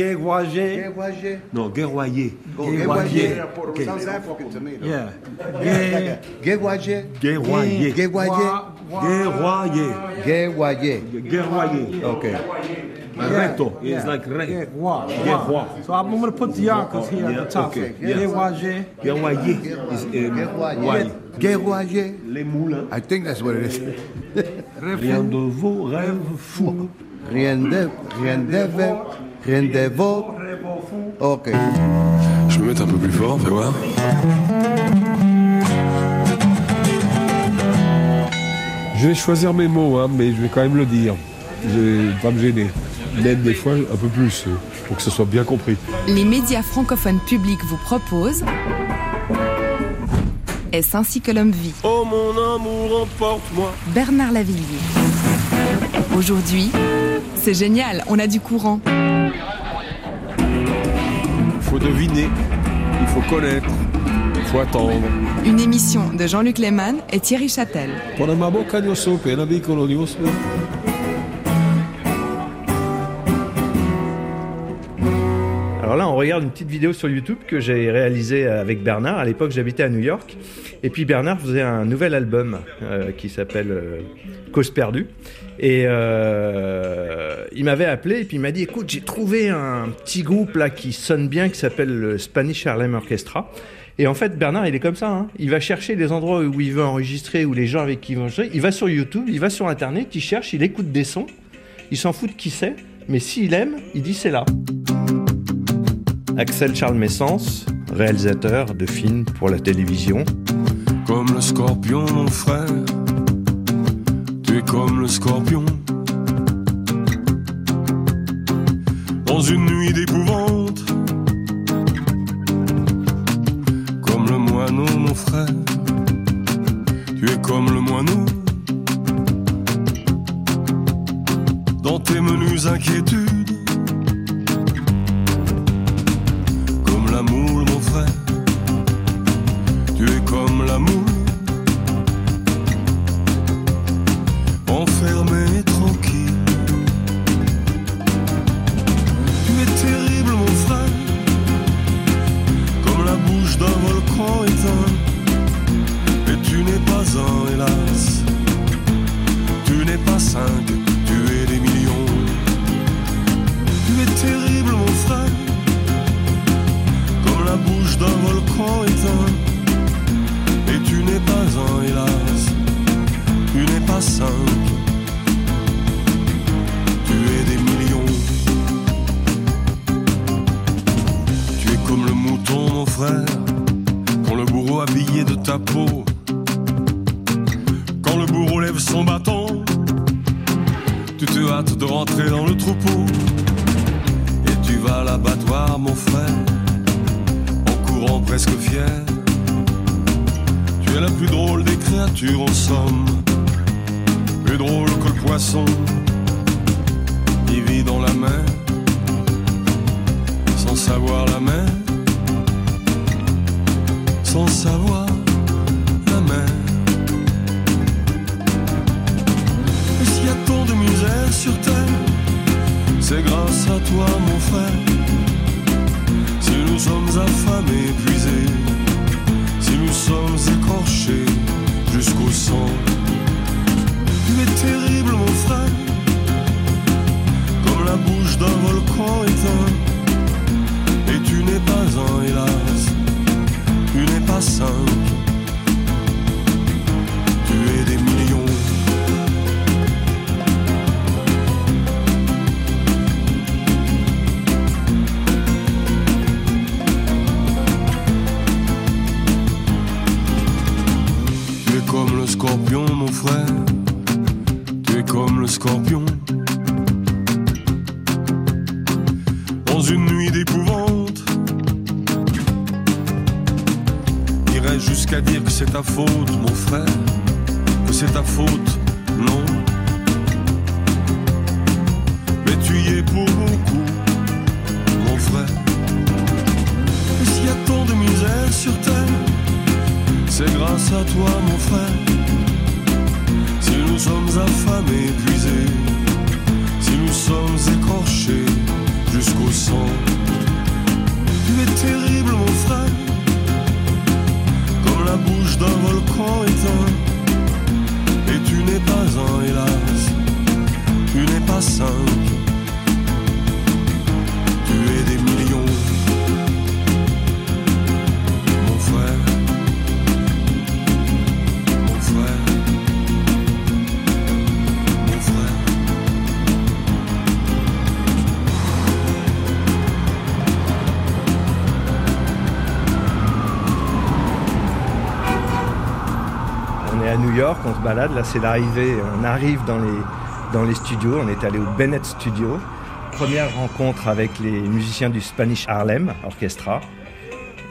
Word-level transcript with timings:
Guéroyer. 0.00 0.76
Guéroyer. 0.76 1.38
Non, 1.52 1.68
guéroyer. 1.68 2.32
Guéroyer. 2.58 3.42
Okay. 3.68 3.84
Sounds 3.84 4.06
African 4.06 4.48
to 4.48 4.60
me. 4.60 4.76
though. 4.76 4.86
Yeah. 4.86 5.10
Gué- 5.62 6.18
Guéroyer. 6.42 7.04
Guéroyer. 7.20 7.92
Guéroyer. 7.92 8.52
Guéroyer. 8.90 9.92
Guéroyer. 10.24 11.00
Guéroyer. 11.28 12.04
Okay. 12.04 12.36
Recto. 13.18 13.72
It's 13.82 14.06
like. 14.06 14.24
Guérois. 14.26 15.06
Guérois. 15.22 15.68
So 15.84 15.92
I'm 15.92 16.10
going 16.10 16.22
to 16.22 16.32
put 16.32 16.54
the 16.54 16.62
Yonkers 16.62 17.08
here 17.10 17.26
at 17.26 17.36
the 17.36 17.50
top. 17.50 17.74
Guéroyer. 17.74 18.86
Guéroyer. 19.02 19.92
is, 19.92 20.04
Guéroyer. 20.06 20.80
why? 20.80 21.10
Guéroyer. 21.38 22.14
Les 22.26 22.44
moulins. 22.44 22.88
I 22.90 23.00
think 23.00 23.26
that's 23.26 23.42
what 23.42 23.54
it 23.56 23.66
is. 23.66 23.80
Rien 24.80 25.24
de 25.24 25.36
vos 25.36 25.84
rêves 25.84 26.38
fous. 26.38 26.88
Rien 27.30 27.58
de, 27.58 27.90
rien 28.22 28.38
de, 28.38 28.56
rien 28.56 28.96
de 29.46 29.88
vos. 29.94 30.26
Ok. 31.20 31.50
Je 32.48 32.54
vais 32.58 32.60
me 32.60 32.68
mettre 32.68 32.82
un 32.82 32.86
peu 32.86 32.96
plus 32.96 33.12
fort, 33.12 33.38
fais 33.40 33.48
voir. 33.50 33.72
Je 38.96 39.08
vais 39.08 39.14
choisir 39.14 39.54
mes 39.54 39.68
mots, 39.68 39.96
hein, 39.98 40.08
mais 40.12 40.32
je 40.32 40.42
vais 40.42 40.48
quand 40.48 40.60
même 40.60 40.76
le 40.76 40.84
dire. 40.84 41.14
Je 41.64 41.78
vais 41.78 42.12
pas 42.22 42.30
me 42.30 42.38
gêner. 42.40 42.70
Même 43.22 43.42
des 43.42 43.54
fois 43.54 43.72
un 43.72 43.96
peu 43.96 44.08
plus, 44.08 44.44
euh, 44.46 44.50
pour 44.86 44.96
que 44.96 45.02
ce 45.02 45.10
soit 45.10 45.24
bien 45.24 45.44
compris. 45.44 45.76
Les 46.06 46.24
médias 46.24 46.62
francophones 46.62 47.18
publics 47.26 47.62
vous 47.64 47.76
proposent 47.76 48.44
Est-ce 50.72 50.96
ainsi 50.96 51.20
que 51.20 51.32
l'homme 51.32 51.50
vit 51.50 51.74
Oh 51.82 52.04
mon 52.08 52.30
amour, 52.54 53.02
emporte-moi. 53.02 53.72
Bernard 53.88 54.32
Lavillier. 54.32 54.78
Aujourd'hui, 56.16 56.70
c'est 57.36 57.54
génial, 57.54 58.04
on 58.08 58.18
a 58.18 58.26
du 58.26 58.38
courant. 58.38 58.80
Il 60.38 61.62
faut 61.62 61.78
deviner, 61.78 62.28
il 63.00 63.06
faut 63.08 63.34
connaître, 63.34 63.68
il 64.34 64.42
faut 64.42 64.58
attendre. 64.58 65.02
Une 65.44 65.60
émission 65.60 66.12
de 66.12 66.26
Jean-Luc 66.26 66.58
Lehmann 66.58 66.96
et 67.12 67.20
Thierry 67.20 67.48
Châtel. 67.48 67.90
Alors 75.90 75.96
là, 75.98 76.08
on 76.08 76.14
regarde 76.14 76.44
une 76.44 76.50
petite 76.50 76.68
vidéo 76.68 76.92
sur 76.92 77.08
YouTube 77.08 77.38
que 77.48 77.58
j'ai 77.58 77.90
réalisée 77.90 78.46
avec 78.46 78.80
Bernard. 78.82 79.18
À 79.18 79.24
l'époque, 79.24 79.50
j'habitais 79.50 79.82
à 79.82 79.88
New 79.88 79.98
York. 79.98 80.36
Et 80.84 80.88
puis 80.88 81.04
Bernard 81.04 81.40
faisait 81.40 81.62
un 81.62 81.84
nouvel 81.84 82.14
album 82.14 82.58
euh, 82.82 83.10
qui 83.10 83.28
s'appelle 83.28 83.72
euh, 83.72 84.00
Cause 84.52 84.70
perdue. 84.70 85.08
Et 85.62 85.84
euh, 85.84 87.44
il 87.52 87.64
m'avait 87.64 87.84
appelé 87.84 88.20
et 88.20 88.24
puis 88.24 88.38
il 88.38 88.40
m'a 88.40 88.50
dit 88.50 88.62
écoute, 88.62 88.88
j'ai 88.88 89.02
trouvé 89.02 89.50
un 89.50 89.90
petit 89.90 90.22
groupe 90.22 90.56
là 90.56 90.70
qui 90.70 90.94
sonne 90.94 91.28
bien 91.28 91.50
qui 91.50 91.58
s'appelle 91.58 91.94
le 91.94 92.16
Spanish 92.16 92.66
Harlem 92.66 92.94
Orchestra. 92.94 93.52
Et 93.98 94.06
en 94.06 94.14
fait, 94.14 94.38
Bernard, 94.38 94.66
il 94.66 94.74
est 94.74 94.80
comme 94.80 94.96
ça. 94.96 95.10
hein. 95.10 95.26
Il 95.38 95.50
va 95.50 95.60
chercher 95.60 95.96
les 95.96 96.12
endroits 96.12 96.40
où 96.40 96.58
il 96.62 96.72
veut 96.72 96.82
enregistrer, 96.82 97.44
ou 97.44 97.52
les 97.52 97.66
gens 97.66 97.80
avec 97.80 98.00
qui 98.00 98.12
il 98.12 98.14
veut 98.14 98.22
enregistrer. 98.22 98.48
Il 98.54 98.62
va 98.62 98.72
sur 98.72 98.88
YouTube, 98.88 99.24
il 99.28 99.38
va 99.38 99.50
sur 99.50 99.68
Internet, 99.68 100.08
il 100.14 100.22
cherche, 100.22 100.54
il 100.54 100.62
écoute 100.62 100.90
des 100.90 101.04
sons. 101.04 101.26
Il 101.90 101.98
s'en 101.98 102.14
fout 102.14 102.30
de 102.30 102.34
qui 102.34 102.48
c'est, 102.48 102.76
mais 103.08 103.18
s'il 103.18 103.52
aime, 103.52 103.76
il 103.94 104.00
dit 104.00 104.14
c'est 104.14 104.30
là. 104.30 104.46
Axel 106.38 106.74
Charles 106.74 106.96
Messens, 106.96 107.66
réalisateur 107.92 108.74
de 108.74 108.86
films 108.86 109.26
pour 109.26 109.50
la 109.50 109.58
télévision. 109.58 110.24
Comme 111.06 111.26
le 111.34 111.42
scorpion, 111.42 112.06
mon 112.10 112.28
frère. 112.28 112.64
Tu 114.50 114.58
es 114.58 114.62
comme 114.62 115.00
le 115.00 115.06
scorpion. 115.06 115.64
Sans 214.32 214.46
savoir 214.46 215.06
la 216.06 216.20
s'il 220.04 220.24
y 220.24 220.28
a 220.28 220.38
tant 220.46 220.64
de 220.66 220.74
misère 220.74 221.32
sur 221.32 221.58
terre, 221.60 221.94
c'est 223.00 223.22
grâce 223.24 223.64
à 223.66 223.78
toi, 223.90 224.06
mon 224.28 224.38
frère. 224.50 224.78
Si 226.40 226.52
nous 226.68 226.78
sommes 226.78 227.12
affamés, 227.26 227.88
épuisés, 227.88 228.46
si 229.60 229.72
nous 229.76 229.92
sommes 230.08 230.38
écorchés 230.54 231.26
jusqu'au 231.92 232.30
sang. 232.30 232.70
Tu 234.26 234.32
es 234.44 234.50
terrible, 234.64 235.12
mon 235.12 235.34
frère, 235.44 235.74
comme 237.64 237.84
la 237.84 237.96
bouche 237.96 238.38
d'un 238.38 238.56
volcan 238.66 239.24
éteint. 239.32 239.70
Et 241.12 241.18
tu 241.28 241.42
n'es 241.42 241.62
pas 241.70 241.86
un, 242.06 242.22
hélas, 242.28 242.59
tu 244.40 245.29
à 337.66 337.70
on 337.70 337.74
se 337.74 337.80
balade, 337.80 338.14
là 338.14 338.24
c'est 338.24 338.38
l'arrivée, 338.38 338.94
on 339.18 339.24
arrive 339.24 339.64
dans 339.64 339.78
les, 339.78 339.98
dans 340.52 340.64
les 340.64 340.74
studios, 340.74 341.20
on 341.22 341.28
est 341.28 341.44
allé 341.44 341.58
au 341.58 341.66
Bennett 341.76 342.04
Studio. 342.04 342.58
Première 343.12 343.54
rencontre 343.54 344.08
avec 344.08 344.30
les 344.40 344.60
musiciens 344.60 345.10
du 345.10 345.20
Spanish 345.20 345.66
Harlem 345.68 346.14
Orchestra. 346.24 346.80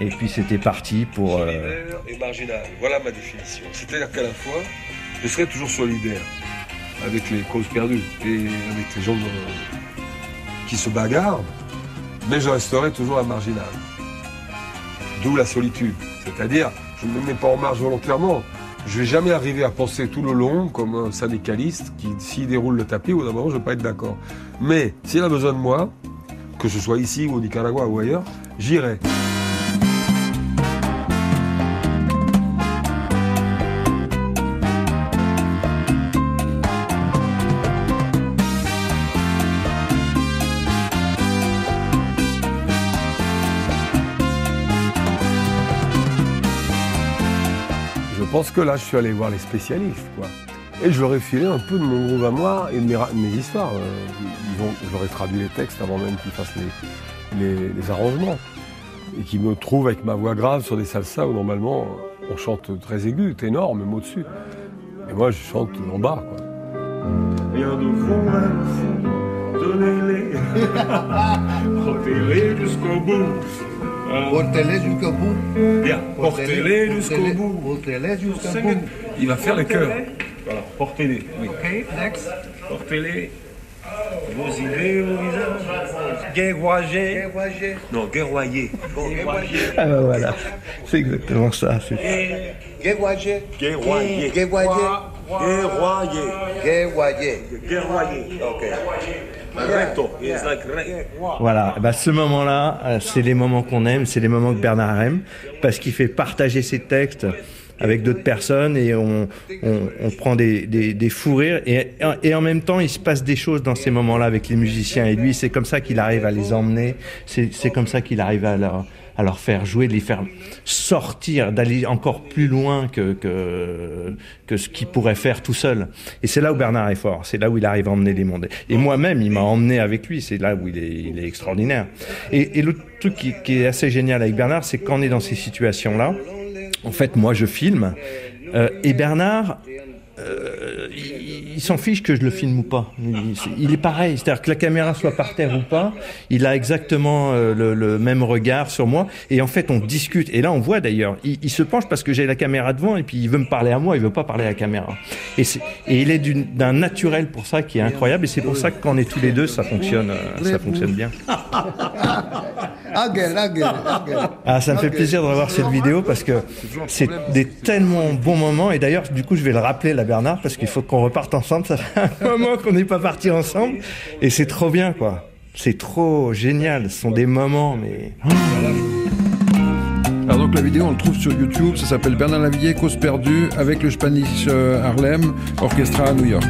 Et 0.02 0.10
puis 0.10 0.30
c'était 0.30 0.58
parti 0.58 1.06
pour... 1.06 1.40
euh, 1.40 1.84
et 2.08 2.18
marginal. 2.18 2.64
Voilà 2.80 3.00
ma 3.00 3.12
définition. 3.12 3.66
C'est-à-dire 3.74 4.12
qu'à 4.12 4.24
la 4.24 4.30
fois, 4.34 4.62
je 5.22 5.28
serai 5.28 5.46
toujours 5.46 5.70
solidaire 5.70 6.22
avec 7.06 7.30
les 7.32 7.42
causes 7.42 7.68
perdues 7.68 8.02
et 8.26 8.48
avec 8.72 8.96
les 8.96 9.02
gens 9.02 9.16
qui 10.68 10.78
se 10.78 10.90
bagarrent, 10.90 11.44
mais 12.30 12.40
je 12.40 12.50
resterai 12.50 12.92
toujours 12.92 13.20
un 13.20 13.24
marginal. 13.24 13.66
D'où 15.24 15.36
la 15.36 15.46
solitude. 15.46 15.96
C'est-à-dire, 16.24 16.72
je 17.02 17.08
ne 17.08 17.14
me 17.14 17.26
mets 17.26 17.34
pas 17.34 17.48
en 17.48 17.58
marge 17.58 17.80
volontairement. 17.80 18.44
Je 18.88 19.00
vais 19.00 19.06
jamais 19.06 19.32
arriver 19.32 19.64
à 19.64 19.70
penser 19.70 20.08
tout 20.08 20.22
le 20.22 20.34
long 20.34 20.68
comme 20.68 20.96
un 20.96 21.12
syndicaliste 21.12 21.94
qui, 21.98 22.08
s'il 22.18 22.48
déroule 22.48 22.76
le 22.76 22.86
tapis, 22.86 23.14
au 23.14 23.24
moment, 23.24 23.50
je 23.50 23.54
ne 23.54 23.60
vais 23.60 23.66
pas 23.66 23.74
être 23.74 23.82
d'accord. 23.82 24.18
Mais 24.62 24.94
s'il 25.04 25.24
a 25.24 25.30
besoin 25.30 25.54
de 25.54 25.58
moi, 25.58 25.92
que 26.58 26.68
ce 26.68 26.80
soit 26.80 27.00
ici 27.00 27.28
ou 27.28 27.36
au 27.36 27.40
Nicaragua 27.40 27.86
ou 27.86 28.00
ailleurs, 28.00 28.24
j'irai. 28.58 29.00
Pense 48.40 48.52
que 48.52 48.62
là, 48.62 48.78
je 48.78 48.84
suis 48.86 48.96
allé 48.96 49.12
voir 49.12 49.30
les 49.32 49.38
spécialistes, 49.38 50.08
quoi. 50.18 50.26
Et 50.82 50.94
je 50.94 51.02
leur 51.02 51.14
ai 51.14 51.20
filé 51.20 51.46
un 51.46 51.60
peu 51.60 51.78
de 51.78 51.84
mon 51.84 52.08
groove 52.08 52.24
à 52.24 52.32
moi 52.32 52.70
et 52.72 52.80
de 52.80 52.86
mes, 52.88 53.28
histoires. 53.38 53.74
Euh, 53.74 54.08
Ils 54.56 54.64
ont, 54.64 54.72
je 54.88 54.94
leur 54.94 55.04
ai 55.04 55.10
traduit 55.10 55.40
les 55.40 55.50
textes 55.50 55.82
avant 55.82 55.98
même 55.98 56.16
qu'ils 56.24 56.32
fassent 56.32 56.54
les, 56.56 57.38
les- 57.38 57.68
les 57.68 57.92
arrangements. 57.92 58.38
Et 59.20 59.24
qu'ils 59.24 59.42
me 59.42 59.56
trouvent 59.56 59.88
avec 59.88 60.06
ma 60.06 60.14
voix 60.14 60.36
grave 60.36 60.64
sur 60.64 60.78
des 60.78 60.86
salsas 60.86 61.26
où 61.28 61.34
normalement 61.34 61.86
on 62.32 62.38
chante 62.38 62.80
très 62.80 63.08
aigu, 63.08 63.36
ténor, 63.36 63.76
même 63.76 63.94
au-dessus. 63.94 64.24
Et 65.10 65.14
moi, 65.14 65.32
je 65.32 65.38
chante 65.38 65.72
en 65.94 66.00
bas, 66.00 66.24
quoi. 66.26 66.38
Rien 67.54 67.76
de 67.76 67.88
vos 67.88 68.22
rêves, 68.32 69.04
donnez-les, 69.60 70.32
portez-les 71.84 72.58
jusqu'au 72.62 73.02
bout. 73.02 73.69
Alors, 74.12 74.30
Portez-les 74.32 74.82
jusqu'au 74.82 75.12
bout. 75.12 75.36
bien, 75.84 76.00
portez-les 76.16 76.92
jusqu'au 76.92 77.34
bout. 77.36 77.54
Portez-les 77.64 78.18
jusqu'au 78.18 78.60
bout. 78.62 78.82
Il 79.20 79.28
va 79.28 79.36
faire 79.36 79.56
les 79.56 79.66
chœurs. 79.66 79.92
Voilà, 80.46 80.62
portez-les. 80.78 81.24
Oui. 81.40 81.48
Okay, 81.50 81.86
next. 81.98 82.30
Portez-les. 82.68 83.32
Vos 84.36 84.52
idées 84.54 85.02
au 85.02 85.18
visage. 85.18 86.34
Guerroyer. 86.36 87.30
Non, 87.92 88.06
guerroyer. 88.08 88.72
Ah 89.78 89.86
bah 89.86 90.02
voilà, 90.02 90.36
c'est 90.86 90.98
exactement 91.00 91.52
ça. 91.52 91.80
Guerroyer. 92.82 93.44
Guévoyer. 93.60 94.30
Guerroyer. 94.32 94.32
Guévoyer. 96.64 97.44
Guerroyer. 97.68 98.40
Ok. 98.42 98.64
Voilà, 101.40 101.76
bah, 101.80 101.94
ce 101.94 102.10
moment-là, 102.10 102.80
euh, 102.86 103.00
c'est 103.00 103.22
les 103.22 103.34
moments 103.34 103.64
qu'on 103.64 103.86
aime, 103.86 104.06
c'est 104.06 104.20
les 104.20 104.28
moments 104.28 104.54
que 104.54 104.60
Bernard 104.60 105.02
aime, 105.02 105.22
parce 105.62 105.80
qu'il 105.80 105.94
fait 105.94 106.08
partager 106.08 106.62
ses 106.62 106.80
textes 106.80 107.26
avec 107.82 108.04
d'autres 108.04 108.24
personnes 108.24 108.76
et 108.76 108.94
on, 108.94 109.30
on, 109.64 109.80
on 110.02 110.10
prend 110.12 110.36
des, 110.36 110.68
des, 110.68 110.94
des 110.94 111.10
fous 111.10 111.36
rires. 111.36 111.62
Et, 111.66 111.92
et 112.24 112.36
en 112.36 112.42
même 112.42 112.62
temps 112.62 112.80
il 112.82 112.90
se 112.90 113.00
passe 113.00 113.24
des 113.24 113.38
choses 113.38 113.64
dans 113.64 113.76
ces 113.76 113.90
moments-là 113.90 114.26
avec 114.26 114.50
les 114.50 114.58
musiciens. 114.58 115.06
Et 115.06 115.16
lui 115.16 115.34
c'est 115.34 115.50
comme 115.50 115.66
ça 115.66 115.80
qu'il 115.80 115.98
arrive 116.00 116.26
à 116.26 116.32
les 116.32 116.52
emmener, 116.52 116.96
c'est 117.26 117.54
c'est 117.54 117.70
comme 117.70 117.88
ça 117.88 118.02
qu'il 118.02 118.20
arrive 118.20 118.44
à 118.44 118.58
leur, 118.58 118.86
à 119.20 119.24
leur 119.24 119.38
faire 119.38 119.66
jouer, 119.66 119.90
de 119.90 119.94
les 119.94 120.00
faire 120.00 120.24
sortir, 120.64 121.52
d'aller 121.52 121.86
encore 121.86 122.24
plus 122.24 122.48
loin 122.48 122.88
que, 122.88 123.12
que, 123.12 124.16
que 124.48 124.56
ce 124.56 124.70
qu'il 124.70 124.88
pourrait 124.88 125.16
faire 125.16 125.42
tout 125.42 125.54
seul. 125.54 125.90
Et 126.24 126.28
c'est 126.28 126.40
là 126.40 126.54
où 126.54 126.56
Bernard 126.56 126.90
est 126.90 126.96
fort, 126.96 127.26
c'est 127.26 127.38
là 127.38 127.50
où 127.50 127.58
il 127.58 127.66
arrive 127.66 127.90
à 127.90 127.92
emmener 127.92 128.14
les 128.14 128.24
mondes. 128.24 128.48
Et 128.70 128.78
moi-même, 128.78 129.22
il 129.22 129.32
m'a 129.32 129.42
emmené 129.42 129.80
avec 129.80 130.08
lui, 130.08 130.22
c'est 130.22 130.38
là 130.38 130.56
où 130.56 130.70
il 130.70 130.78
est, 130.78 130.88
il 131.10 131.20
est 131.20 131.28
extraordinaire. 131.28 131.88
Et, 132.32 132.60
et 132.60 132.62
le 132.62 132.74
truc 133.02 133.16
qui, 133.16 133.34
qui 133.44 133.62
est 133.62 133.68
assez 133.68 133.90
génial 133.90 134.22
avec 134.22 134.36
Bernard, 134.36 134.64
c'est 134.64 134.78
quand 134.78 135.00
on 135.00 135.02
est 135.02 135.10
dans 135.10 135.20
ces 135.20 135.36
situations-là, 135.36 136.16
en 136.86 136.92
fait, 136.94 137.18
moi, 137.18 137.34
je 137.34 137.46
filme, 137.46 137.96
euh, 138.56 138.70
et 138.86 138.94
Bernard, 138.94 139.60
euh, 140.18 140.88
il, 140.96 141.49
il 141.60 141.62
s'en 141.62 141.78
fiche 141.78 142.02
que 142.02 142.16
je 142.16 142.22
le 142.22 142.30
filme 142.30 142.60
ou 142.60 142.64
pas. 142.64 142.90
Il, 143.04 143.36
il 143.58 143.74
est 143.74 143.78
pareil, 143.78 144.18
c'est-à-dire 144.18 144.42
que 144.42 144.50
la 144.50 144.56
caméra 144.56 144.94
soit 144.94 145.18
par 145.18 145.36
terre 145.36 145.58
ou 145.58 145.62
pas, 145.62 145.92
il 146.30 146.46
a 146.46 146.56
exactement 146.56 147.34
euh, 147.34 147.54
le, 147.54 147.74
le 147.74 148.00
même 148.00 148.24
regard 148.24 148.72
sur 148.72 148.88
moi. 148.88 149.08
Et 149.30 149.42
en 149.42 149.48
fait, 149.48 149.70
on 149.70 149.80
discute. 149.80 150.30
Et 150.32 150.42
là, 150.42 150.54
on 150.54 150.62
voit 150.62 150.80
d'ailleurs, 150.80 151.18
il, 151.26 151.38
il 151.44 151.50
se 151.50 151.62
penche 151.62 151.84
parce 151.90 152.02
que 152.02 152.14
j'ai 152.14 152.26
la 152.26 152.36
caméra 152.36 152.72
devant 152.72 152.96
et 152.96 153.04
puis 153.04 153.18
il 153.18 153.30
veut 153.30 153.40
me 153.40 153.50
parler 153.50 153.74
à 153.74 153.80
moi, 153.80 153.98
il 153.98 154.02
veut 154.02 154.10
pas 154.10 154.24
parler 154.24 154.46
à 154.46 154.48
la 154.48 154.54
caméra. 154.54 154.96
Et, 155.38 155.44
il 155.90 156.12
est 156.12 156.20
d'un 156.20 156.72
naturel 156.72 157.28
pour 157.28 157.46
ça 157.46 157.62
qui 157.62 157.80
est 157.80 157.82
incroyable. 157.82 158.24
Et 158.24 158.28
c'est 158.28 158.42
pour 158.42 158.56
ça 158.56 158.72
que 158.72 158.82
quand 158.82 158.96
on 158.96 158.98
est 158.98 159.10
tous 159.10 159.20
les 159.20 159.34
deux, 159.34 159.48
ça 159.48 159.64
fonctionne, 159.64 160.12
euh, 160.12 160.44
ça 160.44 160.60
fonctionne 160.60 160.94
bien. 160.94 161.12
Ah, 164.46 164.62
ça 164.62 164.74
me 164.74 164.80
fait 164.80 164.90
plaisir 164.90 165.22
de 165.22 165.28
revoir 165.28 165.52
cette 165.52 165.68
vidéo 165.68 166.02
parce 166.02 166.24
que 166.24 166.42
c'est 166.88 167.10
des 167.34 167.46
tellement 167.46 168.14
bons 168.14 168.36
moments. 168.36 168.72
Et 168.72 168.80
d'ailleurs, 168.80 169.04
du 169.12 169.24
coup, 169.24 169.36
je 169.36 169.44
vais 169.44 169.52
le 169.52 169.60
rappeler 169.60 169.94
là, 169.94 170.04
Bernard, 170.04 170.42
parce 170.42 170.58
qu'il 170.58 170.68
faut 170.68 170.82
qu'on 170.82 171.02
reparte 171.02 171.34
ensemble. 171.34 171.49
Ça 171.50 171.78
fait 171.78 172.00
un 172.22 172.38
moment 172.38 172.58
qu'on 172.58 172.72
n'est 172.72 172.86
pas 172.86 173.00
parti 173.00 173.32
ensemble. 173.32 173.80
Et 174.22 174.30
c'est 174.30 174.46
trop 174.46 174.70
bien, 174.70 174.94
quoi. 174.94 175.28
C'est 175.56 175.78
trop 175.78 176.32
génial. 176.34 176.92
Ce 176.92 177.02
sont 177.02 177.12
des 177.12 177.26
moments, 177.26 177.76
mais. 177.76 178.14
Alors 180.28 180.38
donc 180.38 180.54
la 180.54 180.62
vidéo, 180.62 180.86
on 180.86 180.92
le 180.92 180.98
trouve 180.98 181.18
sur 181.18 181.34
YouTube. 181.34 181.76
Ça 181.76 181.88
s'appelle 181.88 182.16
Bernard 182.16 182.42
Lavillier, 182.42 182.76
Cause 182.76 182.96
perdue, 182.98 183.50
avec 183.58 183.82
le 183.82 183.90
Spanish 183.90 184.46
euh, 184.48 184.84
Harlem 184.84 185.34
Orchestra 185.60 186.10
à 186.10 186.14
New 186.14 186.26
York. 186.26 186.46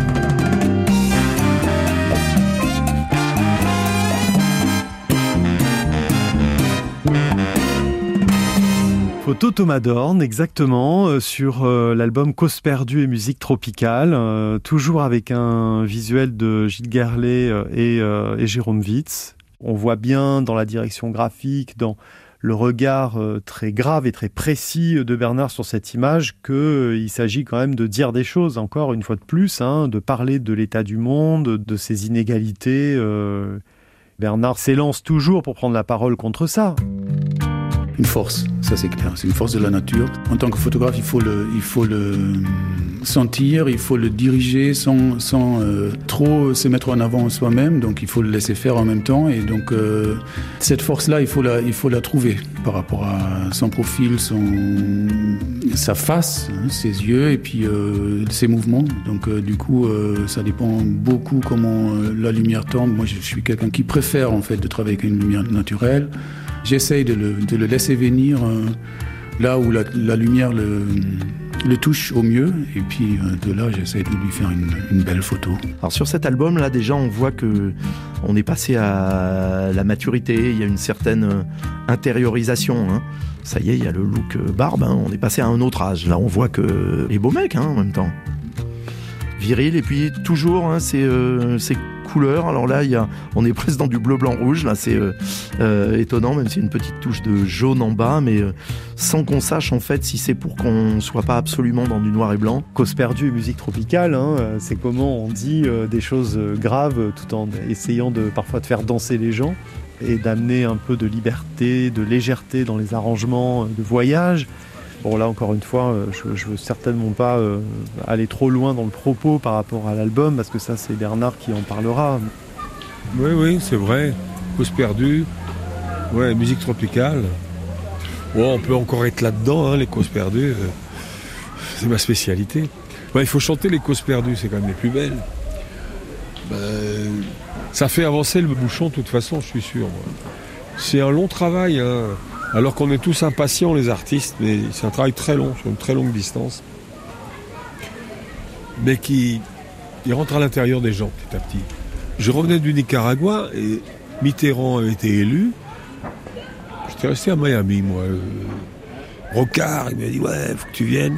Photo 9.41 9.51
Thomas 9.51 10.19
exactement, 10.19 11.07
euh, 11.07 11.21
sur 11.21 11.63
euh, 11.63 11.95
l'album 11.95 12.33
Cause 12.33 12.59
perdue 12.59 13.03
et 13.03 13.07
musique 13.07 13.39
tropicale, 13.39 14.11
euh, 14.13 14.59
toujours 14.59 15.01
avec 15.01 15.31
un 15.31 15.85
visuel 15.85 16.35
de 16.35 16.67
Gilles 16.67 16.91
Gerlet 16.91 17.49
euh, 17.49 18.35
et, 18.37 18.47
Jérôme 18.47 18.81
Witz. 18.81 19.37
On 19.61 19.75
voit 19.75 19.95
bien 19.95 20.41
dans 20.41 20.55
la 20.55 20.65
direction 20.65 21.09
graphique, 21.09 21.77
dans 21.77 21.95
le 22.41 22.53
regard 22.53 23.17
très 23.45 23.71
grave 23.71 24.05
et 24.07 24.11
très 24.11 24.27
précis 24.27 24.95
de 24.95 25.15
Bernard 25.15 25.51
sur 25.51 25.63
cette 25.63 25.93
image 25.93 26.35
qu'il 26.45 27.09
s'agit 27.09 27.45
quand 27.45 27.59
même 27.59 27.75
de 27.75 27.87
dire 27.87 28.11
des 28.11 28.25
choses, 28.25 28.57
encore 28.57 28.91
une 28.91 29.03
fois 29.03 29.15
de 29.15 29.23
plus, 29.23 29.61
hein, 29.61 29.87
de 29.87 29.99
parler 29.99 30.39
de 30.39 30.51
l'état 30.51 30.83
du 30.83 30.97
monde, 30.97 31.55
de 31.55 31.75
ses 31.77 32.07
inégalités. 32.07 33.01
Bernard 34.19 34.57
s'élance 34.57 35.01
toujours 35.01 35.43
pour 35.43 35.55
prendre 35.55 35.73
la 35.73 35.85
parole 35.85 36.17
contre 36.17 36.45
ça. 36.45 36.75
Une 37.99 38.05
force, 38.05 38.45
ça 38.61 38.75
c'est 38.77 38.87
clair, 38.87 39.11
c'est 39.15 39.27
une 39.27 39.33
force 39.33 39.51
de 39.53 39.59
la 39.59 39.69
nature. 39.69 40.09
En 40.31 40.37
tant 40.37 40.49
que 40.49 40.57
photographe, 40.57 40.95
il 40.97 41.03
faut 41.03 41.19
le, 41.19 41.45
il 41.53 41.61
faut 41.61 41.83
le 41.85 42.15
sentir, 43.03 43.69
il 43.69 43.77
faut 43.77 43.97
le 43.97 44.09
diriger 44.09 44.73
sans, 44.73 45.19
sans 45.19 45.61
euh, 45.61 45.91
trop 46.07 46.53
se 46.53 46.67
mettre 46.69 46.89
en 46.89 46.99
avant 47.01 47.29
soi-même, 47.29 47.79
donc 47.81 48.01
il 48.01 48.07
faut 48.07 48.21
le 48.21 48.29
laisser 48.29 48.55
faire 48.55 48.77
en 48.77 48.85
même 48.85 49.03
temps. 49.03 49.27
Et 49.29 49.39
donc 49.39 49.71
euh, 49.73 50.15
cette 50.59 50.81
force-là, 50.81 51.19
il, 51.21 51.27
faut 51.27 51.41
la- 51.41 51.61
il 51.61 51.73
faut 51.73 51.89
la 51.89 51.99
trouver 52.01 52.37
par 52.63 52.73
rapport 52.73 53.03
à 53.05 53.51
son 53.51 53.69
profil, 53.69 54.17
son, 54.19 54.41
sa 55.75 55.93
face, 55.95 56.49
hein, 56.53 56.69
ses 56.69 56.89
yeux 57.03 57.31
et 57.31 57.37
puis 57.37 57.65
euh, 57.65 58.25
ses 58.29 58.47
mouvements. 58.47 58.85
Donc 59.05 59.27
euh, 59.27 59.41
du 59.41 59.55
coup, 59.57 59.85
euh, 59.87 60.25
ça 60.27 60.41
dépend 60.43 60.81
beaucoup 60.83 61.41
comment 61.45 61.91
euh, 61.95 62.13
la 62.17 62.31
lumière 62.31 62.63
tombe. 62.65 62.95
Moi, 62.95 63.05
je 63.05 63.15
suis 63.19 63.41
quelqu'un 63.43 63.69
qui 63.69 63.83
préfère 63.83 64.31
en 64.33 64.41
fait 64.41 64.57
de 64.57 64.67
travailler 64.69 64.97
avec 64.97 65.09
une 65.09 65.19
lumière 65.19 65.43
naturelle. 65.43 66.09
J'essaye 66.63 67.05
de 67.05 67.13
le, 67.13 67.65
laisser 67.65 67.95
venir 67.95 68.43
euh, 68.43 68.65
là 69.39 69.57
où 69.57 69.71
la, 69.71 69.83
lumière 70.15 70.51
le, 70.51 71.77
touche 71.77 72.11
au 72.11 72.21
mieux. 72.21 72.53
Et 72.75 72.81
puis 72.81 73.17
euh, 73.17 73.47
de 73.47 73.53
là, 73.53 73.69
j'essaie 73.71 74.03
de 74.03 74.09
lui 74.09 74.31
faire 74.31 74.49
une, 74.51 75.03
belle 75.03 75.21
photo. 75.21 75.51
Alors 75.81 75.91
sur 75.91 76.07
cet 76.07 76.25
album 76.25 76.57
là 76.57 76.69
déjà 76.69 76.95
on 76.95 77.07
voit 77.07 77.31
que 77.31 77.73
on 78.27 78.35
est 78.35 78.43
passé 78.43 78.75
à 78.75 79.71
la 79.73 79.83
maturité, 79.83 80.51
il 80.51 80.59
y 80.59 80.63
a 80.63 80.65
une 80.65 80.77
certaine 80.77 81.23
euh, 81.23 81.43
intériorisation. 81.87 82.89
hein. 82.89 83.01
Ça 83.43 83.59
y 83.59 83.71
est, 83.71 83.77
il 83.77 83.83
y 83.83 83.87
a 83.87 83.91
le 83.91 84.03
look 84.03 84.37
barbe, 84.55 84.83
hein. 84.83 84.95
on 85.05 85.11
est 85.11 85.17
passé 85.17 85.41
à 85.41 85.47
un 85.47 85.61
autre 85.61 85.81
âge. 85.81 86.05
Là 86.05 86.17
on 86.19 86.27
voit 86.27 86.49
que 86.49 87.07
les 87.09 87.17
beaux 87.17 87.31
mecs 87.31 87.55
hein, 87.55 87.61
en 87.63 87.75
même 87.75 87.93
temps. 87.93 88.09
Viril 89.39 89.75
et 89.75 89.81
puis 89.81 90.11
toujours 90.23 90.67
hein, 90.67 90.79
ces, 90.79 91.01
euh, 91.01 91.57
ces 91.57 91.77
Alors 92.17 92.67
là 92.67 92.81
on 93.35 93.45
est 93.45 93.53
presque 93.53 93.77
dans 93.77 93.87
du 93.87 93.99
bleu 93.99 94.17
blanc 94.17 94.35
rouge. 94.35 94.63
Là 94.63 94.75
c'est 94.75 94.95
euh, 94.95 95.13
euh, 95.59 95.97
étonnant 95.97 96.33
même 96.33 96.47
s'il 96.47 96.57
y 96.57 96.61
a 96.61 96.63
une 96.63 96.69
petite 96.69 96.99
touche 97.01 97.21
de 97.21 97.45
jaune 97.45 97.81
en 97.81 97.91
bas, 97.91 98.19
mais 98.21 98.41
euh, 98.41 98.53
sans 98.95 99.23
qu'on 99.23 99.39
sache 99.39 99.71
en 99.71 99.79
fait 99.79 100.03
si 100.03 100.17
c'est 100.17 100.33
pour 100.33 100.55
qu'on 100.55 100.99
soit 101.01 101.23
pas 101.23 101.37
absolument 101.37 101.87
dans 101.87 101.99
du 101.99 102.09
noir 102.09 102.33
et 102.33 102.37
blanc. 102.37 102.63
Cause 102.73 102.93
perdue 102.93 103.31
musique 103.31 103.57
tropicale, 103.57 104.15
hein, 104.15 104.37
c'est 104.59 104.75
comment 104.75 105.23
on 105.23 105.27
dit 105.27 105.63
des 105.89 106.01
choses 106.01 106.39
graves 106.55 107.11
tout 107.15 107.35
en 107.35 107.47
essayant 107.69 108.11
de 108.11 108.23
parfois 108.33 108.59
de 108.59 108.65
faire 108.65 108.83
danser 108.83 109.17
les 109.17 109.31
gens 109.31 109.53
et 110.01 110.17
d'amener 110.17 110.63
un 110.63 110.77
peu 110.77 110.95
de 110.95 111.05
liberté, 111.05 111.89
de 111.89 112.01
légèreté 112.01 112.63
dans 112.63 112.77
les 112.77 112.93
arrangements 112.93 113.65
de 113.65 113.83
voyage. 113.83 114.47
Bon 115.03 115.15
là 115.15 115.27
encore 115.29 115.53
une 115.53 115.61
fois, 115.61 115.91
euh, 115.91 116.07
je, 116.11 116.35
je 116.35 116.47
veux 116.47 116.57
certainement 116.57 117.11
pas 117.11 117.37
euh, 117.37 117.59
aller 118.07 118.27
trop 118.27 118.49
loin 118.49 118.73
dans 118.73 118.83
le 118.83 118.89
propos 118.89 119.39
par 119.39 119.53
rapport 119.53 119.87
à 119.87 119.93
l'album 119.95 120.35
parce 120.35 120.49
que 120.49 120.59
ça 120.59 120.75
c'est 120.75 120.93
Bernard 120.93 121.37
qui 121.39 121.53
en 121.53 121.61
parlera. 121.61 122.19
Oui, 123.17 123.31
oui, 123.31 123.59
c'est 123.61 123.77
vrai. 123.77 124.13
Cause 124.57 124.69
perdue. 124.71 125.25
Ouais, 126.13 126.35
musique 126.35 126.59
tropicale. 126.59 127.23
Bon, 128.35 128.55
on 128.55 128.59
peut 128.59 128.75
encore 128.75 129.05
être 129.05 129.21
là-dedans, 129.21 129.67
hein, 129.71 129.77
les 129.77 129.87
causes 129.87 130.09
perdues. 130.09 130.51
euh, 130.51 130.67
C'est 131.77 131.87
ma 131.87 131.97
spécialité. 131.97 132.69
Il 133.15 133.25
faut 133.25 133.39
chanter 133.39 133.69
les 133.69 133.79
causes 133.79 134.01
perdues, 134.01 134.35
c'est 134.35 134.49
quand 134.49 134.57
même 134.57 134.67
les 134.67 134.73
plus 134.73 134.89
belles. 134.89 135.15
Ben, 136.51 136.57
ça 137.71 137.87
fait 137.87 138.03
avancer 138.03 138.41
le 138.41 138.47
bouchon 138.47 138.89
de 138.89 138.93
toute 138.95 139.07
façon, 139.07 139.39
je 139.41 139.47
suis 139.47 139.61
sûr. 139.61 139.87
C'est 140.77 141.01
un 141.01 141.09
long 141.09 141.27
travail, 141.27 141.79
hein, 141.79 142.03
alors 142.53 142.73
qu'on 142.75 142.91
est 142.91 142.97
tous 142.97 143.23
impatients, 143.23 143.73
les 143.73 143.89
artistes, 143.89 144.35
mais 144.39 144.59
c'est 144.71 144.85
un 144.87 144.89
travail 144.89 145.13
très 145.13 145.35
long, 145.35 145.55
sur 145.55 145.67
une 145.67 145.75
très 145.75 145.93
longue 145.93 146.11
distance. 146.11 146.63
Mais 148.83 148.97
qui 148.97 149.41
rentre 150.11 150.35
à 150.35 150.39
l'intérieur 150.39 150.81
des 150.81 150.93
gens 150.93 151.11
petit 151.17 151.35
à 151.35 151.39
petit. 151.39 151.59
Je 152.17 152.31
revenais 152.31 152.59
du 152.59 152.73
Nicaragua 152.73 153.49
et 153.55 153.81
Mitterrand 154.21 154.79
avait 154.79 154.91
été 154.91 155.07
élu. 155.19 155.51
J'étais 156.89 157.07
resté 157.07 157.31
à 157.31 157.35
Miami, 157.35 157.81
moi. 157.81 158.01
Euh, 158.01 158.19
Rocard, 159.33 159.89
il 159.91 159.97
m'a 159.97 160.07
dit 160.07 160.19
Ouais, 160.19 160.55
faut 160.57 160.67
que 160.67 160.73
tu 160.73 160.83
viennes. 160.83 161.17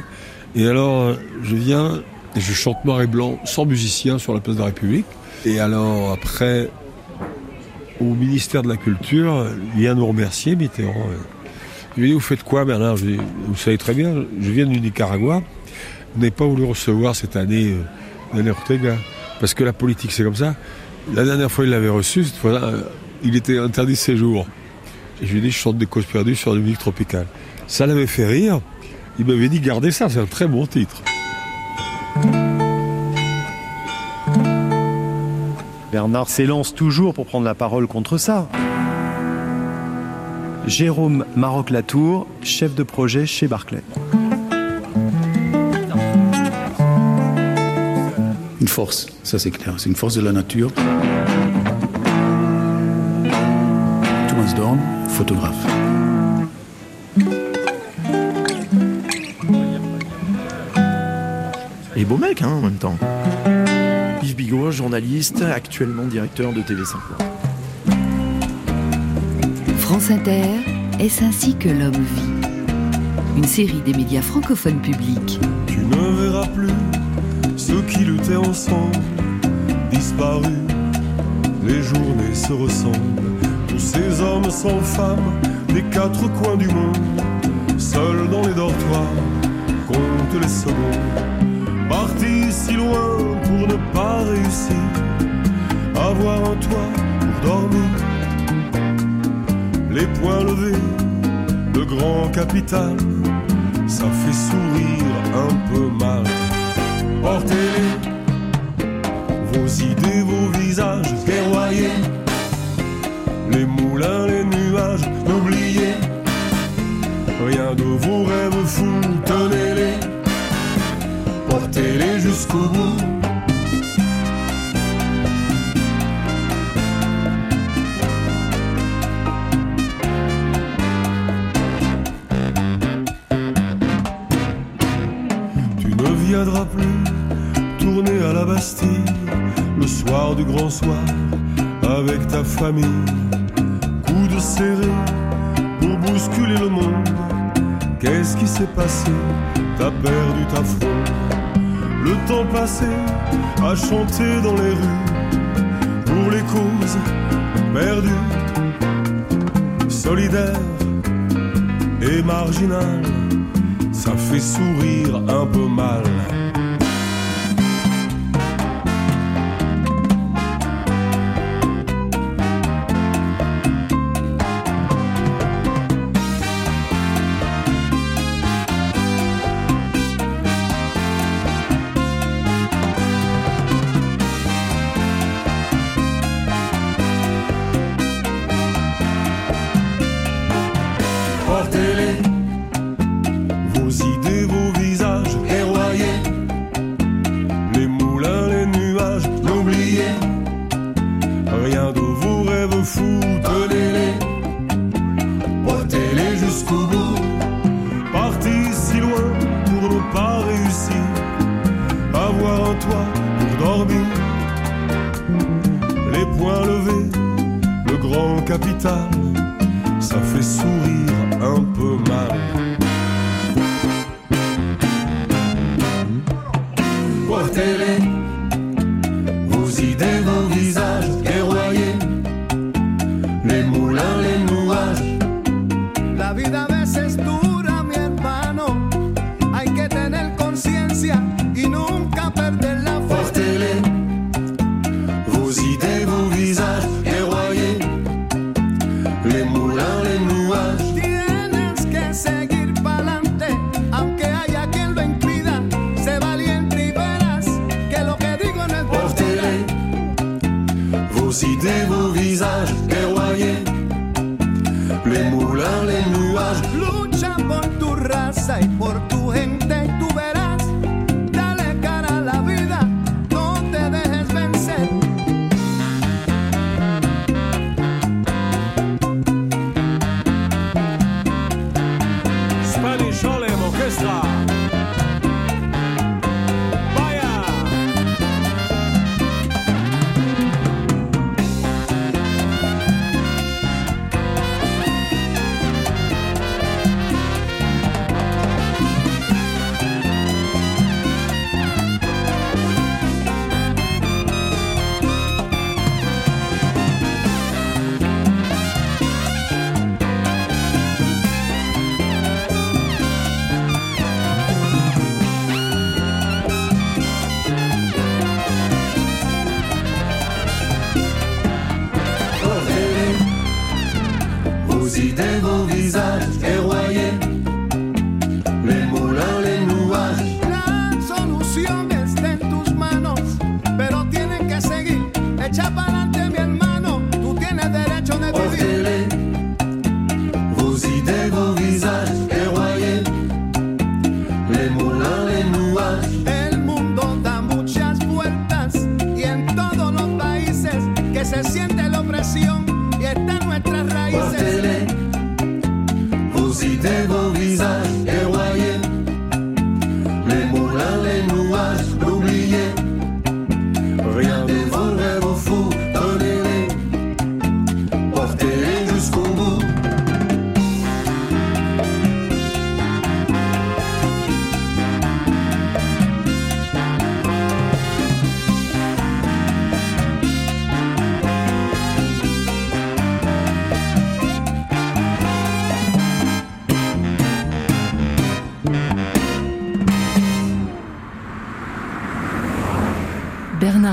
Et 0.54 0.66
alors, 0.66 1.02
euh, 1.02 1.14
je 1.42 1.56
viens 1.56 2.02
et 2.36 2.40
je 2.40 2.52
chante 2.52 2.84
noir 2.84 3.02
et 3.02 3.06
blanc 3.06 3.38
sans 3.44 3.64
musicien 3.64 4.18
sur 4.18 4.34
la 4.34 4.40
place 4.40 4.56
de 4.56 4.60
la 4.60 4.66
République. 4.66 5.06
Et 5.44 5.58
alors, 5.58 6.12
après, 6.12 6.68
au 8.02 8.14
ministère 8.14 8.62
de 8.62 8.68
la 8.68 8.76
Culture, 8.76 9.46
il 9.74 9.82
vient 9.82 9.94
nous 9.94 10.06
remercier, 10.06 10.56
Mitterrand. 10.56 11.06
Il 11.96 12.02
m'a 12.02 12.06
dit 12.08 12.14
Vous 12.14 12.20
faites 12.20 12.42
quoi, 12.42 12.64
Bernard? 12.64 12.96
Je 12.96 13.06
lui 13.06 13.20
Vous 13.46 13.56
savez 13.56 13.78
très 13.78 13.94
bien, 13.94 14.24
je 14.40 14.50
viens 14.50 14.66
du 14.66 14.80
Nicaragua. 14.80 15.42
Vous 16.14 16.20
n'avez 16.20 16.30
pas 16.30 16.44
voulu 16.44 16.64
recevoir 16.64 17.14
cette 17.16 17.36
année 17.36 17.74
euh, 18.34 18.50
Ortega. 18.50 18.96
Parce 19.40 19.54
que 19.54 19.64
la 19.64 19.72
politique, 19.72 20.12
c'est 20.12 20.24
comme 20.24 20.36
ça. 20.36 20.54
La 21.14 21.24
dernière 21.24 21.50
fois, 21.50 21.64
il 21.64 21.70
l'avait 21.70 21.88
reçu, 21.88 22.24
cette 22.24 22.36
fois-là, 22.36 22.64
euh, 22.64 22.82
il 23.22 23.36
était 23.36 23.58
interdit 23.58 23.92
de 23.92 23.98
séjour. 23.98 24.46
Je 25.22 25.32
lui 25.32 25.38
ai 25.38 25.42
dit, 25.42 25.50
je 25.50 25.58
chante 25.58 25.78
des 25.78 25.86
causes 25.86 26.06
perdues 26.06 26.36
sur 26.36 26.54
la 26.54 26.60
musique 26.60 26.78
tropicale. 26.78 27.26
Ça 27.66 27.86
l'avait 27.86 28.06
fait 28.06 28.26
rire. 28.26 28.60
Il 29.18 29.26
m'avait 29.26 29.48
dit, 29.48 29.60
gardez 29.60 29.90
ça, 29.90 30.08
c'est 30.08 30.18
un 30.18 30.26
très 30.26 30.46
bon 30.46 30.66
titre. 30.66 31.02
Bernard 35.92 36.30
s'élance 36.30 36.74
toujours 36.74 37.12
pour 37.12 37.26
prendre 37.26 37.44
la 37.44 37.54
parole 37.54 37.86
contre 37.86 38.16
ça. 38.16 38.48
Jérôme 40.66 41.26
Maroc-Latour, 41.36 42.26
chef 42.42 42.74
de 42.74 42.82
projet 42.82 43.26
chez 43.26 43.46
Barclay. 43.46 43.82
Une 48.58 48.68
force, 48.68 49.08
ça 49.22 49.38
c'est 49.38 49.50
clair. 49.50 49.74
C'est 49.76 49.90
une 49.90 49.94
force 49.94 50.14
de 50.14 50.22
la 50.22 50.32
nature. 50.32 50.72
Thomas 54.28 54.54
Dorn, 54.56 54.78
photographe. 55.10 55.66
Et 61.94 62.04
beau 62.06 62.16
mec, 62.16 62.40
hein, 62.40 62.48
en 62.48 62.62
même 62.62 62.78
temps. 62.78 62.96
Bigot, 64.52 64.70
journaliste, 64.70 65.40
actuellement 65.40 66.04
directeur 66.04 66.52
de 66.52 66.60
TV5. 66.60 66.96
France 69.78 70.10
Inter, 70.10 70.44
est-ce 71.00 71.24
ainsi 71.24 71.56
que 71.56 71.70
l'homme 71.70 71.92
vit? 71.92 72.48
Une 73.38 73.46
série 73.46 73.80
des 73.80 73.94
médias 73.94 74.20
francophones 74.20 74.82
publics. 74.82 75.40
Tu 75.66 75.78
ne 75.78 76.20
verras 76.20 76.46
plus 76.48 76.68
ceux 77.56 77.80
qui 77.82 78.00
luttaient 78.00 78.36
ensemble, 78.36 78.92
disparus. 79.90 80.50
Les 81.66 81.80
journées 81.80 82.34
se 82.34 82.52
ressemblent. 82.52 82.98
Tous 83.68 83.78
ces 83.78 84.20
hommes 84.20 84.50
sans 84.50 84.80
femmes 84.80 85.32
des 85.72 85.82
quatre 85.84 86.30
coins 86.42 86.56
du 86.58 86.68
monde, 86.68 86.98
seuls 87.78 88.28
dans 88.30 88.46
les 88.46 88.52
dortoirs, 88.52 89.16
comptent 89.88 90.42
les 90.42 90.48
secondes. 90.48 91.88
Partis 91.88 92.52
si 92.52 92.74
loin 92.74 93.31
pour 93.52 93.68
ne 93.68 93.76
pas 93.92 94.18
réussir, 94.24 94.84
avoir 95.94 96.38
un 96.38 96.56
toit 96.56 96.92
pour 97.20 97.50
dormir. 97.50 97.90
Les 99.90 100.06
poings 100.18 100.44
levés, 100.44 100.82
le 101.74 101.84
grand 101.84 102.28
capital, 102.32 102.96
ça 103.86 104.04
fait 104.20 104.38
sourire 104.48 105.16
un 105.46 105.54
peu 105.70 105.86
mal. 106.04 106.24
Portez-les, 107.22 107.94
vos 109.52 109.66
idées, 109.66 110.22
vos 110.22 110.58
visages 110.58 111.12
guerroyés. 111.26 112.00
Les 113.50 113.66
moulins, 113.66 114.26
les 114.26 114.44
nuages, 114.44 115.06
n'oubliez 115.26 115.96
rien 117.46 117.74
de 117.74 117.82
vos 117.82 118.24
rêves 118.24 118.64
fous, 118.64 119.00
tenez-les, 119.26 119.98
portez-les 121.48 122.20
jusqu'au 122.20 122.66
bout. 122.74 123.11
Famille. 142.72 143.04
Coude 144.06 144.40
serré 144.40 144.88
pour 145.80 145.96
bousculer 145.98 146.58
le 146.58 146.68
monde. 146.68 147.08
Qu'est-ce 148.00 148.36
qui 148.36 148.46
s'est 148.46 148.68
passé? 148.74 149.10
T'as 149.78 149.90
perdu 149.90 150.44
ta 150.52 150.62
fronde. 150.62 151.08
Le 152.04 152.12
temps 152.26 152.46
passé 152.52 152.86
à 153.62 153.74
chanter 153.74 154.40
dans 154.42 154.54
les 154.54 154.70
rues 154.70 155.02
pour 156.06 156.30
les 156.30 156.42
causes 156.42 156.98
perdues, 157.72 158.10
solidaires 159.88 160.60
et 162.00 162.22
marginales. 162.22 163.02
Ça 163.92 164.12
fait 164.16 164.40
sourire 164.40 165.16
un 165.28 165.46
peu 165.46 165.68
mal. 165.68 166.02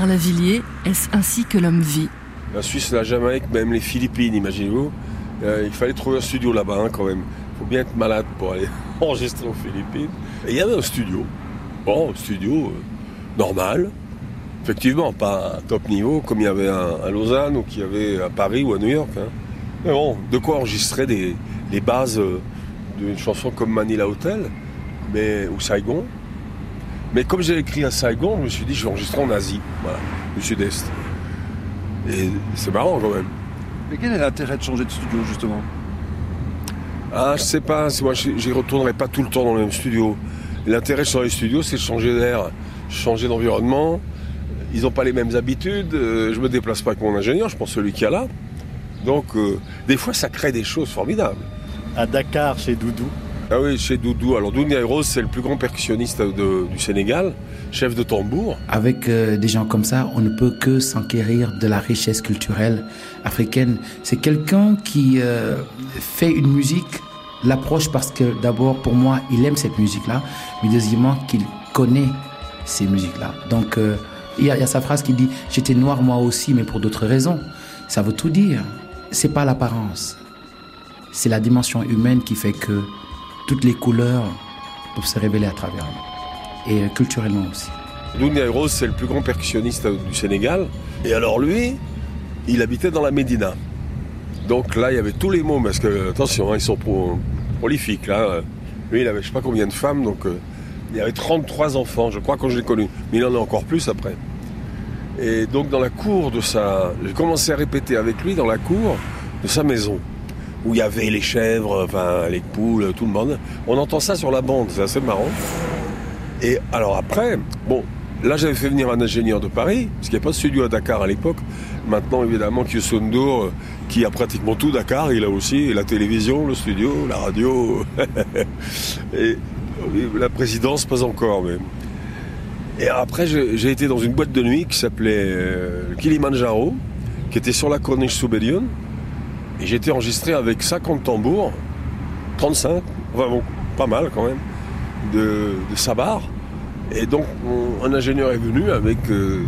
Lavillier, 0.06 0.62
est-ce 0.84 1.08
ainsi 1.12 1.44
que 1.44 1.58
l'homme 1.58 1.80
vit? 1.80 2.08
La 2.54 2.62
Suisse, 2.62 2.90
la 2.92 3.02
Jamaïque, 3.04 3.44
même 3.52 3.72
les 3.72 3.80
Philippines, 3.80 4.34
imaginez-vous. 4.34 4.90
Euh, 5.44 5.62
il 5.64 5.72
fallait 5.72 5.92
trouver 5.92 6.18
un 6.18 6.20
studio 6.20 6.52
là-bas 6.52 6.76
hein, 6.84 6.88
quand 6.92 7.04
même. 7.04 7.22
Il 7.54 7.58
faut 7.60 7.64
bien 7.64 7.80
être 7.80 7.96
malade 7.96 8.26
pour 8.38 8.52
aller 8.52 8.68
enregistrer 9.00 9.46
aux 9.46 9.54
Philippines. 9.54 10.10
Et 10.46 10.50
il 10.50 10.56
y 10.56 10.60
avait 10.60 10.76
un 10.76 10.82
studio. 10.82 11.24
Bon, 11.86 12.10
un 12.10 12.14
studio 12.16 12.52
euh, 12.52 13.38
normal. 13.38 13.90
Effectivement, 14.64 15.12
pas 15.12 15.56
un 15.58 15.60
top 15.62 15.88
niveau 15.88 16.20
comme 16.20 16.40
il 16.40 16.44
y 16.44 16.48
avait 16.48 16.68
à, 16.68 16.88
à 17.06 17.10
Lausanne 17.10 17.56
ou 17.56 17.62
qu'il 17.62 17.80
y 17.80 17.82
avait 17.82 18.22
à 18.22 18.28
Paris 18.28 18.62
ou 18.64 18.74
à 18.74 18.78
New 18.78 18.88
York. 18.88 19.08
hein. 19.16 19.28
Mais 19.84 19.92
bon, 19.92 20.18
de 20.30 20.36
quoi 20.38 20.56
enregistrer 20.56 21.06
les 21.06 21.80
bases 21.80 22.18
euh, 22.18 22.40
d'une 22.98 23.16
chanson 23.16 23.50
comme 23.50 23.70
Manila 23.72 24.06
Hotel 24.06 24.40
mais, 25.14 25.48
ou 25.48 25.58
Saigon. 25.60 26.04
Mais 27.14 27.24
comme 27.24 27.42
j'ai 27.42 27.58
écrit 27.58 27.84
à 27.84 27.90
Saigon, 27.90 28.36
je 28.38 28.44
me 28.44 28.48
suis 28.48 28.64
dit 28.64 28.74
je 28.74 28.84
vais 28.84 28.90
enregistrer 28.90 29.22
en 29.22 29.30
Asie, 29.30 29.60
voilà, 29.82 29.98
du 30.36 30.42
sud-est. 30.42 30.86
Et 32.08 32.30
c'est 32.54 32.72
marrant 32.72 32.98
quand 33.00 33.10
même. 33.10 33.26
Mais 33.90 33.96
quel 34.00 34.12
est 34.12 34.18
l'intérêt 34.18 34.56
de 34.56 34.62
changer 34.62 34.84
de 34.84 34.90
studio, 34.90 35.18
justement? 35.26 35.60
Ah, 37.12 37.34
je 37.36 37.42
sais 37.42 37.60
pas, 37.60 37.88
moi 38.02 38.14
j'y 38.14 38.52
retournerai 38.52 38.92
pas 38.92 39.08
tout 39.08 39.22
le 39.22 39.28
temps 39.28 39.44
dans 39.44 39.54
le 39.54 39.60
même 39.60 39.72
studio. 39.72 40.16
L'intérêt 40.66 41.02
de 41.02 41.08
changer 41.08 41.26
de 41.26 41.32
studio, 41.32 41.62
c'est 41.62 41.76
de 41.76 41.80
changer 41.80 42.16
d'air, 42.16 42.50
changer 42.88 43.26
d'environnement. 43.26 44.00
Ils 44.72 44.82
n'ont 44.82 44.92
pas 44.92 45.02
les 45.02 45.12
mêmes 45.12 45.34
habitudes. 45.34 45.92
euh, 45.94 46.32
je 46.32 46.40
me 46.40 46.48
déplace 46.48 46.82
pas 46.82 46.92
avec 46.92 47.02
mon 47.02 47.16
ingénieur, 47.16 47.48
je 47.48 47.56
pense 47.56 47.70
celui 47.70 47.92
qui 47.92 48.04
est 48.04 48.10
là. 48.10 48.28
Donc, 49.04 49.24
euh, 49.34 49.58
des 49.88 49.96
fois, 49.96 50.12
ça 50.14 50.28
crée 50.28 50.52
des 50.52 50.62
choses 50.62 50.90
formidables. 50.90 51.40
À 51.96 52.06
Dakar, 52.06 52.56
chez 52.58 52.76
Doudou. 52.76 53.08
Ah 53.52 53.60
oui, 53.60 53.76
chez 53.76 53.96
Doudou. 53.96 54.36
Alors, 54.36 54.52
Doudou 54.52 54.76
Rose, 54.86 55.06
c'est 55.06 55.20
le 55.20 55.26
plus 55.26 55.42
grand 55.42 55.56
percussionniste 55.56 56.22
du 56.22 56.78
Sénégal, 56.78 57.32
chef 57.72 57.96
de 57.96 58.04
tambour. 58.04 58.56
Avec 58.68 59.08
euh, 59.08 59.36
des 59.36 59.48
gens 59.48 59.64
comme 59.64 59.82
ça, 59.82 60.08
on 60.14 60.20
ne 60.20 60.28
peut 60.28 60.52
que 60.52 60.78
s'enquérir 60.78 61.52
de 61.58 61.66
la 61.66 61.80
richesse 61.80 62.22
culturelle 62.22 62.84
africaine. 63.24 63.78
C'est 64.04 64.18
quelqu'un 64.18 64.76
qui 64.76 65.18
euh, 65.20 65.56
fait 65.98 66.30
une 66.30 66.46
musique, 66.46 67.00
l'approche 67.42 67.90
parce 67.90 68.12
que 68.12 68.40
d'abord, 68.40 68.82
pour 68.82 68.94
moi, 68.94 69.18
il 69.32 69.44
aime 69.44 69.56
cette 69.56 69.76
musique-là, 69.80 70.22
mais 70.62 70.68
deuxièmement, 70.68 71.16
qu'il 71.26 71.42
connaît 71.72 72.08
ces 72.64 72.86
musiques-là. 72.86 73.34
Donc, 73.50 73.78
euh, 73.78 73.96
il 74.38 74.44
y, 74.44 74.46
y 74.46 74.52
a 74.52 74.66
sa 74.68 74.80
phrase 74.80 75.02
qui 75.02 75.12
dit 75.12 75.28
J'étais 75.50 75.74
noir 75.74 76.02
moi 76.02 76.18
aussi, 76.18 76.54
mais 76.54 76.62
pour 76.62 76.78
d'autres 76.78 77.04
raisons. 77.04 77.40
Ça 77.88 78.02
veut 78.02 78.12
tout 78.12 78.30
dire. 78.30 78.62
C'est 79.10 79.34
pas 79.34 79.44
l'apparence. 79.44 80.16
C'est 81.10 81.28
la 81.28 81.40
dimension 81.40 81.82
humaine 81.82 82.22
qui 82.22 82.36
fait 82.36 82.52
que 82.52 82.80
toutes 83.46 83.64
les 83.64 83.74
couleurs 83.74 84.24
peuvent 84.94 85.04
se 85.06 85.18
révéler 85.18 85.46
à 85.46 85.52
travers 85.52 85.84
nous. 85.84 86.72
Et 86.72 86.82
euh, 86.84 86.88
culturellement 86.88 87.46
aussi. 87.50 87.68
Doudou 88.18 88.52
Rose, 88.52 88.72
c'est 88.72 88.86
le 88.86 88.92
plus 88.92 89.06
grand 89.06 89.22
percussionniste 89.22 89.86
du 89.86 90.14
Sénégal. 90.14 90.66
Et 91.04 91.14
alors, 91.14 91.38
lui, 91.38 91.76
il 92.48 92.60
habitait 92.62 92.90
dans 92.90 93.02
la 93.02 93.10
Médina. 93.10 93.54
Donc 94.48 94.74
là, 94.76 94.90
il 94.90 94.96
y 94.96 94.98
avait 94.98 95.12
tous 95.12 95.30
les 95.30 95.42
mots, 95.42 95.60
parce 95.62 95.78
que, 95.78 96.10
attention, 96.10 96.52
hein, 96.52 96.56
ils 96.56 96.60
sont 96.60 96.76
pro- 96.76 97.18
prolifiques, 97.60 98.06
là. 98.08 98.40
Lui, 98.90 99.02
il 99.02 99.08
avait 99.08 99.22
je 99.22 99.28
sais 99.28 99.32
pas 99.32 99.40
combien 99.40 99.66
de 99.68 99.72
femmes, 99.72 100.02
donc 100.02 100.26
euh, 100.26 100.38
il 100.90 100.96
y 100.98 101.00
avait 101.00 101.12
33 101.12 101.76
enfants, 101.76 102.10
je 102.10 102.18
crois, 102.18 102.36
quand 102.36 102.48
je 102.48 102.56
l'ai 102.58 102.64
connu. 102.64 102.88
Mais 103.12 103.18
il 103.18 103.24
en 103.24 103.32
a 103.34 103.38
encore 103.38 103.62
plus 103.62 103.88
après. 103.88 104.16
Et 105.20 105.46
donc, 105.46 105.68
dans 105.68 105.78
la 105.80 105.90
cour 105.90 106.30
de 106.32 106.40
sa. 106.40 106.92
J'ai 107.06 107.12
commencé 107.12 107.52
à 107.52 107.56
répéter 107.56 107.96
avec 107.96 108.22
lui 108.24 108.34
dans 108.34 108.46
la 108.46 108.58
cour 108.58 108.96
de 109.42 109.48
sa 109.48 109.62
maison, 109.62 109.98
où 110.64 110.74
il 110.74 110.78
y 110.78 110.82
avait 110.82 111.10
les 111.10 111.20
chèvres, 111.20 111.84
enfin, 111.84 112.28
les 112.28 112.40
poules, 112.40 112.92
tout 112.94 113.06
le 113.06 113.12
monde. 113.12 113.38
On 113.66 113.78
entend 113.78 114.00
ça 114.00 114.14
sur 114.14 114.30
la 114.30 114.42
bande, 114.42 114.68
c'est 114.70 114.82
assez 114.82 115.00
marrant. 115.00 115.28
Et 116.42 116.58
alors 116.72 116.96
après, 116.96 117.38
bon, 117.68 117.84
Là, 118.22 118.36
j'avais 118.36 118.54
fait 118.54 118.68
venir 118.68 118.90
un 118.90 119.00
ingénieur 119.00 119.40
de 119.40 119.48
Paris, 119.48 119.88
parce 119.96 120.10
qu'il 120.10 120.18
n'y 120.18 120.22
a 120.22 120.24
pas 120.24 120.30
de 120.30 120.34
studio 120.34 120.64
à 120.64 120.68
Dakar 120.68 121.00
à 121.00 121.06
l'époque. 121.06 121.38
Maintenant, 121.88 122.22
évidemment, 122.22 122.64
Kyosundour, 122.64 123.44
euh, 123.44 123.52
qui 123.88 124.04
a 124.04 124.10
pratiquement 124.10 124.54
tout 124.54 124.70
Dakar, 124.70 125.10
il 125.14 125.24
a 125.24 125.30
aussi 125.30 125.72
la 125.72 125.84
télévision, 125.84 126.46
le 126.46 126.54
studio, 126.54 127.06
la 127.08 127.16
radio. 127.16 127.82
Et 129.16 129.38
la 130.14 130.28
présidence, 130.28 130.84
pas 130.84 131.02
encore. 131.02 131.44
Et 132.78 132.88
après, 132.88 133.26
j'ai 133.26 133.70
été 133.70 133.88
dans 133.88 133.98
une 133.98 134.12
boîte 134.12 134.32
de 134.32 134.42
nuit 134.42 134.66
qui 134.66 134.76
s'appelait 134.76 135.24
euh, 135.26 135.94
Kilimanjaro, 135.98 136.74
qui 137.30 137.38
était 137.38 137.52
sur 137.52 137.70
la 137.70 137.78
corniche 137.78 138.12
Soubelion. 138.12 138.64
Et 139.60 139.74
été 139.74 139.90
enregistré 139.90 140.32
avec 140.32 140.62
50 140.62 141.04
tambours, 141.04 141.52
35, 142.38 142.82
enfin 143.14 143.28
bon, 143.28 143.42
pas 143.76 143.86
mal 143.86 144.10
quand 144.14 144.24
même, 144.24 144.38
de, 145.12 145.54
de 145.70 145.76
sabar. 145.76 146.22
Et 146.92 147.06
donc, 147.06 147.24
un 147.84 147.92
ingénieur 147.92 148.32
est 148.32 148.38
venu 148.38 148.70
avec, 148.70 148.98
euh, 149.10 149.44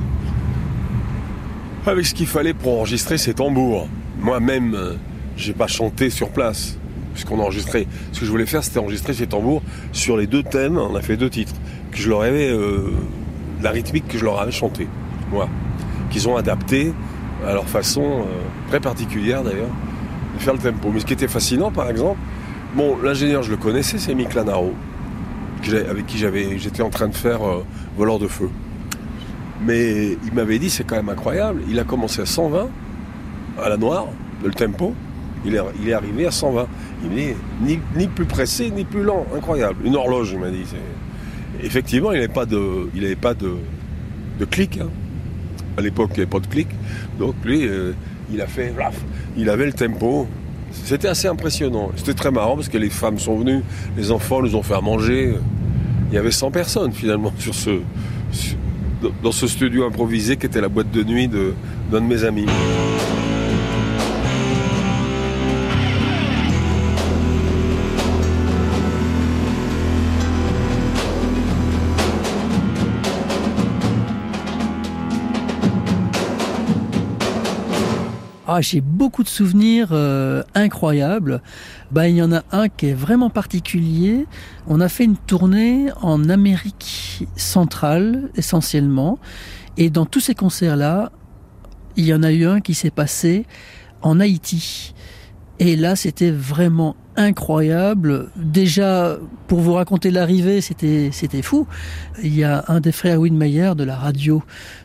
avec 1.86 2.06
ce 2.06 2.14
qu'il 2.14 2.26
fallait 2.26 2.54
pour 2.54 2.78
enregistrer 2.78 3.18
ces 3.18 3.34
tambours. 3.34 3.88
Moi-même, 4.20 4.74
euh, 4.74 4.94
j'ai 5.36 5.54
pas 5.54 5.66
chanté 5.66 6.10
sur 6.10 6.28
place, 6.28 6.78
puisqu'on 7.14 7.40
enregistrait. 7.40 7.86
Ce 8.12 8.20
que 8.20 8.26
je 8.26 8.30
voulais 8.30 8.46
faire, 8.46 8.62
c'était 8.62 8.78
enregistrer 8.78 9.14
ces 9.14 9.26
tambours 9.26 9.62
sur 9.92 10.16
les 10.16 10.26
deux 10.26 10.42
thèmes. 10.42 10.78
On 10.78 10.94
a 10.94 11.02
fait 11.02 11.16
deux 11.16 11.30
titres 11.30 11.54
que 11.90 11.98
je 11.98 12.08
leur 12.08 12.22
avais, 12.22 12.48
euh, 12.50 12.92
la 13.62 13.70
rythmique 13.70 14.06
que 14.08 14.18
je 14.18 14.24
leur 14.24 14.40
avais 14.40 14.52
chanté, 14.52 14.88
moi, 15.30 15.48
qu'ils 16.10 16.28
ont 16.28 16.36
adapté 16.36 16.92
à 17.46 17.54
leur 17.54 17.68
façon 17.68 18.02
euh, 18.02 18.24
très 18.68 18.80
particulière 18.80 19.42
d'ailleurs 19.42 19.70
de 20.34 20.40
faire 20.42 20.54
le 20.54 20.58
tempo. 20.58 20.90
Mais 20.92 21.00
ce 21.00 21.06
qui 21.06 21.12
était 21.12 21.28
fascinant, 21.28 21.70
par 21.70 21.88
exemple, 21.90 22.18
bon, 22.76 22.96
l'ingénieur, 23.02 23.42
je 23.42 23.50
le 23.50 23.56
connaissais, 23.56 23.98
c'est 23.98 24.14
Mick 24.14 24.34
Lanaro, 24.34 24.72
avec 25.88 26.06
qui 26.06 26.18
j'étais 26.18 26.82
en 26.82 26.90
train 26.90 27.08
de 27.08 27.14
faire 27.14 27.42
euh, 27.46 27.64
Voleur 27.96 28.18
de 28.18 28.26
feu. 28.26 28.48
Mais 29.64 30.16
il 30.24 30.32
m'avait 30.34 30.58
dit, 30.58 30.70
c'est 30.70 30.84
quand 30.84 30.96
même 30.96 31.08
incroyable, 31.08 31.62
il 31.68 31.78
a 31.78 31.84
commencé 31.84 32.20
à 32.22 32.26
120 32.26 32.68
à 33.62 33.68
la 33.68 33.76
noire, 33.76 34.06
le 34.42 34.50
tempo, 34.50 34.94
il 35.44 35.54
est, 35.54 35.60
est 35.88 35.92
arrivé 35.92 36.26
à 36.26 36.30
120. 36.30 36.66
Il 37.04 37.10
dit, 37.10 37.32
ni, 37.62 37.78
ni 37.96 38.06
plus 38.06 38.24
pressé, 38.24 38.70
ni 38.70 38.84
plus 38.84 39.02
lent, 39.02 39.26
incroyable. 39.36 39.76
Une 39.84 39.96
horloge, 39.96 40.30
il 40.32 40.38
m'a 40.38 40.50
dit. 40.50 40.64
Effectivement, 41.62 42.12
il 42.12 42.20
n'avait 42.20 42.28
pas 42.32 42.46
de, 42.46 42.88
pas 43.20 43.34
de, 43.34 43.54
de 44.38 44.44
clic. 44.44 44.78
hein. 44.80 44.88
À 45.76 45.80
l'époque, 45.80 46.10
il 46.12 46.16
n'y 46.18 46.22
avait 46.22 46.30
pas 46.30 46.40
de 46.40 46.46
clic. 46.46 46.68
Donc 47.18 47.34
lui, 47.44 47.66
euh, 47.66 47.92
il 48.30 48.40
a 48.40 48.46
fait, 48.46 48.72
il 49.36 49.48
avait 49.48 49.66
le 49.66 49.72
tempo. 49.72 50.26
C'était 50.84 51.08
assez 51.08 51.28
impressionnant. 51.28 51.90
C'était 51.96 52.14
très 52.14 52.30
marrant 52.30 52.56
parce 52.56 52.68
que 52.68 52.78
les 52.78 52.90
femmes 52.90 53.18
sont 53.18 53.36
venues, 53.38 53.62
les 53.96 54.10
enfants 54.10 54.42
nous 54.42 54.56
ont 54.56 54.62
fait 54.62 54.74
à 54.74 54.80
manger. 54.80 55.34
Il 56.10 56.14
y 56.14 56.18
avait 56.18 56.30
100 56.30 56.50
personnes 56.50 56.92
finalement 56.92 57.32
dans 59.22 59.32
ce 59.32 59.46
studio 59.46 59.84
improvisé 59.84 60.36
qui 60.36 60.46
était 60.46 60.60
la 60.60 60.68
boîte 60.68 60.90
de 60.90 61.02
nuit 61.02 61.28
d'un 61.28 62.00
de 62.00 62.06
mes 62.06 62.24
amis. 62.24 62.46
Ah, 78.54 78.60
j'ai 78.60 78.82
beaucoup 78.82 79.22
de 79.22 79.30
souvenirs 79.30 79.88
euh, 79.92 80.42
incroyables. 80.54 81.40
Bah, 81.90 82.06
il 82.06 82.16
y 82.16 82.22
en 82.22 82.32
a 82.32 82.42
un 82.52 82.68
qui 82.68 82.88
est 82.88 82.92
vraiment 82.92 83.30
particulier. 83.30 84.26
On 84.66 84.78
a 84.82 84.90
fait 84.90 85.04
une 85.04 85.16
tournée 85.16 85.86
en 86.02 86.28
Amérique 86.28 87.26
centrale, 87.34 88.28
essentiellement. 88.36 89.18
Et 89.78 89.88
dans 89.88 90.04
tous 90.04 90.20
ces 90.20 90.34
concerts-là, 90.34 91.12
il 91.96 92.04
y 92.04 92.12
en 92.12 92.22
a 92.22 92.30
eu 92.30 92.44
un 92.44 92.60
qui 92.60 92.74
s'est 92.74 92.90
passé 92.90 93.46
en 94.02 94.20
Haïti. 94.20 94.92
Et 95.58 95.74
là, 95.74 95.96
c'était 95.96 96.30
vraiment 96.30 96.94
incroyable. 97.16 98.28
Déjà, 98.36 99.18
pour 99.46 99.60
vous 99.60 99.74
raconter 99.74 100.10
l'arrivée, 100.10 100.60
c'était 100.60 101.10
c'était 101.12 101.42
fou. 101.42 101.66
Il 102.22 102.34
y 102.34 102.44
a 102.44 102.64
un 102.68 102.80
des 102.80 102.92
frères 102.92 103.20
Winmeyer 103.20 103.72
de 103.76 103.84
la 103.84 103.96
radio 103.96 104.42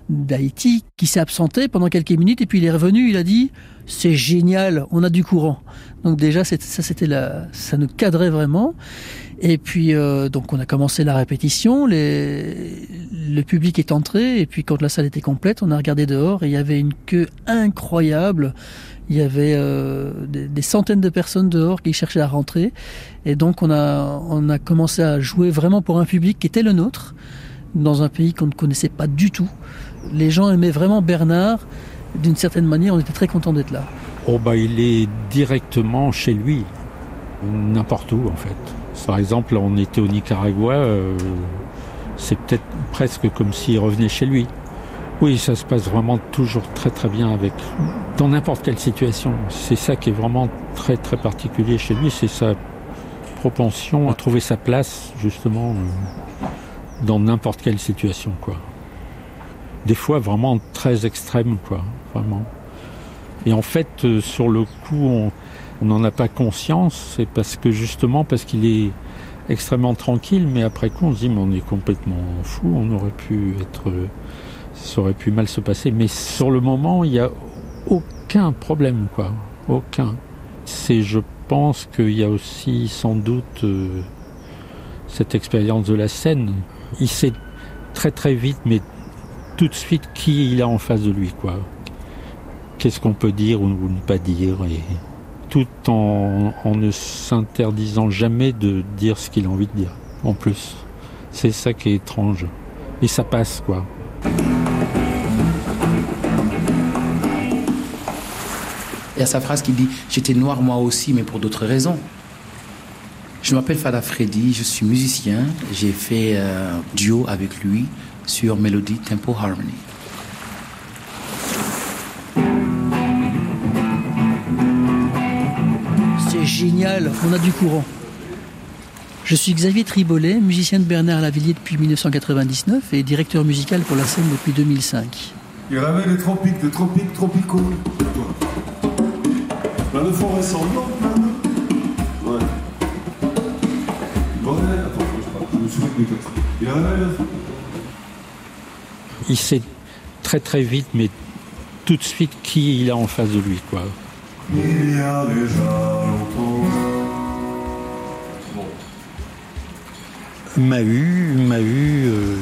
d'Haïti 0.09 0.83
qui 0.97 1.07
s'est 1.07 1.19
absenté 1.19 1.67
pendant 1.67 1.87
quelques 1.87 2.11
minutes 2.11 2.41
et 2.41 2.45
puis 2.45 2.59
il 2.59 2.65
est 2.65 2.71
revenu. 2.71 3.09
Il 3.09 3.17
a 3.17 3.23
dit 3.23 3.51
c'est 3.85 4.13
génial, 4.13 4.85
on 4.91 5.03
a 5.03 5.09
du 5.09 5.23
courant. 5.23 5.61
Donc 6.03 6.17
déjà, 6.17 6.43
ça 6.43 6.57
c'était 6.59 7.09
ça 7.51 7.77
nous 7.77 7.87
cadrait 7.87 8.29
vraiment. 8.29 8.75
Et 9.39 9.57
puis 9.57 9.93
euh, 9.93 10.29
donc 10.29 10.51
on 10.51 10.59
a 10.59 10.65
commencé 10.65 11.03
la 11.03 11.15
répétition. 11.15 11.87
Le 11.87 13.41
public 13.43 13.79
est 13.79 13.91
entré 13.91 14.39
et 14.39 14.45
puis 14.45 14.63
quand 14.63 14.81
la 14.81 14.89
salle 14.89 15.05
était 15.05 15.21
complète, 15.21 15.63
on 15.63 15.71
a 15.71 15.77
regardé 15.77 16.05
dehors 16.05 16.43
et 16.43 16.47
il 16.47 16.51
y 16.51 16.57
avait 16.57 16.79
une 16.79 16.93
queue 17.05 17.27
incroyable. 17.45 18.53
Il 19.09 19.15
y 19.15 19.21
avait 19.21 19.53
euh, 19.55 20.11
des, 20.27 20.61
centaines 20.61 20.99
de 20.99 21.09
personnes 21.09 21.49
dehors 21.49 21.81
qui 21.81 21.93
cherchaient 21.93 22.19
à 22.19 22.27
rentrer. 22.27 22.73
Et 23.25 23.35
donc 23.35 23.61
on 23.61 23.71
a, 23.71 24.59
commencé 24.59 25.01
à 25.01 25.19
jouer 25.19 25.49
vraiment 25.49 25.81
pour 25.81 25.99
un 25.99 26.05
public 26.05 26.39
qui 26.39 26.47
était 26.47 26.63
le 26.63 26.73
nôtre, 26.73 27.15
dans 27.75 28.03
un 28.03 28.09
pays 28.09 28.33
qu'on 28.33 28.47
ne 28.47 28.53
connaissait 28.53 28.89
pas 28.89 29.07
du 29.07 29.31
tout. 29.31 29.49
Les 30.13 30.29
gens 30.29 30.49
aimaient 30.51 30.71
vraiment 30.71 31.01
Bernard. 31.01 31.59
D'une 32.15 32.35
certaine 32.35 32.65
manière, 32.65 32.95
on 32.95 32.99
était 32.99 33.13
très 33.13 33.27
contents 33.27 33.53
d'être 33.53 33.71
là. 33.71 33.83
Oh 34.27 34.39
bah 34.39 34.55
il 34.55 34.79
est 34.79 35.07
directement 35.29 36.11
chez 36.11 36.33
lui, 36.33 36.63
n'importe 37.45 38.11
où 38.11 38.27
en 38.27 38.35
fait. 38.35 39.05
Par 39.05 39.19
exemple, 39.19 39.55
on 39.55 39.77
était 39.77 40.01
au 40.01 40.07
Nicaragua, 40.07 40.73
euh, 40.73 41.17
c'est 42.17 42.37
peut-être 42.37 42.63
presque 42.91 43.29
comme 43.33 43.53
s'il 43.53 43.79
revenait 43.79 44.09
chez 44.09 44.25
lui. 44.25 44.47
Oui, 45.19 45.39
ça 45.39 45.55
se 45.55 45.65
passe 45.65 45.89
vraiment 45.89 46.19
toujours 46.31 46.61
très 46.75 46.91
très 46.91 47.09
bien 47.09 47.33
avec 47.33 47.51
dans 48.19 48.27
n'importe 48.27 48.61
quelle 48.61 48.77
situation. 48.77 49.33
C'est 49.49 49.75
ça 49.75 49.95
qui 49.95 50.11
est 50.11 50.13
vraiment 50.13 50.47
très 50.75 50.95
très 50.95 51.17
particulier 51.17 51.79
chez 51.79 51.95
lui, 51.95 52.11
c'est 52.11 52.27
sa 52.27 52.53
propension 53.39 54.11
à 54.11 54.13
trouver 54.13 54.39
sa 54.39 54.57
place 54.57 55.13
justement 55.19 55.71
euh, 55.71 56.45
dans 57.03 57.19
n'importe 57.19 57.63
quelle 57.63 57.79
situation 57.79 58.31
quoi. 58.41 58.57
Des 59.87 59.95
fois 59.95 60.19
vraiment 60.19 60.59
très 60.73 61.07
extrême 61.07 61.57
quoi, 61.67 61.81
vraiment. 62.13 62.43
Et 63.47 63.53
en 63.53 63.63
fait, 63.63 64.05
euh, 64.05 64.21
sur 64.21 64.49
le 64.49 64.65
coup, 64.65 65.31
on 65.81 65.85
n'en 65.85 66.03
a 66.03 66.11
pas 66.11 66.27
conscience, 66.27 67.15
c'est 67.15 67.27
parce 67.27 67.55
que 67.55 67.71
justement 67.71 68.23
parce 68.23 68.43
qu'il 68.43 68.65
est 68.67 68.91
extrêmement 69.49 69.95
tranquille, 69.95 70.47
mais 70.47 70.61
après 70.61 70.91
coup 70.91 71.05
on 71.07 71.13
se 71.13 71.19
dit 71.21 71.29
mais 71.29 71.41
on 71.41 71.51
est 71.51 71.65
complètement 71.65 72.23
fou, 72.43 72.71
on 72.75 72.91
aurait 72.91 73.09
pu 73.09 73.55
être, 73.59 73.89
euh, 73.89 74.07
ça 74.77 75.01
aurait 75.01 75.13
pu 75.13 75.31
mal 75.31 75.47
se 75.47 75.59
passer. 75.61 75.91
Mais 75.91 76.07
sur 76.07 76.51
le 76.51 76.61
moment, 76.61 77.03
il 77.03 77.11
n'y 77.11 77.19
a 77.19 77.29
aucun 77.87 78.51
problème, 78.51 79.07
quoi, 79.13 79.31
aucun. 79.67 80.15
C'est, 80.65 81.01
je 81.01 81.19
pense 81.47 81.87
qu'il 81.95 82.11
y 82.11 82.23
a 82.23 82.29
aussi 82.29 82.87
sans 82.87 83.15
doute 83.15 83.63
euh, 83.63 84.01
cette 85.07 85.35
expérience 85.35 85.87
de 85.87 85.95
la 85.95 86.07
scène. 86.07 86.53
Il 86.99 87.07
sait 87.07 87.33
très 87.93 88.11
très 88.11 88.35
vite, 88.35 88.59
mais 88.65 88.81
tout 89.55 89.67
de 89.67 89.73
suite 89.73 90.09
qui 90.13 90.51
il 90.51 90.61
a 90.61 90.67
en 90.67 90.77
face 90.77 91.01
de 91.01 91.11
lui, 91.11 91.29
quoi. 91.29 91.55
Qu'est-ce 92.77 92.99
qu'on 92.99 93.13
peut 93.13 93.31
dire 93.31 93.61
ou 93.61 93.67
ne 93.67 93.99
pas 94.05 94.19
dire 94.19 94.57
et 94.65 94.79
tout 95.49 95.67
en, 95.87 96.53
en 96.63 96.75
ne 96.75 96.91
s'interdisant 96.91 98.09
jamais 98.09 98.51
de 98.51 98.83
dire 98.97 99.17
ce 99.17 99.29
qu'il 99.29 99.45
a 99.45 99.49
envie 99.49 99.67
de 99.67 99.71
dire, 99.71 99.95
en 100.23 100.33
plus. 100.33 100.75
C'est 101.31 101.51
ça 101.51 101.73
qui 101.73 101.89
est 101.89 101.95
étrange. 101.95 102.45
Et 103.01 103.07
ça 103.07 103.23
passe, 103.23 103.63
quoi. 103.65 103.85
Il 109.17 109.21
y 109.21 109.23
a 109.23 109.25
sa 109.25 109.41
phrase 109.41 109.63
qui 109.63 109.71
dit 109.71 109.89
J'étais 110.11 110.35
noir 110.35 110.61
moi 110.61 110.77
aussi, 110.77 111.11
mais 111.11 111.23
pour 111.23 111.39
d'autres 111.39 111.65
raisons. 111.65 111.97
Je 113.41 113.55
m'appelle 113.55 113.77
Fada 113.77 114.01
Freddy, 114.01 114.53
je 114.53 114.61
suis 114.61 114.85
musicien. 114.85 115.39
J'ai 115.73 115.91
fait 115.91 116.33
euh, 116.35 116.77
duo 116.95 117.25
avec 117.27 117.63
lui 117.63 117.85
sur 118.27 118.57
Melody 118.57 118.95
Tempo 118.95 119.35
Harmony. 119.35 119.73
C'est 126.29 126.45
génial, 126.45 127.11
on 127.27 127.33
a 127.33 127.39
du 127.39 127.51
courant. 127.51 127.85
Je 129.23 129.33
suis 129.33 129.53
Xavier 129.53 129.83
Tribolet, 129.83 130.35
musicien 130.35 130.77
de 130.77 130.83
Bernard 130.83 131.21
Lavillier 131.21 131.53
depuis 131.53 131.77
1999 131.77 132.93
et 132.93 133.01
directeur 133.01 133.43
musical 133.43 133.81
pour 133.81 133.97
la 133.97 134.03
scène 134.03 134.25
depuis 134.31 134.51
2005. 134.51 135.33
Il 135.71 135.79
ramène 135.79 136.09
les 136.09 136.17
tropiques, 136.17 136.59
des 136.61 136.69
tropiques 136.69 137.13
tropicaux. 137.13 137.73
De 140.05 140.11
forêts 140.11 140.43
sanglantes, 140.43 140.91
plein 140.99 141.09
de... 141.09 142.29
Ouais. 142.29 142.45
Bordel, 144.43 144.79
attends, 144.79 145.05
je 145.17 145.29
parle, 145.31 145.45
je 145.51 145.57
me 145.57 145.67
souviens 145.67 145.89
des 145.97 146.05
quatre. 146.05 146.31
Il 146.61 146.69
ramène... 146.69 147.09
Il 149.27 149.37
sait 149.37 149.61
très 150.21 150.39
très 150.39 150.61
vite, 150.61 150.85
mais 150.93 151.09
tout 151.85 151.97
de 151.97 152.03
suite 152.03 152.31
qui 152.43 152.81
il 152.81 152.91
a 152.91 152.95
en 152.95 153.07
face 153.07 153.29
de 153.29 153.39
lui, 153.39 153.59
quoi. 153.71 153.81
Il 154.53 154.95
y 154.95 154.99
a 154.99 155.25
déjà 155.25 156.05
longtemps... 156.05 156.63
M'a 160.57 160.81
eu, 160.81 161.33
m'a 161.37 161.59
eu, 161.59 162.07
euh, 162.07 162.35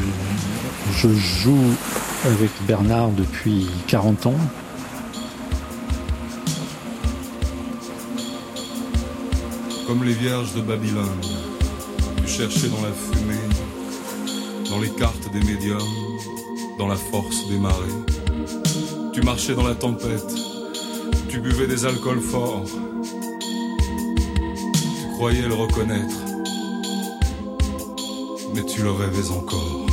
Je 0.94 1.08
joue 1.08 1.74
avec 2.26 2.52
Bernard 2.68 3.10
depuis 3.12 3.68
40 3.88 4.26
ans. 4.28 4.36
Comme 9.88 10.04
les 10.04 10.14
vierges 10.14 10.54
de 10.56 10.62
Babylone, 10.62 11.22
tu 12.18 12.28
cherchais 12.28 12.70
dans 12.70 12.82
la 12.82 12.92
fumée, 12.92 13.36
dans 14.70 14.80
les 14.80 14.90
cartes 14.90 15.32
des 15.32 15.40
médiums, 15.42 15.80
dans 16.80 16.88
la 16.88 16.96
force 16.96 17.48
des 17.48 17.60
marées. 17.60 17.76
Tu 19.14 19.22
marchais 19.22 19.54
dans 19.54 19.68
la 19.68 19.76
tempête, 19.76 20.34
tu 21.30 21.40
buvais 21.40 21.68
des 21.68 21.86
alcools 21.86 22.20
forts, 22.20 22.66
tu 24.74 25.08
croyais 25.14 25.48
le 25.48 25.54
reconnaître, 25.54 26.16
mais 28.56 28.66
tu 28.66 28.82
le 28.82 28.92
rêvais 28.92 29.30
encore. 29.30 29.85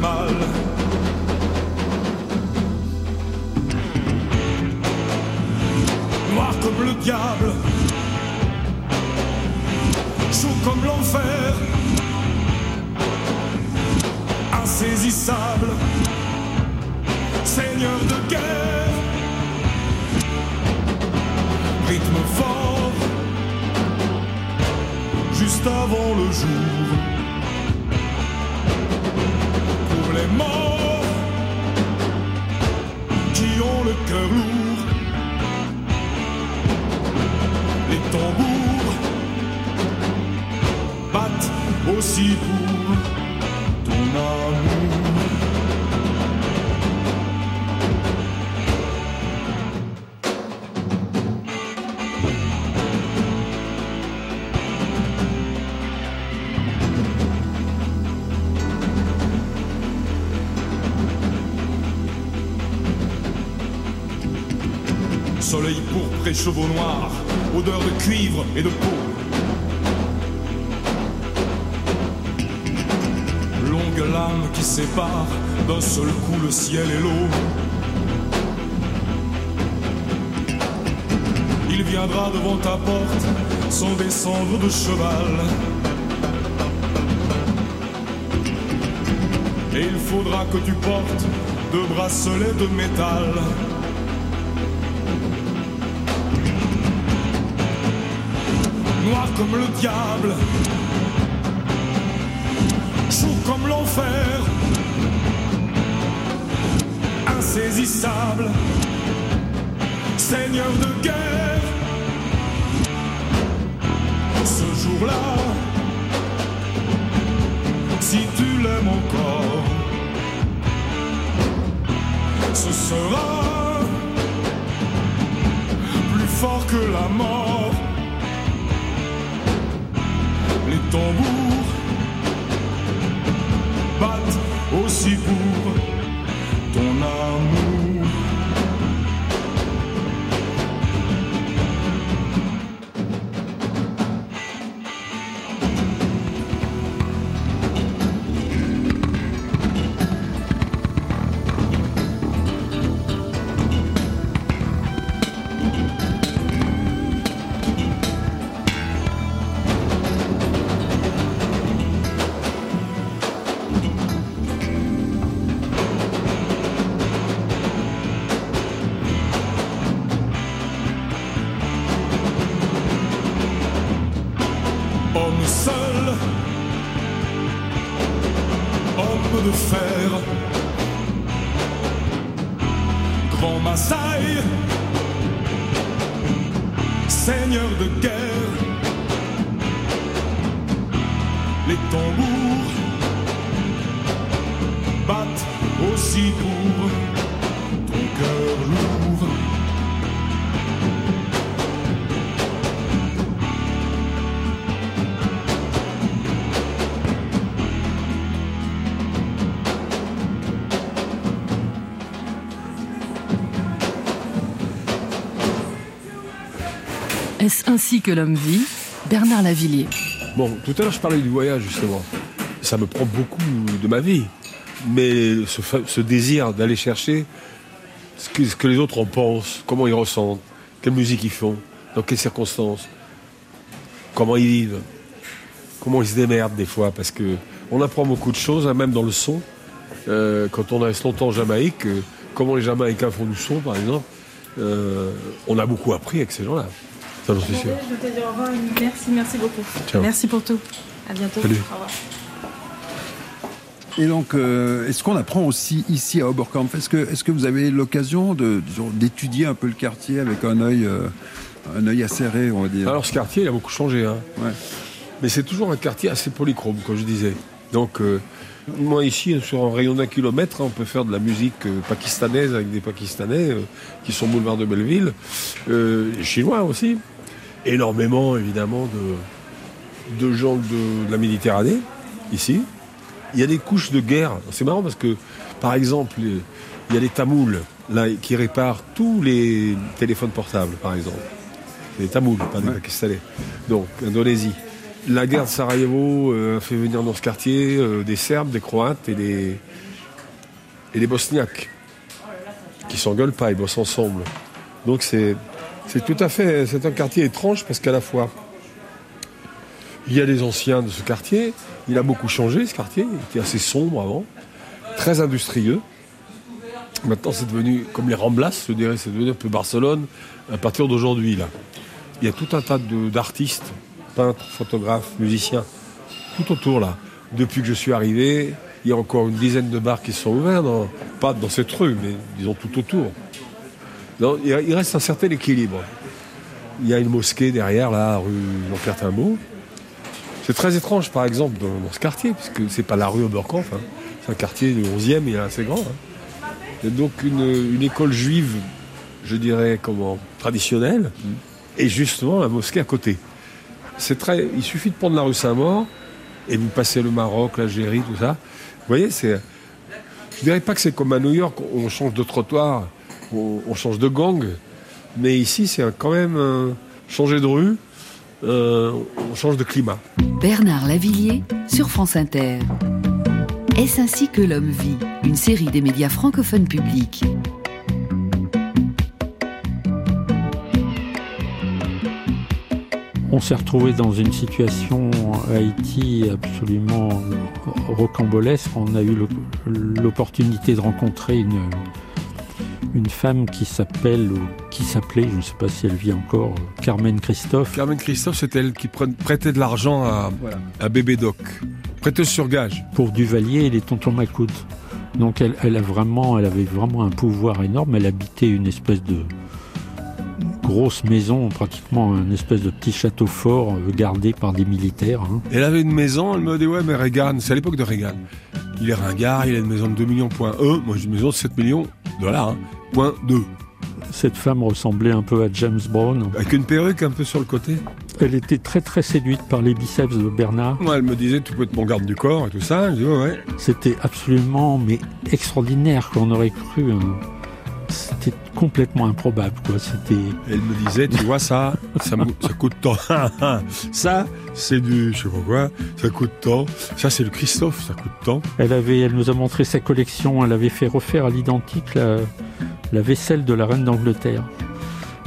Mal. 0.00 0.34
Noir 6.34 6.54
comme 6.62 6.86
le 6.86 6.94
diable, 7.02 7.52
chaud 10.32 10.56
comme 10.64 10.84
l'enfer, 10.84 11.54
insaisissable, 14.62 15.70
seigneur 17.44 17.98
de 18.08 18.28
guerre, 18.28 18.94
rythme 21.88 22.20
fort, 22.34 22.92
juste 25.32 25.66
avant 25.66 26.14
le 26.16 26.26
jour, 26.32 26.75
morts 30.36 31.04
qui 33.34 33.60
ont 33.60 33.84
le 33.84 33.94
cœur 34.08 34.28
lourd. 34.30 34.56
les 37.90 37.98
tambours 38.10 38.94
battent 41.12 41.50
aussi 41.96 42.36
pour 42.44 42.96
ton 43.84 44.02
amour. 44.18 44.45
Chevaux 66.46 66.68
noirs, 66.68 67.10
odeur 67.56 67.80
de 67.80 67.90
cuivre 68.04 68.44
et 68.54 68.62
de 68.62 68.68
peau. 68.68 68.98
Longue 73.68 74.12
lame 74.12 74.44
qui 74.52 74.62
sépare 74.62 75.26
d'un 75.66 75.80
seul 75.80 76.06
coup 76.06 76.38
le 76.40 76.52
ciel 76.52 76.88
et 76.88 77.00
l'eau. 77.00 77.26
Il 81.68 81.82
viendra 81.82 82.30
devant 82.30 82.58
ta 82.58 82.76
porte 82.76 83.26
sans 83.68 83.96
descendre 83.96 84.56
de 84.60 84.68
cheval. 84.68 85.32
Et 89.74 89.80
il 89.80 89.98
faudra 89.98 90.44
que 90.52 90.58
tu 90.58 90.74
portes 90.74 91.24
deux 91.72 91.86
bracelets 91.92 92.56
de 92.60 92.68
métal. 92.68 93.34
Comme 99.36 99.54
le 99.54 99.66
diable, 99.78 100.34
chaud 103.10 103.36
comme 103.44 103.66
l'enfer, 103.68 104.40
insaisissable, 107.26 108.50
seigneur 110.16 110.70
de 110.80 111.02
guerre. 111.02 111.60
Ce 114.44 114.82
jour-là, 114.82 115.36
si 118.00 118.20
tu 118.36 118.62
l'aimes 118.62 118.88
encore, 118.88 119.64
ce 122.54 122.72
sera 122.72 123.80
plus 126.14 126.28
fort 126.28 126.64
que 126.66 126.92
la 126.92 127.08
mort 127.08 127.55
les 130.68 130.78
tambours 130.90 131.70
battent 134.00 134.38
aussi 134.84 135.16
pour 135.16 135.74
ton 136.72 137.02
amour. 137.02 137.65
Ainsi 217.76 218.00
que 218.00 218.10
l'homme 218.10 218.36
vit 218.36 218.62
Bernard 219.10 219.42
Lavillier. 219.42 219.86
Bon, 220.34 220.50
tout 220.64 220.74
à 220.78 220.82
l'heure, 220.82 220.92
je 220.92 220.98
parlais 220.98 221.18
du 221.18 221.28
voyage, 221.28 221.60
justement. 221.60 222.02
Ça 222.62 222.78
me 222.78 222.86
prend 222.86 223.04
beaucoup 223.04 223.42
de 223.82 223.86
ma 223.86 224.00
vie. 224.00 224.24
Mais 224.88 225.44
ce, 225.44 226.00
désir 226.00 226.54
d'aller 226.54 226.74
chercher 226.74 227.26
ce 228.16 228.30
que, 228.30 228.46
ce 228.46 228.56
que 228.56 228.66
les 228.66 228.78
autres 228.78 228.96
en 228.96 229.04
pensent, 229.04 229.62
comment 229.66 229.86
ils 229.86 229.92
ressentent, 229.92 230.40
quelle 230.80 230.94
musique 230.94 231.22
ils 231.22 231.30
font, 231.30 231.56
dans 231.94 232.00
quelles 232.00 232.16
circonstances, 232.16 232.88
comment 234.14 234.38
ils 234.38 234.46
vivent, 234.46 234.80
comment 235.80 236.00
ils 236.00 236.08
se 236.08 236.14
démerdent 236.14 236.56
des 236.56 236.64
fois, 236.64 236.92
parce 236.92 237.10
que 237.10 237.36
on 237.70 237.82
apprend 237.82 238.06
beaucoup 238.06 238.32
de 238.32 238.36
choses, 238.36 238.66
hein, 238.66 238.72
même 238.72 238.92
dans 238.92 239.02
le 239.02 239.12
son. 239.12 239.42
Euh, 240.08 240.48
quand 240.50 240.72
on 240.72 240.78
reste 240.78 241.04
longtemps 241.04 241.26
en 241.26 241.32
Jamaïque, 241.32 241.84
euh, 241.84 242.00
comment 242.32 242.54
les 242.54 242.62
Jamaïcains 242.62 243.10
font 243.10 243.26
du 243.26 243.36
son, 243.36 243.60
par 243.60 243.76
exemple, 243.76 244.06
euh, 244.58 245.12
on 245.46 245.58
a 245.58 245.66
beaucoup 245.66 245.92
appris 245.92 246.18
avec 246.18 246.32
ces 246.32 246.42
gens-là. 246.42 246.68
Ça, 247.26 247.34
j'en 247.34 247.40
suis 247.40 247.56
sûr. 247.56 247.70
Je 247.90 248.06
te 248.06 248.12
dis 248.12 248.22
au 248.22 248.28
revoir. 248.28 248.50
Merci, 248.80 249.10
merci 249.10 249.38
beaucoup. 249.38 249.62
Ciao. 249.88 250.00
Merci 250.00 250.26
pour 250.28 250.44
tout. 250.44 250.60
À 251.10 251.12
bientôt. 251.12 251.42
Salut. 251.42 251.56
Au 251.70 251.74
revoir. 251.74 251.90
Et 253.98 254.06
donc, 254.06 254.34
euh, 254.34 254.86
est-ce 254.88 255.02
qu'on 255.02 255.16
apprend 255.16 255.42
aussi 255.42 255.84
ici 255.88 256.20
à 256.20 256.28
Oberkampf? 256.28 256.74
Est-ce 256.76 256.88
que, 256.88 256.98
est-ce 257.10 257.24
que 257.24 257.32
vous 257.32 257.44
avez 257.44 257.72
l'occasion 257.72 258.34
de, 258.34 258.62
disons, 258.64 258.90
d'étudier 258.90 259.46
un 259.46 259.54
peu 259.54 259.66
le 259.66 259.72
quartier 259.72 260.20
avec 260.20 260.44
un 260.44 260.60
œil, 260.60 260.84
euh, 260.84 261.08
un 261.76 261.86
œil 261.88 262.04
acéré, 262.04 262.52
on 262.52 262.62
va 262.62 262.68
dire? 262.68 262.88
Alors 262.88 263.04
ce 263.04 263.12
quartier, 263.12 263.42
il 263.42 263.48
a 263.48 263.52
beaucoup 263.52 263.70
changé. 263.70 264.04
Hein. 264.04 264.18
Mais 265.20 265.28
c'est 265.28 265.42
toujours 265.42 265.72
un 265.72 265.76
quartier 265.76 266.10
assez 266.10 266.30
polychrome, 266.30 266.76
comme 266.86 266.96
je 266.96 267.04
disais. 267.04 267.32
Donc, 267.72 268.00
euh, 268.00 268.20
moi 268.78 269.04
ici, 269.04 269.40
sur 269.40 269.64
un 269.64 269.74
rayon 269.74 269.94
d'un 269.94 270.06
kilomètre, 270.06 270.60
hein, 270.60 270.66
on 270.66 270.70
peut 270.70 270.84
faire 270.84 271.04
de 271.04 271.12
la 271.12 271.18
musique 271.18 271.66
euh, 271.66 271.80
pakistanaise 271.88 272.54
avec 272.54 272.70
des 272.70 272.80
Pakistanais 272.80 273.50
euh, 273.50 273.60
qui 274.04 274.12
sont 274.12 274.26
boulevard 274.26 274.56
de 274.56 274.64
Belleville, 274.64 275.12
euh, 275.70 276.12
Chinois 276.22 276.62
aussi. 276.64 276.98
Énormément, 277.66 278.36
évidemment, 278.36 278.86
de, 278.86 280.24
de 280.26 280.32
gens 280.32 280.56
de, 280.56 281.06
de 281.06 281.10
la 281.10 281.18
Méditerranée, 281.18 281.78
ici. 282.32 282.62
Il 283.34 283.40
y 283.40 283.42
a 283.42 283.46
des 283.46 283.58
couches 283.58 283.90
de 283.90 284.00
guerre. 284.00 284.32
C'est 284.52 284.64
marrant 284.64 284.82
parce 284.82 284.94
que, 284.94 285.16
par 285.60 285.74
exemple, 285.74 286.14
les- 286.18 286.40
il 286.88 286.94
y 286.94 286.96
a 286.96 287.00
les 287.00 287.08
Tamouls 287.08 287.58
là, 287.92 288.06
qui 288.22 288.36
réparent 288.36 288.82
tous 288.94 289.20
les 289.20 289.76
téléphones 289.98 290.30
portables, 290.30 290.76
par 290.76 290.94
exemple. 290.94 291.18
Des 291.98 292.06
Tamouls, 292.06 292.38
pas 292.52 292.60
des 292.60 292.70
Pakistanais. 292.70 293.18
Donc, 293.68 293.86
Indonésie. 294.06 294.52
La 295.08 295.26
guerre 295.26 295.44
de 295.44 295.48
Sarajevo 295.48 296.32
euh, 296.32 296.58
a 296.58 296.60
fait 296.60 296.76
venir 296.76 297.02
dans 297.02 297.14
ce 297.14 297.22
quartier 297.22 297.76
euh, 297.76 298.02
des 298.04 298.16
Serbes, 298.16 298.50
des 298.50 298.60
Croates 298.60 299.08
et 299.08 299.14
des, 299.14 299.56
et 300.94 300.98
des 301.00 301.06
Bosniaques 301.06 301.68
qui 302.88 302.96
s'engueulent 302.96 303.32
pas, 303.32 303.50
ils 303.50 303.56
bossent 303.56 303.78
ensemble. 303.78 304.22
Donc 304.84 305.02
c'est 305.02 305.36
c'est 305.88 306.04
tout 306.04 306.16
à 306.20 306.28
fait 306.28 306.66
c'est 306.66 306.84
un 306.86 306.90
quartier 306.90 307.24
étrange 307.24 307.64
parce 307.64 307.80
qu'à 307.80 307.92
la 307.92 308.00
fois 308.00 308.30
il 310.08 310.14
y 310.14 310.20
a 310.20 310.26
des 310.26 310.42
anciens 310.42 310.82
de 310.82 310.88
ce 310.88 311.02
quartier, 311.02 311.52
il 311.88 311.98
a 311.98 312.02
beaucoup 312.02 312.28
changé 312.28 312.64
ce 312.66 312.74
quartier, 312.74 313.04
il 313.10 313.18
était 313.30 313.40
assez 313.40 313.58
sombre 313.58 314.00
avant, 314.00 314.24
très 314.96 315.20
industrieux. 315.20 315.80
Maintenant 317.04 317.32
c'est 317.32 317.46
devenu 317.46 317.84
comme 317.92 318.08
les 318.08 318.14
Ramblas, 318.14 318.66
je 318.68 318.72
dirais, 318.72 318.96
c'est 318.96 319.10
devenu 319.10 319.30
un 319.30 319.34
peu 319.34 319.48
Barcelone 319.48 320.06
à 320.52 320.58
partir 320.58 320.88
d'aujourd'hui 320.88 321.36
là. 321.36 321.48
Il 322.22 322.26
y 322.26 322.28
a 322.28 322.32
tout 322.32 322.56
un 322.56 322.62
tas 322.62 322.78
d'artistes, 322.78 323.72
peintres, 324.14 324.44
photographes, 324.48 325.10
musiciens, 325.18 325.64
tout 326.36 326.50
autour 326.52 326.80
là. 326.80 326.96
Depuis 327.32 327.60
que 327.60 327.66
je 327.66 327.74
suis 327.74 327.92
arrivé, 327.92 328.54
il 328.84 328.90
y 328.90 328.92
a 328.92 328.96
encore 328.96 329.28
une 329.28 329.34
dizaine 329.34 329.70
de 329.70 329.78
bars 329.78 330.00
qui 330.00 330.12
sont 330.12 330.30
ouverts, 330.30 330.62
pas 331.20 331.34
dans 331.34 331.48
cette 331.48 331.70
rue, 331.72 331.96
mais 332.00 332.14
disons 332.38 332.54
tout 332.54 332.78
autour. 332.78 333.10
Non, 334.20 334.38
il 334.44 334.74
reste 334.74 334.94
un 334.94 335.00
certain 335.00 335.28
équilibre. 335.28 335.82
Il 336.82 336.88
y 336.88 336.94
a 336.94 336.98
une 336.98 337.08
mosquée 337.08 337.52
derrière, 337.52 337.90
là, 337.90 338.18
rue 338.18 338.30
l'Empire 338.70 338.96
Timbaud. 338.96 339.36
C'est 340.46 340.54
très 340.54 340.76
étrange, 340.76 341.10
par 341.10 341.24
exemple, 341.24 341.58
dans, 341.58 341.66
dans 341.66 341.92
ce 341.92 341.98
quartier, 341.98 342.32
puisque 342.32 342.70
c'est 342.70 342.82
pas 342.82 342.96
la 342.96 343.08
rue 343.08 343.24
Oberkampf, 343.24 343.72
hein. 343.72 343.80
c'est 344.24 344.32
un 344.32 344.34
quartier 344.34 344.72
du 344.72 344.82
11e, 344.82 345.22
il 345.26 345.34
est 345.34 345.38
assez 345.38 345.64
grand. 345.64 345.80
hein. 345.80 346.46
Il 346.82 346.90
y 346.90 346.92
a 346.92 346.96
donc 346.96 347.10
une, 347.24 347.74
une 347.74 347.82
école 347.82 348.12
juive, 348.12 348.54
je 349.24 349.36
dirais, 349.36 349.78
comment, 349.82 350.18
traditionnelle, 350.38 351.10
et 351.78 351.88
justement 351.88 352.40
la 352.40 352.48
mosquée 352.48 352.80
à 352.80 352.84
côté. 352.84 353.16
C'est 353.98 354.18
très, 354.18 354.46
il 354.54 354.62
suffit 354.62 354.90
de 354.90 354.94
prendre 354.94 355.16
la 355.16 355.22
rue 355.22 355.34
Saint-Maur, 355.34 355.86
et 356.48 356.56
vous 356.56 356.68
passez 356.68 357.02
le 357.02 357.10
Maroc, 357.10 357.58
l'Algérie, 357.58 358.02
tout 358.02 358.16
ça. 358.20 358.36
Vous 358.80 358.86
voyez, 358.88 359.10
c'est, 359.10 359.40
je 360.38 360.44
dirais 360.44 360.60
pas 360.60 360.74
que 360.74 360.80
c'est 360.80 360.94
comme 360.94 361.12
à 361.12 361.18
New 361.18 361.32
York, 361.32 361.58
on 361.74 361.88
change 361.88 362.14
de 362.14 362.22
trottoir, 362.22 362.86
on, 363.34 363.60
on 363.68 363.74
change 363.74 363.98
de 363.98 364.08
gang, 364.08 364.44
mais 365.16 365.38
ici 365.38 365.66
c'est 365.66 365.84
quand 365.98 366.12
même 366.12 366.36
euh, 366.36 366.70
changer 367.08 367.40
de 367.40 367.46
rue, 367.46 367.76
euh, 368.44 368.92
on 369.30 369.34
change 369.34 369.56
de 369.56 369.64
climat. 369.64 369.98
Bernard 370.40 370.86
Lavillier 370.86 371.42
sur 371.68 371.88
France 371.88 372.16
Inter. 372.16 372.58
Est-ce 373.76 374.00
ainsi 374.00 374.28
que 374.28 374.42
l'homme 374.42 374.70
vit 374.70 374.96
Une 375.24 375.36
série 375.36 375.66
des 375.66 375.80
médias 375.80 376.08
francophones 376.08 376.66
publics. 376.66 377.24
On 383.32 383.40
s'est 383.40 383.54
retrouvé 383.54 383.92
dans 383.92 384.12
une 384.12 384.32
situation 384.32 385.10
à 385.50 385.56
Haïti 385.56 386.30
absolument 386.32 387.22
rocambolesque. 387.88 388.70
On 388.76 388.94
a 388.94 389.02
eu 389.02 389.14
l'opportunité 389.66 390.74
de 390.74 390.80
rencontrer 390.80 391.36
une, 391.36 391.68
une 392.94 393.08
femme 393.08 393.46
qui 393.46 393.64
s'appelle, 393.64 394.32
ou 394.32 394.40
qui 394.70 394.84
s'appelait, 394.84 395.28
je 395.30 395.36
ne 395.36 395.42
sais 395.42 395.54
pas 395.58 395.68
si 395.68 395.86
elle 395.86 395.94
vit 395.94 396.12
encore, 396.12 396.54
Carmen 396.82 397.20
Christophe. 397.20 397.74
Carmen 397.74 397.96
Christophe, 397.96 398.36
c'est 398.36 398.54
elle 398.56 398.72
qui 398.72 398.88
prêtait 398.88 399.52
de 399.52 399.58
l'argent 399.58 400.04
à, 400.04 400.30
à 400.80 400.88
Bébé 400.88 401.16
Doc. 401.16 401.36
Prêteuse 402.00 402.28
sur 402.28 402.48
gage. 402.48 402.84
Pour 402.94 403.10
Duvalier 403.10 403.64
et 403.64 403.70
les 403.70 403.80
tontons 403.80 404.12
Macoute. 404.12 404.66
Donc 405.18 405.40
elle, 405.40 405.54
elle 405.62 405.76
a 405.76 405.80
vraiment, 405.80 406.38
elle 406.38 406.44
avait 406.44 406.64
vraiment 406.64 407.04
un 407.04 407.10
pouvoir 407.10 407.62
énorme. 407.62 407.94
Elle 407.94 408.06
habitait 408.06 408.48
une 408.48 408.66
espèce 408.66 409.02
de 409.02 409.24
grosse 410.66 411.04
maison, 411.04 411.48
pratiquement 411.48 412.12
un 412.14 412.30
espèce 412.30 412.60
de 412.62 412.70
petit 412.70 412.92
château 412.92 413.26
fort 413.26 413.74
euh, 413.74 413.90
gardé 413.94 414.32
par 414.32 414.52
des 414.52 414.64
militaires. 414.64 415.22
hein. 415.22 415.40
Elle 415.52 415.62
avait 415.64 415.80
une 415.80 415.92
maison, 415.92 416.34
elle 416.34 416.40
me 416.42 416.58
dit 416.58 416.66
ouais 416.66 416.80
mais 416.84 416.94
Reagan, 416.96 417.36
c'est 417.38 417.52
à 417.52 417.54
l'époque 417.54 417.76
de 417.76 417.82
Reagan. 417.84 418.16
Il 418.80 418.90
est 418.90 418.94
ringard, 418.94 419.46
il 419.46 419.54
a 419.54 419.58
une 419.58 419.66
maison 419.66 419.86
de 419.88 419.94
2 419.94 420.04
millions 420.04 420.28
point 420.28 420.52
E, 420.60 420.78
moi 420.84 420.96
j'ai 420.98 421.04
une 421.06 421.12
maison 421.12 421.28
de 421.28 421.34
7 421.34 421.56
millions 421.56 421.86
dollars, 422.20 422.50
hein, 422.50 422.56
point 422.92 423.14
2. 423.28 423.36
Cette 424.10 424.36
femme 424.36 424.62
ressemblait 424.62 425.10
un 425.12 425.22
peu 425.22 425.42
à 425.44 425.48
James 425.52 425.80
Brown. 425.90 426.30
Avec 426.34 426.52
une 426.52 426.64
perruque 426.64 427.02
un 427.02 427.10
peu 427.10 427.24
sur 427.24 427.38
le 427.38 427.44
côté. 427.44 427.76
Elle 428.20 428.34
était 428.34 428.58
très 428.58 428.80
très 428.80 429.02
séduite 429.02 429.42
par 429.48 429.60
les 429.62 429.74
biceps 429.74 430.16
de 430.16 430.28
Bernard. 430.30 430.80
Moi 430.80 430.96
elle 430.96 431.02
me 431.02 431.14
disait 431.16 431.40
tu 431.42 431.52
peux 431.54 431.64
être 431.64 431.76
mon 431.76 431.84
garde 431.84 432.04
du 432.06 432.14
corps 432.14 432.46
et 432.46 432.50
tout 432.50 432.60
ça, 432.60 432.90
je 432.90 432.96
dis 432.96 433.04
ouais 433.04 433.16
ouais. 433.18 433.38
C'était 433.58 433.96
absolument 434.02 434.78
mais 434.78 434.98
extraordinaire 435.32 436.10
qu'on 436.10 436.30
aurait 436.30 436.50
cru. 436.50 436.92
hein. 436.92 436.98
C'était 437.88 438.36
complètement 438.54 439.06
improbable 439.06 439.54
quoi. 439.66 439.78
C'était. 439.78 440.14
Elle 440.50 440.60
me 440.60 440.74
disait 440.86 441.08
tu 441.08 441.24
vois 441.24 441.38
ça, 441.38 441.74
ça, 442.00 442.16
me- 442.16 442.24
ça 442.40 442.52
coûte 442.52 442.74
tant. 442.80 442.96
ça 443.92 444.26
c'est 444.54 444.80
du 444.80 445.12
je 445.12 445.22
sais 445.24 445.28
pas 445.28 445.40
quoi, 445.46 445.70
ça 445.96 446.08
coûte 446.10 446.32
tant. 446.40 446.66
Ça 446.96 447.10
c'est 447.10 447.24
le 447.24 447.30
Christophe, 447.30 447.82
ça 447.86 447.94
coûte 447.94 448.12
tant. 448.24 448.42
Elle 448.58 448.72
avait, 448.72 449.00
elle 449.00 449.12
nous 449.14 449.30
a 449.30 449.34
montré 449.34 449.64
sa 449.64 449.80
collection. 449.80 450.44
Elle 450.44 450.52
avait 450.52 450.68
fait 450.68 450.86
refaire 450.88 451.26
à 451.26 451.30
l'identique 451.30 451.94
la, 451.94 452.16
la 452.92 453.00
vaisselle 453.02 453.44
de 453.44 453.54
la 453.54 453.66
reine 453.66 453.84
d'Angleterre. 453.84 454.42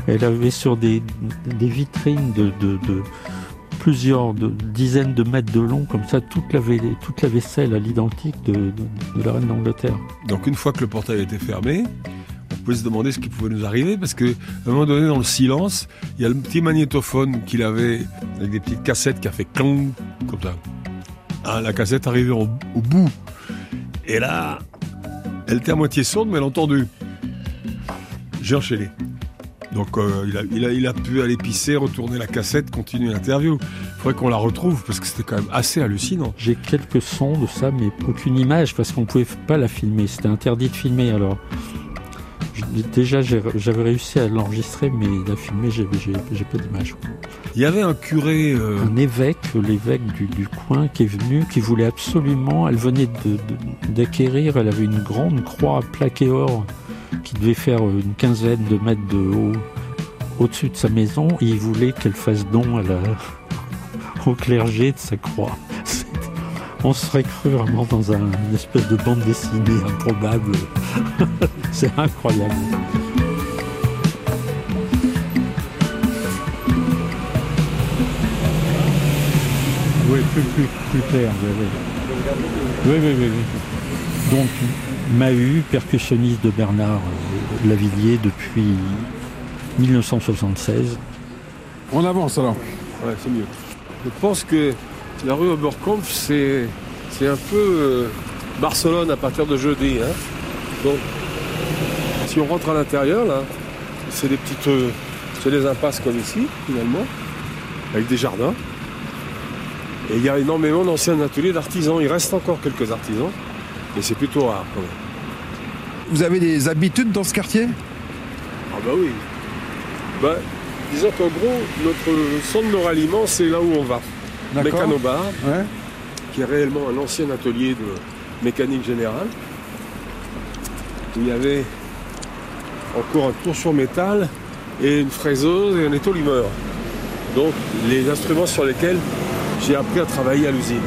Elle 0.08 0.24
avait 0.26 0.50
sur 0.52 0.76
des, 0.76 1.04
des 1.60 1.68
vitrines 1.68 2.34
de, 2.34 2.46
de- 2.60 2.78
de 2.88 3.04
plusieurs 3.80 4.34
de, 4.34 4.48
dizaines 4.50 5.14
de 5.14 5.24
mètres 5.24 5.54
de 5.54 5.62
long, 5.62 5.86
comme 5.86 6.04
ça, 6.06 6.20
toute 6.20 6.52
la, 6.52 6.60
vai- 6.60 6.82
toute 7.02 7.22
la 7.22 7.30
vaisselle 7.30 7.74
à 7.74 7.80
l'identique 7.80 8.36
de, 8.44 8.54
de- 8.54 8.72
de 9.20 9.24
la 9.24 9.34
reine 9.34 9.48
d'Angleterre. 9.48 9.98
Donc 10.28 10.48
une 10.48 10.56
fois 10.56 10.74
que 10.74 10.82
le 10.82 10.88
portail 10.88 11.22
était 11.22 11.38
fermé, 11.38 11.84
pouvait 12.70 12.82
se 12.82 12.86
demander 12.86 13.12
ce 13.12 13.18
qui 13.18 13.30
pouvait 13.30 13.50
nous 13.50 13.66
arriver 13.66 13.98
parce 13.98 14.14
que 14.14 14.26
à 14.26 14.30
un 14.68 14.72
moment 14.72 14.86
donné 14.86 15.08
dans 15.08 15.18
le 15.18 15.24
silence, 15.24 15.88
il 16.18 16.22
y 16.22 16.26
a 16.26 16.30
le 16.30 16.36
petit 16.36 16.62
magnétophone 16.62 17.44
qu'il 17.46 17.64
avait 17.64 18.02
avec 18.38 18.52
des 18.52 18.60
petites 18.60 18.84
cassettes 18.84 19.20
qui 19.20 19.28
a 19.28 19.32
fait 19.32 19.46
clong 19.46 19.92
comme 20.30 20.40
ça. 20.40 20.56
Ah, 21.44 21.62
la 21.62 21.74
cassette 21.74 22.06
arrivait 22.06 22.30
au, 22.30 22.46
bout. 22.76 23.10
Et 24.06 24.20
là, 24.20 24.60
elle 25.48 25.58
était 25.58 25.72
à 25.72 25.76
moitié 25.76 26.04
sourde 26.04 26.30
mais 26.30 26.38
elle 26.38 26.44
a 26.44 26.46
entendu. 26.46 26.86
J'ai 28.44 28.56
enchaîné. 28.56 28.90
Donc 29.74 29.98
euh, 29.98 30.28
il, 30.52 30.66
a, 30.66 30.72
il, 30.72 30.86
a, 30.86 30.94
pu 30.94 31.24
aller 31.24 31.38
pisser, 31.38 31.76
retourner 31.76 32.20
la 32.20 32.28
cassette, 32.28 32.70
continuer 32.70 33.12
l'interview. 33.12 33.58
Il 33.62 34.02
faudrait 34.02 34.14
qu'on 34.14 34.30
la 34.30 34.38
retrouve 34.38 34.84
parce 34.86 35.00
que 35.00 35.08
c'était 35.08 35.24
quand 35.24 35.38
même 35.38 35.50
assez 35.52 35.82
hallucinant. 35.82 36.36
J'ai 36.38 36.54
quelques 36.54 37.02
sons 37.02 37.36
de 37.36 37.48
ça, 37.48 37.72
mais 37.72 37.90
aucune 38.08 38.38
image 38.38 38.76
parce 38.76 38.92
qu'on 38.92 39.02
ne 39.02 39.06
pouvait 39.08 39.26
pas 39.48 39.58
la 39.58 39.68
filmer. 39.68 40.06
C'était 40.06 40.28
interdit 40.28 40.70
de 40.70 40.76
filmer. 40.76 41.10
Alors, 41.10 41.40
déjà, 42.94 43.22
j'avais 43.22 43.84
réussi 43.84 44.20
à 44.20 44.28
l'enregistrer, 44.28 44.90
mais 44.90 45.08
la 45.28 45.36
filmer, 45.36 45.70
j'ai 45.72 45.84
pas 45.86 46.58
d'image. 46.58 46.96
Il 47.56 47.62
y 47.62 47.66
avait 47.66 47.82
un 47.82 47.94
curé. 47.94 48.54
euh, 48.54 48.78
Un 48.86 48.96
évêque, 48.96 49.38
l'évêque 49.56 50.06
du, 50.14 50.26
du 50.28 50.48
coin, 50.48 50.88
qui 50.88 51.04
est 51.04 51.08
venu, 51.08 51.46
qui 51.52 51.60
voulait 51.60 51.86
absolument. 51.86 52.68
Elle 52.68 52.76
venait 52.76 53.08
d'acquérir, 53.90 54.58
elle 54.58 54.68
avait 54.68 54.86
une 54.86 55.02
grande 55.04 55.44
croix 55.44 55.82
plaquée 55.92 56.30
or 56.30 56.66
qui 57.24 57.34
devait 57.36 57.54
faire 57.54 57.80
une 57.80 58.14
quinzaine 58.18 58.64
de 58.70 58.78
mètres 58.78 59.06
de 59.12 59.18
haut 59.18 59.52
au-dessus 60.40 60.70
de 60.70 60.76
sa 60.76 60.90
maison 60.90 61.28
et 61.42 61.46
il 61.46 61.58
voulait 61.58 61.92
qu'elle 61.92 62.14
fasse 62.14 62.46
don 62.48 62.78
à 62.78 62.84
la, 62.84 63.00
au 64.26 64.34
clergé 64.36 64.92
de 64.92 64.98
sa 64.98 65.18
croix. 65.18 65.58
On 66.84 66.94
serait 66.94 67.24
cru 67.24 67.50
vraiment 67.50 67.86
dans 67.86 68.12
un, 68.14 68.20
une 68.20 68.56
espèce 68.56 68.88
de 68.88 68.96
bande 68.96 69.20
dessinée 69.26 69.84
improbable. 69.86 70.54
C'est 71.74 71.92
incroyable. 71.98 72.56
Oui, 80.10 80.20
plus, 80.34 80.42
plus, 80.42 80.68
plus 80.92 81.02
clair. 81.10 81.32
Oui, 81.44 81.50
oui. 81.60 81.68
Oui, 82.86 82.96
oui, 83.02 83.16
oui, 83.20 83.30
oui. 83.30 84.38
Donc, 84.38 84.50
Mahu, 85.18 85.64
percussionniste 85.72 86.44
de 86.44 86.50
Bernard 86.52 87.02
Lavillier 87.66 88.20
depuis 88.24 88.76
1976. 89.80 90.98
On 91.92 92.06
avance 92.06 92.38
alors. 92.38 92.56
Ouais, 93.06 93.14
c'est 93.22 93.30
mieux. 93.30 93.46
Je 94.06 94.10
pense 94.22 94.44
que 94.44 94.74
la 95.26 95.34
rue 95.34 95.50
Oberkampf, 95.50 96.10
c'est, 96.12 96.68
c'est 97.12 97.28
un 97.28 97.36
peu 97.36 97.58
euh, 97.58 98.08
Barcelone 98.62 99.12
à 99.12 99.18
partir 99.18 99.46
de 99.46 99.58
jeudi. 99.58 99.98
hein. 100.02 100.14
Donc, 100.84 100.98
si 102.28 102.40
on 102.40 102.46
rentre 102.46 102.70
à 102.70 102.74
l'intérieur, 102.74 103.26
là, 103.26 103.44
c'est 104.10 104.30
des 104.30 104.38
petites. 104.38 104.68
euh, 104.68 104.90
c'est 105.42 105.52
des 105.52 105.66
impasses 105.66 106.00
comme 106.02 106.20
ici, 106.20 106.48
finalement, 106.66 107.06
avec 107.94 108.08
des 108.08 108.18
jardins. 108.18 108.54
Et 110.12 110.18
il 110.18 110.24
y 110.24 110.30
a 110.30 110.38
énormément 110.38 110.84
d'anciens 110.84 111.20
ateliers 111.22 111.54
d'artisans. 111.54 111.98
Il 112.02 112.08
reste 112.08 112.34
encore 112.34 112.60
quelques 112.62 112.92
artisans, 112.92 113.30
et 113.98 114.02
c'est 114.02 114.16
plutôt 114.16 114.48
rare 114.48 114.66
quand 114.74 114.82
même. 114.82 114.90
Vous 116.12 116.24
avez 116.24 116.40
des 116.40 116.68
habitudes 116.68 117.12
dans 117.12 117.24
ce 117.24 117.34
quartier? 117.34 117.68
Ah 118.74 118.78
bah 118.86 118.92
oui. 118.98 119.10
Bah, 120.22 120.36
disons 120.92 121.12
qu'en 121.18 121.28
gros, 121.28 121.62
notre 121.86 122.20
centre 122.52 122.68
de 122.68 122.72
nos 122.72 122.82
ralliements, 122.82 123.26
c'est 123.26 123.46
là 123.48 123.62
où 123.62 123.74
on 123.78 123.84
va. 123.84 124.02
Mécanobar, 124.56 125.24
Ouais. 125.46 125.64
qui 126.34 126.42
est 126.42 126.46
réellement 126.46 126.82
un 126.94 126.98
ancien 126.98 127.30
atelier 127.32 127.70
de 127.76 128.46
mécanique 128.46 128.86
générale, 128.86 129.28
où 131.16 131.20
il 131.22 131.28
y 131.28 131.32
avait 131.32 131.64
encore 132.98 133.30
un 133.30 133.34
tour 133.44 133.56
sur 133.56 133.74
métal 133.74 134.28
et 134.82 135.00
une 135.02 135.10
fraiseuse 135.12 135.78
et 135.80 135.88
un 135.88 135.94
étaulimeur. 135.94 136.46
Donc 137.36 137.54
les 137.90 138.10
instruments 138.10 138.48
sur 138.48 138.66
lesquels 138.66 138.98
j'ai 139.62 139.76
appris 139.76 140.00
à 140.00 140.06
travailler 140.06 140.48
à 140.48 140.52
l'usine. 140.52 140.82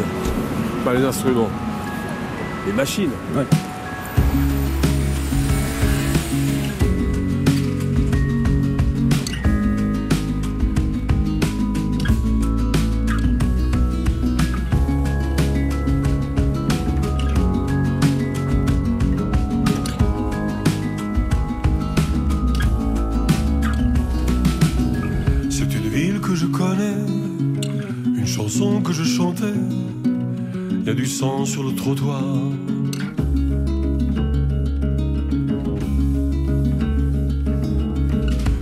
Pas 0.84 0.94
les 0.94 1.04
instruments, 1.04 1.50
les 2.66 2.72
machines. 2.72 3.10
Sur 31.52 31.64
le 31.64 31.74
trottoir. 31.74 32.22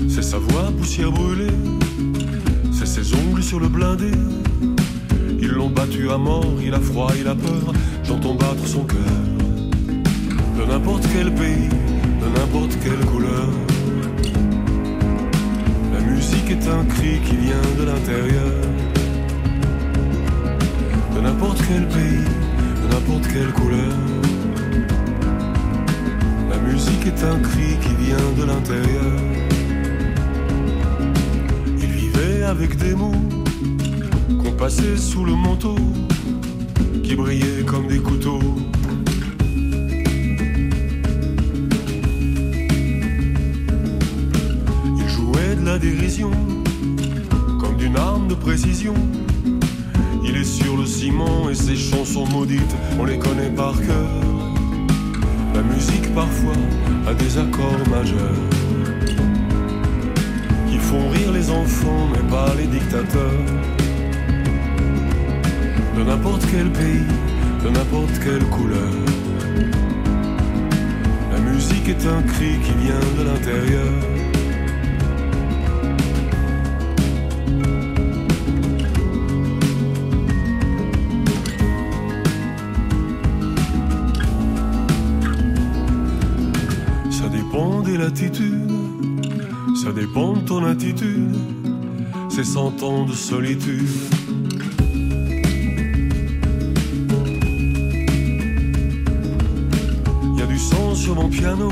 C'est 0.09 0.22
sa 0.22 0.38
voix 0.38 0.72
poussière 0.76 1.12
brûlée, 1.12 1.55
c'est 2.72 2.86
ses 2.86 3.14
ongles 3.14 3.45
sur 3.45 3.61
le 3.61 3.68
blindé. 3.68 4.11
Ils 5.41 5.53
l'ont 5.53 5.70
battu 5.70 6.11
à 6.11 6.18
mort, 6.18 6.53
il 6.61 6.74
a 6.74 6.80
froid, 6.80 7.12
il 7.16 7.28
a 7.28 7.36
peur, 7.36 7.72
j'entends 8.03 8.34
battre 8.34 8.66
son 8.66 8.82
cœur. 8.82 9.20
De 10.59 10.64
n'importe 10.64 11.07
quel 11.12 11.32
pays, 11.32 11.68
de 12.22 12.28
n'importe 12.36 12.76
quelle 12.82 13.05
couleur. 13.12 13.51
La 15.95 16.01
musique 16.01 16.51
est 16.51 16.66
un 16.68 16.84
cri 16.86 17.20
qui 17.24 17.36
vient 17.36 17.68
de 17.78 17.84
l'intérieur. 17.84 18.55
De 21.14 21.20
n'importe 21.20 21.61
quel 21.68 21.86
pays, 21.86 22.00
quelle 23.29 23.53
couleur. 23.53 23.95
La 26.51 26.59
musique 26.59 27.07
est 27.07 27.25
un 27.25 27.39
cri 27.41 27.77
qui 27.81 27.95
vient 28.05 28.33
de 28.37 28.45
l'intérieur. 28.45 29.12
Il 31.79 31.87
vivait 31.87 32.43
avec 32.45 32.77
des 32.77 32.95
mots 32.95 33.25
qu'on 34.43 34.53
passait 34.53 34.97
sous 34.97 35.25
le 35.25 35.35
manteau, 35.35 35.77
qui 37.03 37.14
brillaient 37.14 37.64
comme 37.64 37.87
des 37.87 37.99
couteaux. 37.99 38.57
Il 44.99 45.09
jouait 45.09 45.57
de 45.57 45.64
la 45.64 45.79
dérision, 45.79 46.31
comme 47.61 47.77
d'une 47.77 47.97
arme 47.97 48.29
de 48.29 48.35
précision. 48.35 48.95
Il 50.23 50.37
est 50.37 50.45
sur 50.45 50.77
le 50.77 50.87
ciment 50.87 51.49
et 51.51 51.55
ses 51.55 51.77
chansons 51.77 52.27
maudites, 52.27 52.77
on 52.99 53.05
les 53.05 53.18
connaît 53.18 53.51
par 53.51 53.75
cœur. 53.81 54.11
La 55.55 55.62
musique 55.62 56.14
parfois 56.14 56.61
a 57.07 57.14
des 57.14 57.39
accords 57.39 57.89
majeurs 57.91 58.49
qui 60.68 60.79
font 60.79 61.09
rire 61.09 61.33
les 61.33 61.51
enfants 61.51 62.09
mais 62.12 62.31
pas 62.31 62.55
les 62.55 62.66
dictateurs. 62.66 63.45
De 65.97 66.03
n'importe 66.03 66.45
quel 66.51 66.71
pays, 66.71 67.07
de 67.64 67.71
n'importe 67.71 68.18
quelle 68.23 68.45
couleur. 68.45 68.95
La 71.33 71.39
musique 71.41 71.89
est 71.89 72.07
un 72.07 72.23
cri 72.23 72.59
qui 72.64 72.73
vient 72.85 73.07
de 73.18 73.25
l'intérieur. 73.25 74.10
Ça 88.01 89.93
dépend 89.93 90.33
de 90.33 90.41
ton 90.41 90.65
attitude, 90.65 91.37
c'est 92.31 92.45
cent 92.45 92.83
ans 92.83 93.05
de 93.05 93.13
solitude. 93.13 93.89
Y 100.35 100.43
a 100.43 100.47
du 100.47 100.59
sang 100.59 100.95
sur 100.95 101.15
mon 101.15 101.29
piano, 101.29 101.69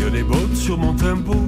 y 0.00 0.02
a 0.02 0.10
des 0.10 0.24
bottes 0.24 0.56
sur 0.56 0.76
mon 0.76 0.94
tempo. 0.94 1.47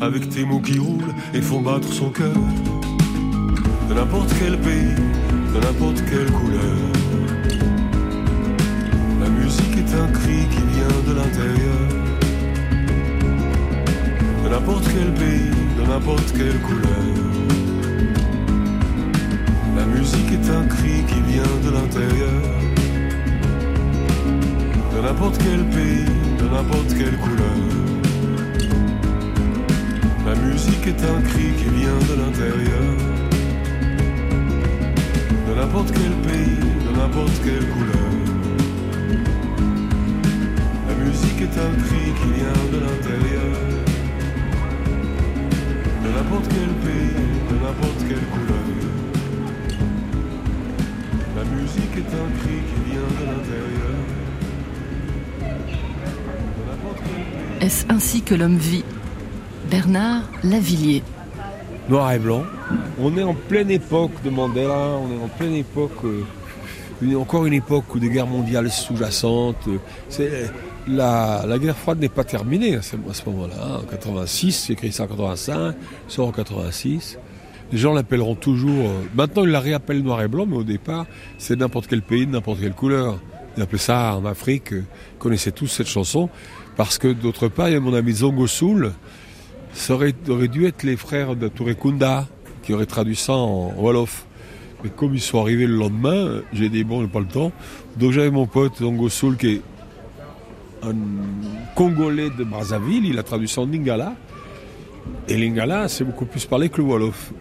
Avec 0.00 0.28
tes 0.28 0.44
mots 0.44 0.60
qui 0.60 0.78
roulent 0.78 1.14
et 1.34 1.40
font 1.40 1.60
battre 1.60 1.92
son 1.92 2.10
cœur. 2.10 2.36
De 3.88 3.94
n'importe 3.94 4.32
quel 4.38 4.58
pays, 4.58 4.94
de 5.54 5.60
n'importe 5.60 6.02
quelle 6.08 6.30
couleur. 6.30 6.78
La 9.20 9.28
musique 9.28 9.76
est 9.76 9.94
un 9.94 10.08
cri 10.08 10.46
qui 10.50 10.62
vient 10.74 11.00
de 11.08 11.12
l'intérieur. 11.18 11.88
De 14.44 14.48
n'importe 14.48 14.84
quel 14.94 15.12
pays, 15.14 15.50
de 15.78 15.88
n'importe 15.88 16.32
quelle 16.32 16.60
couleur. 16.60 17.06
La 19.76 19.84
musique 19.86 20.32
est 20.32 20.50
un 20.50 20.66
cri 20.66 21.02
qui 21.08 21.20
vient 21.32 21.56
de 21.64 21.70
l'intérieur, 21.70 22.42
de 24.94 25.00
n'importe 25.02 25.38
quel 25.38 25.64
pays, 25.70 26.04
de 26.38 26.48
n'importe 26.54 26.94
quelle 26.96 27.16
couleur. 27.16 27.81
La 30.62 30.68
musique 30.68 30.86
est 30.86 31.04
un 31.04 31.20
cri 31.22 31.46
qui 31.58 31.64
vient 31.64 31.98
de 32.08 32.14
l'intérieur, 32.20 32.94
de 35.48 35.52
n'importe 35.56 35.90
quel 35.90 36.14
pays, 36.22 36.62
de 36.86 36.90
n'importe 36.96 37.36
quelle 37.42 37.66
couleur. 37.68 38.12
La 40.86 40.94
musique 41.04 41.40
est 41.40 41.58
un 41.58 41.72
cri 41.82 42.04
qui 42.20 42.28
vient 42.38 42.62
de 42.72 42.78
l'intérieur, 42.78 43.54
de 46.04 46.08
n'importe 46.14 46.48
quel 46.48 46.72
pays, 46.86 47.24
de 47.50 47.56
n'importe 47.64 48.00
quelle 48.08 48.26
couleur. 48.34 48.68
La 51.34 51.44
musique 51.56 51.94
est 51.96 52.12
un 52.22 52.28
cri 52.38 52.56
qui 52.68 52.78
vient 52.88 53.10
de 53.18 53.24
l'intérieur. 53.32 53.98
Est-ce 57.60 57.84
ainsi 57.88 58.22
que 58.22 58.36
l'homme 58.36 58.58
vit? 58.58 58.84
Bernard 59.86 60.22
Lavillier. 60.44 61.02
noir 61.88 62.12
et 62.12 62.18
blanc. 62.20 62.44
On 63.00 63.16
est 63.16 63.22
en 63.24 63.34
pleine 63.34 63.68
époque 63.70 64.12
de 64.24 64.30
Mandela, 64.30 64.78
on 64.78 65.10
est 65.10 65.24
en 65.24 65.26
pleine 65.26 65.54
époque, 65.54 66.04
euh, 66.04 67.14
encore 67.16 67.46
une 67.46 67.52
époque 67.54 67.92
où 67.92 67.98
des 67.98 68.08
guerres 68.08 68.28
mondiales 68.28 68.70
sous-jacentes. 68.70 69.56
euh, 70.20 70.46
la, 70.86 71.44
la 71.48 71.58
guerre 71.58 71.76
froide 71.76 71.98
n'est 71.98 72.08
pas 72.08 72.22
terminée 72.22 72.76
à 72.76 72.82
ce, 72.82 72.94
moment-là. 73.26 73.54
hein. 73.60 73.80
En 73.82 73.90
86, 73.90 74.66
j'ai 74.68 74.74
écrit 74.74 74.94
en 75.00 75.06
85, 75.08 75.74
sort 76.06 76.28
en 76.28 76.32
86. 76.32 77.18
Les 77.72 77.78
gens 77.78 77.92
l'appelleront 77.92 78.36
toujours. 78.36 78.86
euh, 78.88 79.02
maintenant, 79.16 79.42
ils 79.44 79.50
la 79.50 79.58
réappellent 79.60 80.02
noir 80.02 80.22
et 80.22 80.28
blanc, 80.28 80.46
mais 80.46 80.56
au 80.58 80.64
départ, 80.64 81.06
c'est 81.38 81.56
n'importe 81.58 81.88
quel 81.88 82.02
pays, 82.02 82.28
n'importe 82.28 82.60
quelle 82.60 82.74
couleur. 82.74 83.18
Ils 83.56 83.62
appelaient 83.64 83.78
ça 83.78 84.14
en 84.16 84.24
Afrique, 84.26 84.72
connaissaient 85.18 85.50
tous 85.52 85.66
cette 85.66 85.88
chanson, 85.88 86.30
parce 86.76 86.96
que 86.96 87.08
d'autre 87.08 87.48
part, 87.48 87.68
il 87.68 87.74
y 87.74 87.76
a 87.76 87.80
mon 87.80 87.92
ami 87.92 88.12
Zongo 88.12 88.46
Soul, 88.46 88.92
ça 89.72 89.94
aurait, 89.94 90.12
dû 90.12 90.66
être 90.66 90.82
les 90.82 90.96
frères 90.96 91.36
de 91.36 91.48
Touré 91.48 91.74
Kunda 91.74 92.26
qui 92.62 92.72
auraient 92.72 92.86
traduit 92.86 93.16
ça 93.16 93.32
en 93.32 93.72
Wolof. 93.76 94.26
Mais 94.84 94.90
comme 94.90 95.14
ils 95.14 95.20
sont 95.20 95.40
arrivés 95.40 95.66
le 95.66 95.76
lendemain, 95.76 96.42
j'ai 96.52 96.68
dit 96.68 96.84
bon, 96.84 97.02
j'ai 97.02 97.08
pas 97.08 97.20
le 97.20 97.26
temps. 97.26 97.52
Donc 97.96 98.12
j'avais 98.12 98.30
mon 98.30 98.46
pote 98.46 98.78
Zongo 98.78 99.08
Soul 99.08 99.36
qui 99.36 99.48
est 99.48 99.62
un 100.82 100.94
Congolais 101.74 102.30
de 102.30 102.44
Brazzaville, 102.44 103.06
il 103.06 103.18
a 103.18 103.22
traduit 103.22 103.48
ça 103.48 103.60
en 103.60 103.66
Lingala. 103.66 104.14
Et 105.28 105.36
Lingala, 105.36 105.88
c'est 105.88 106.04
beaucoup 106.04 106.26
plus 106.26 106.44
parlé 106.44 106.68
que 106.68 106.78
le 106.78 106.84
Wolof. 106.84 107.32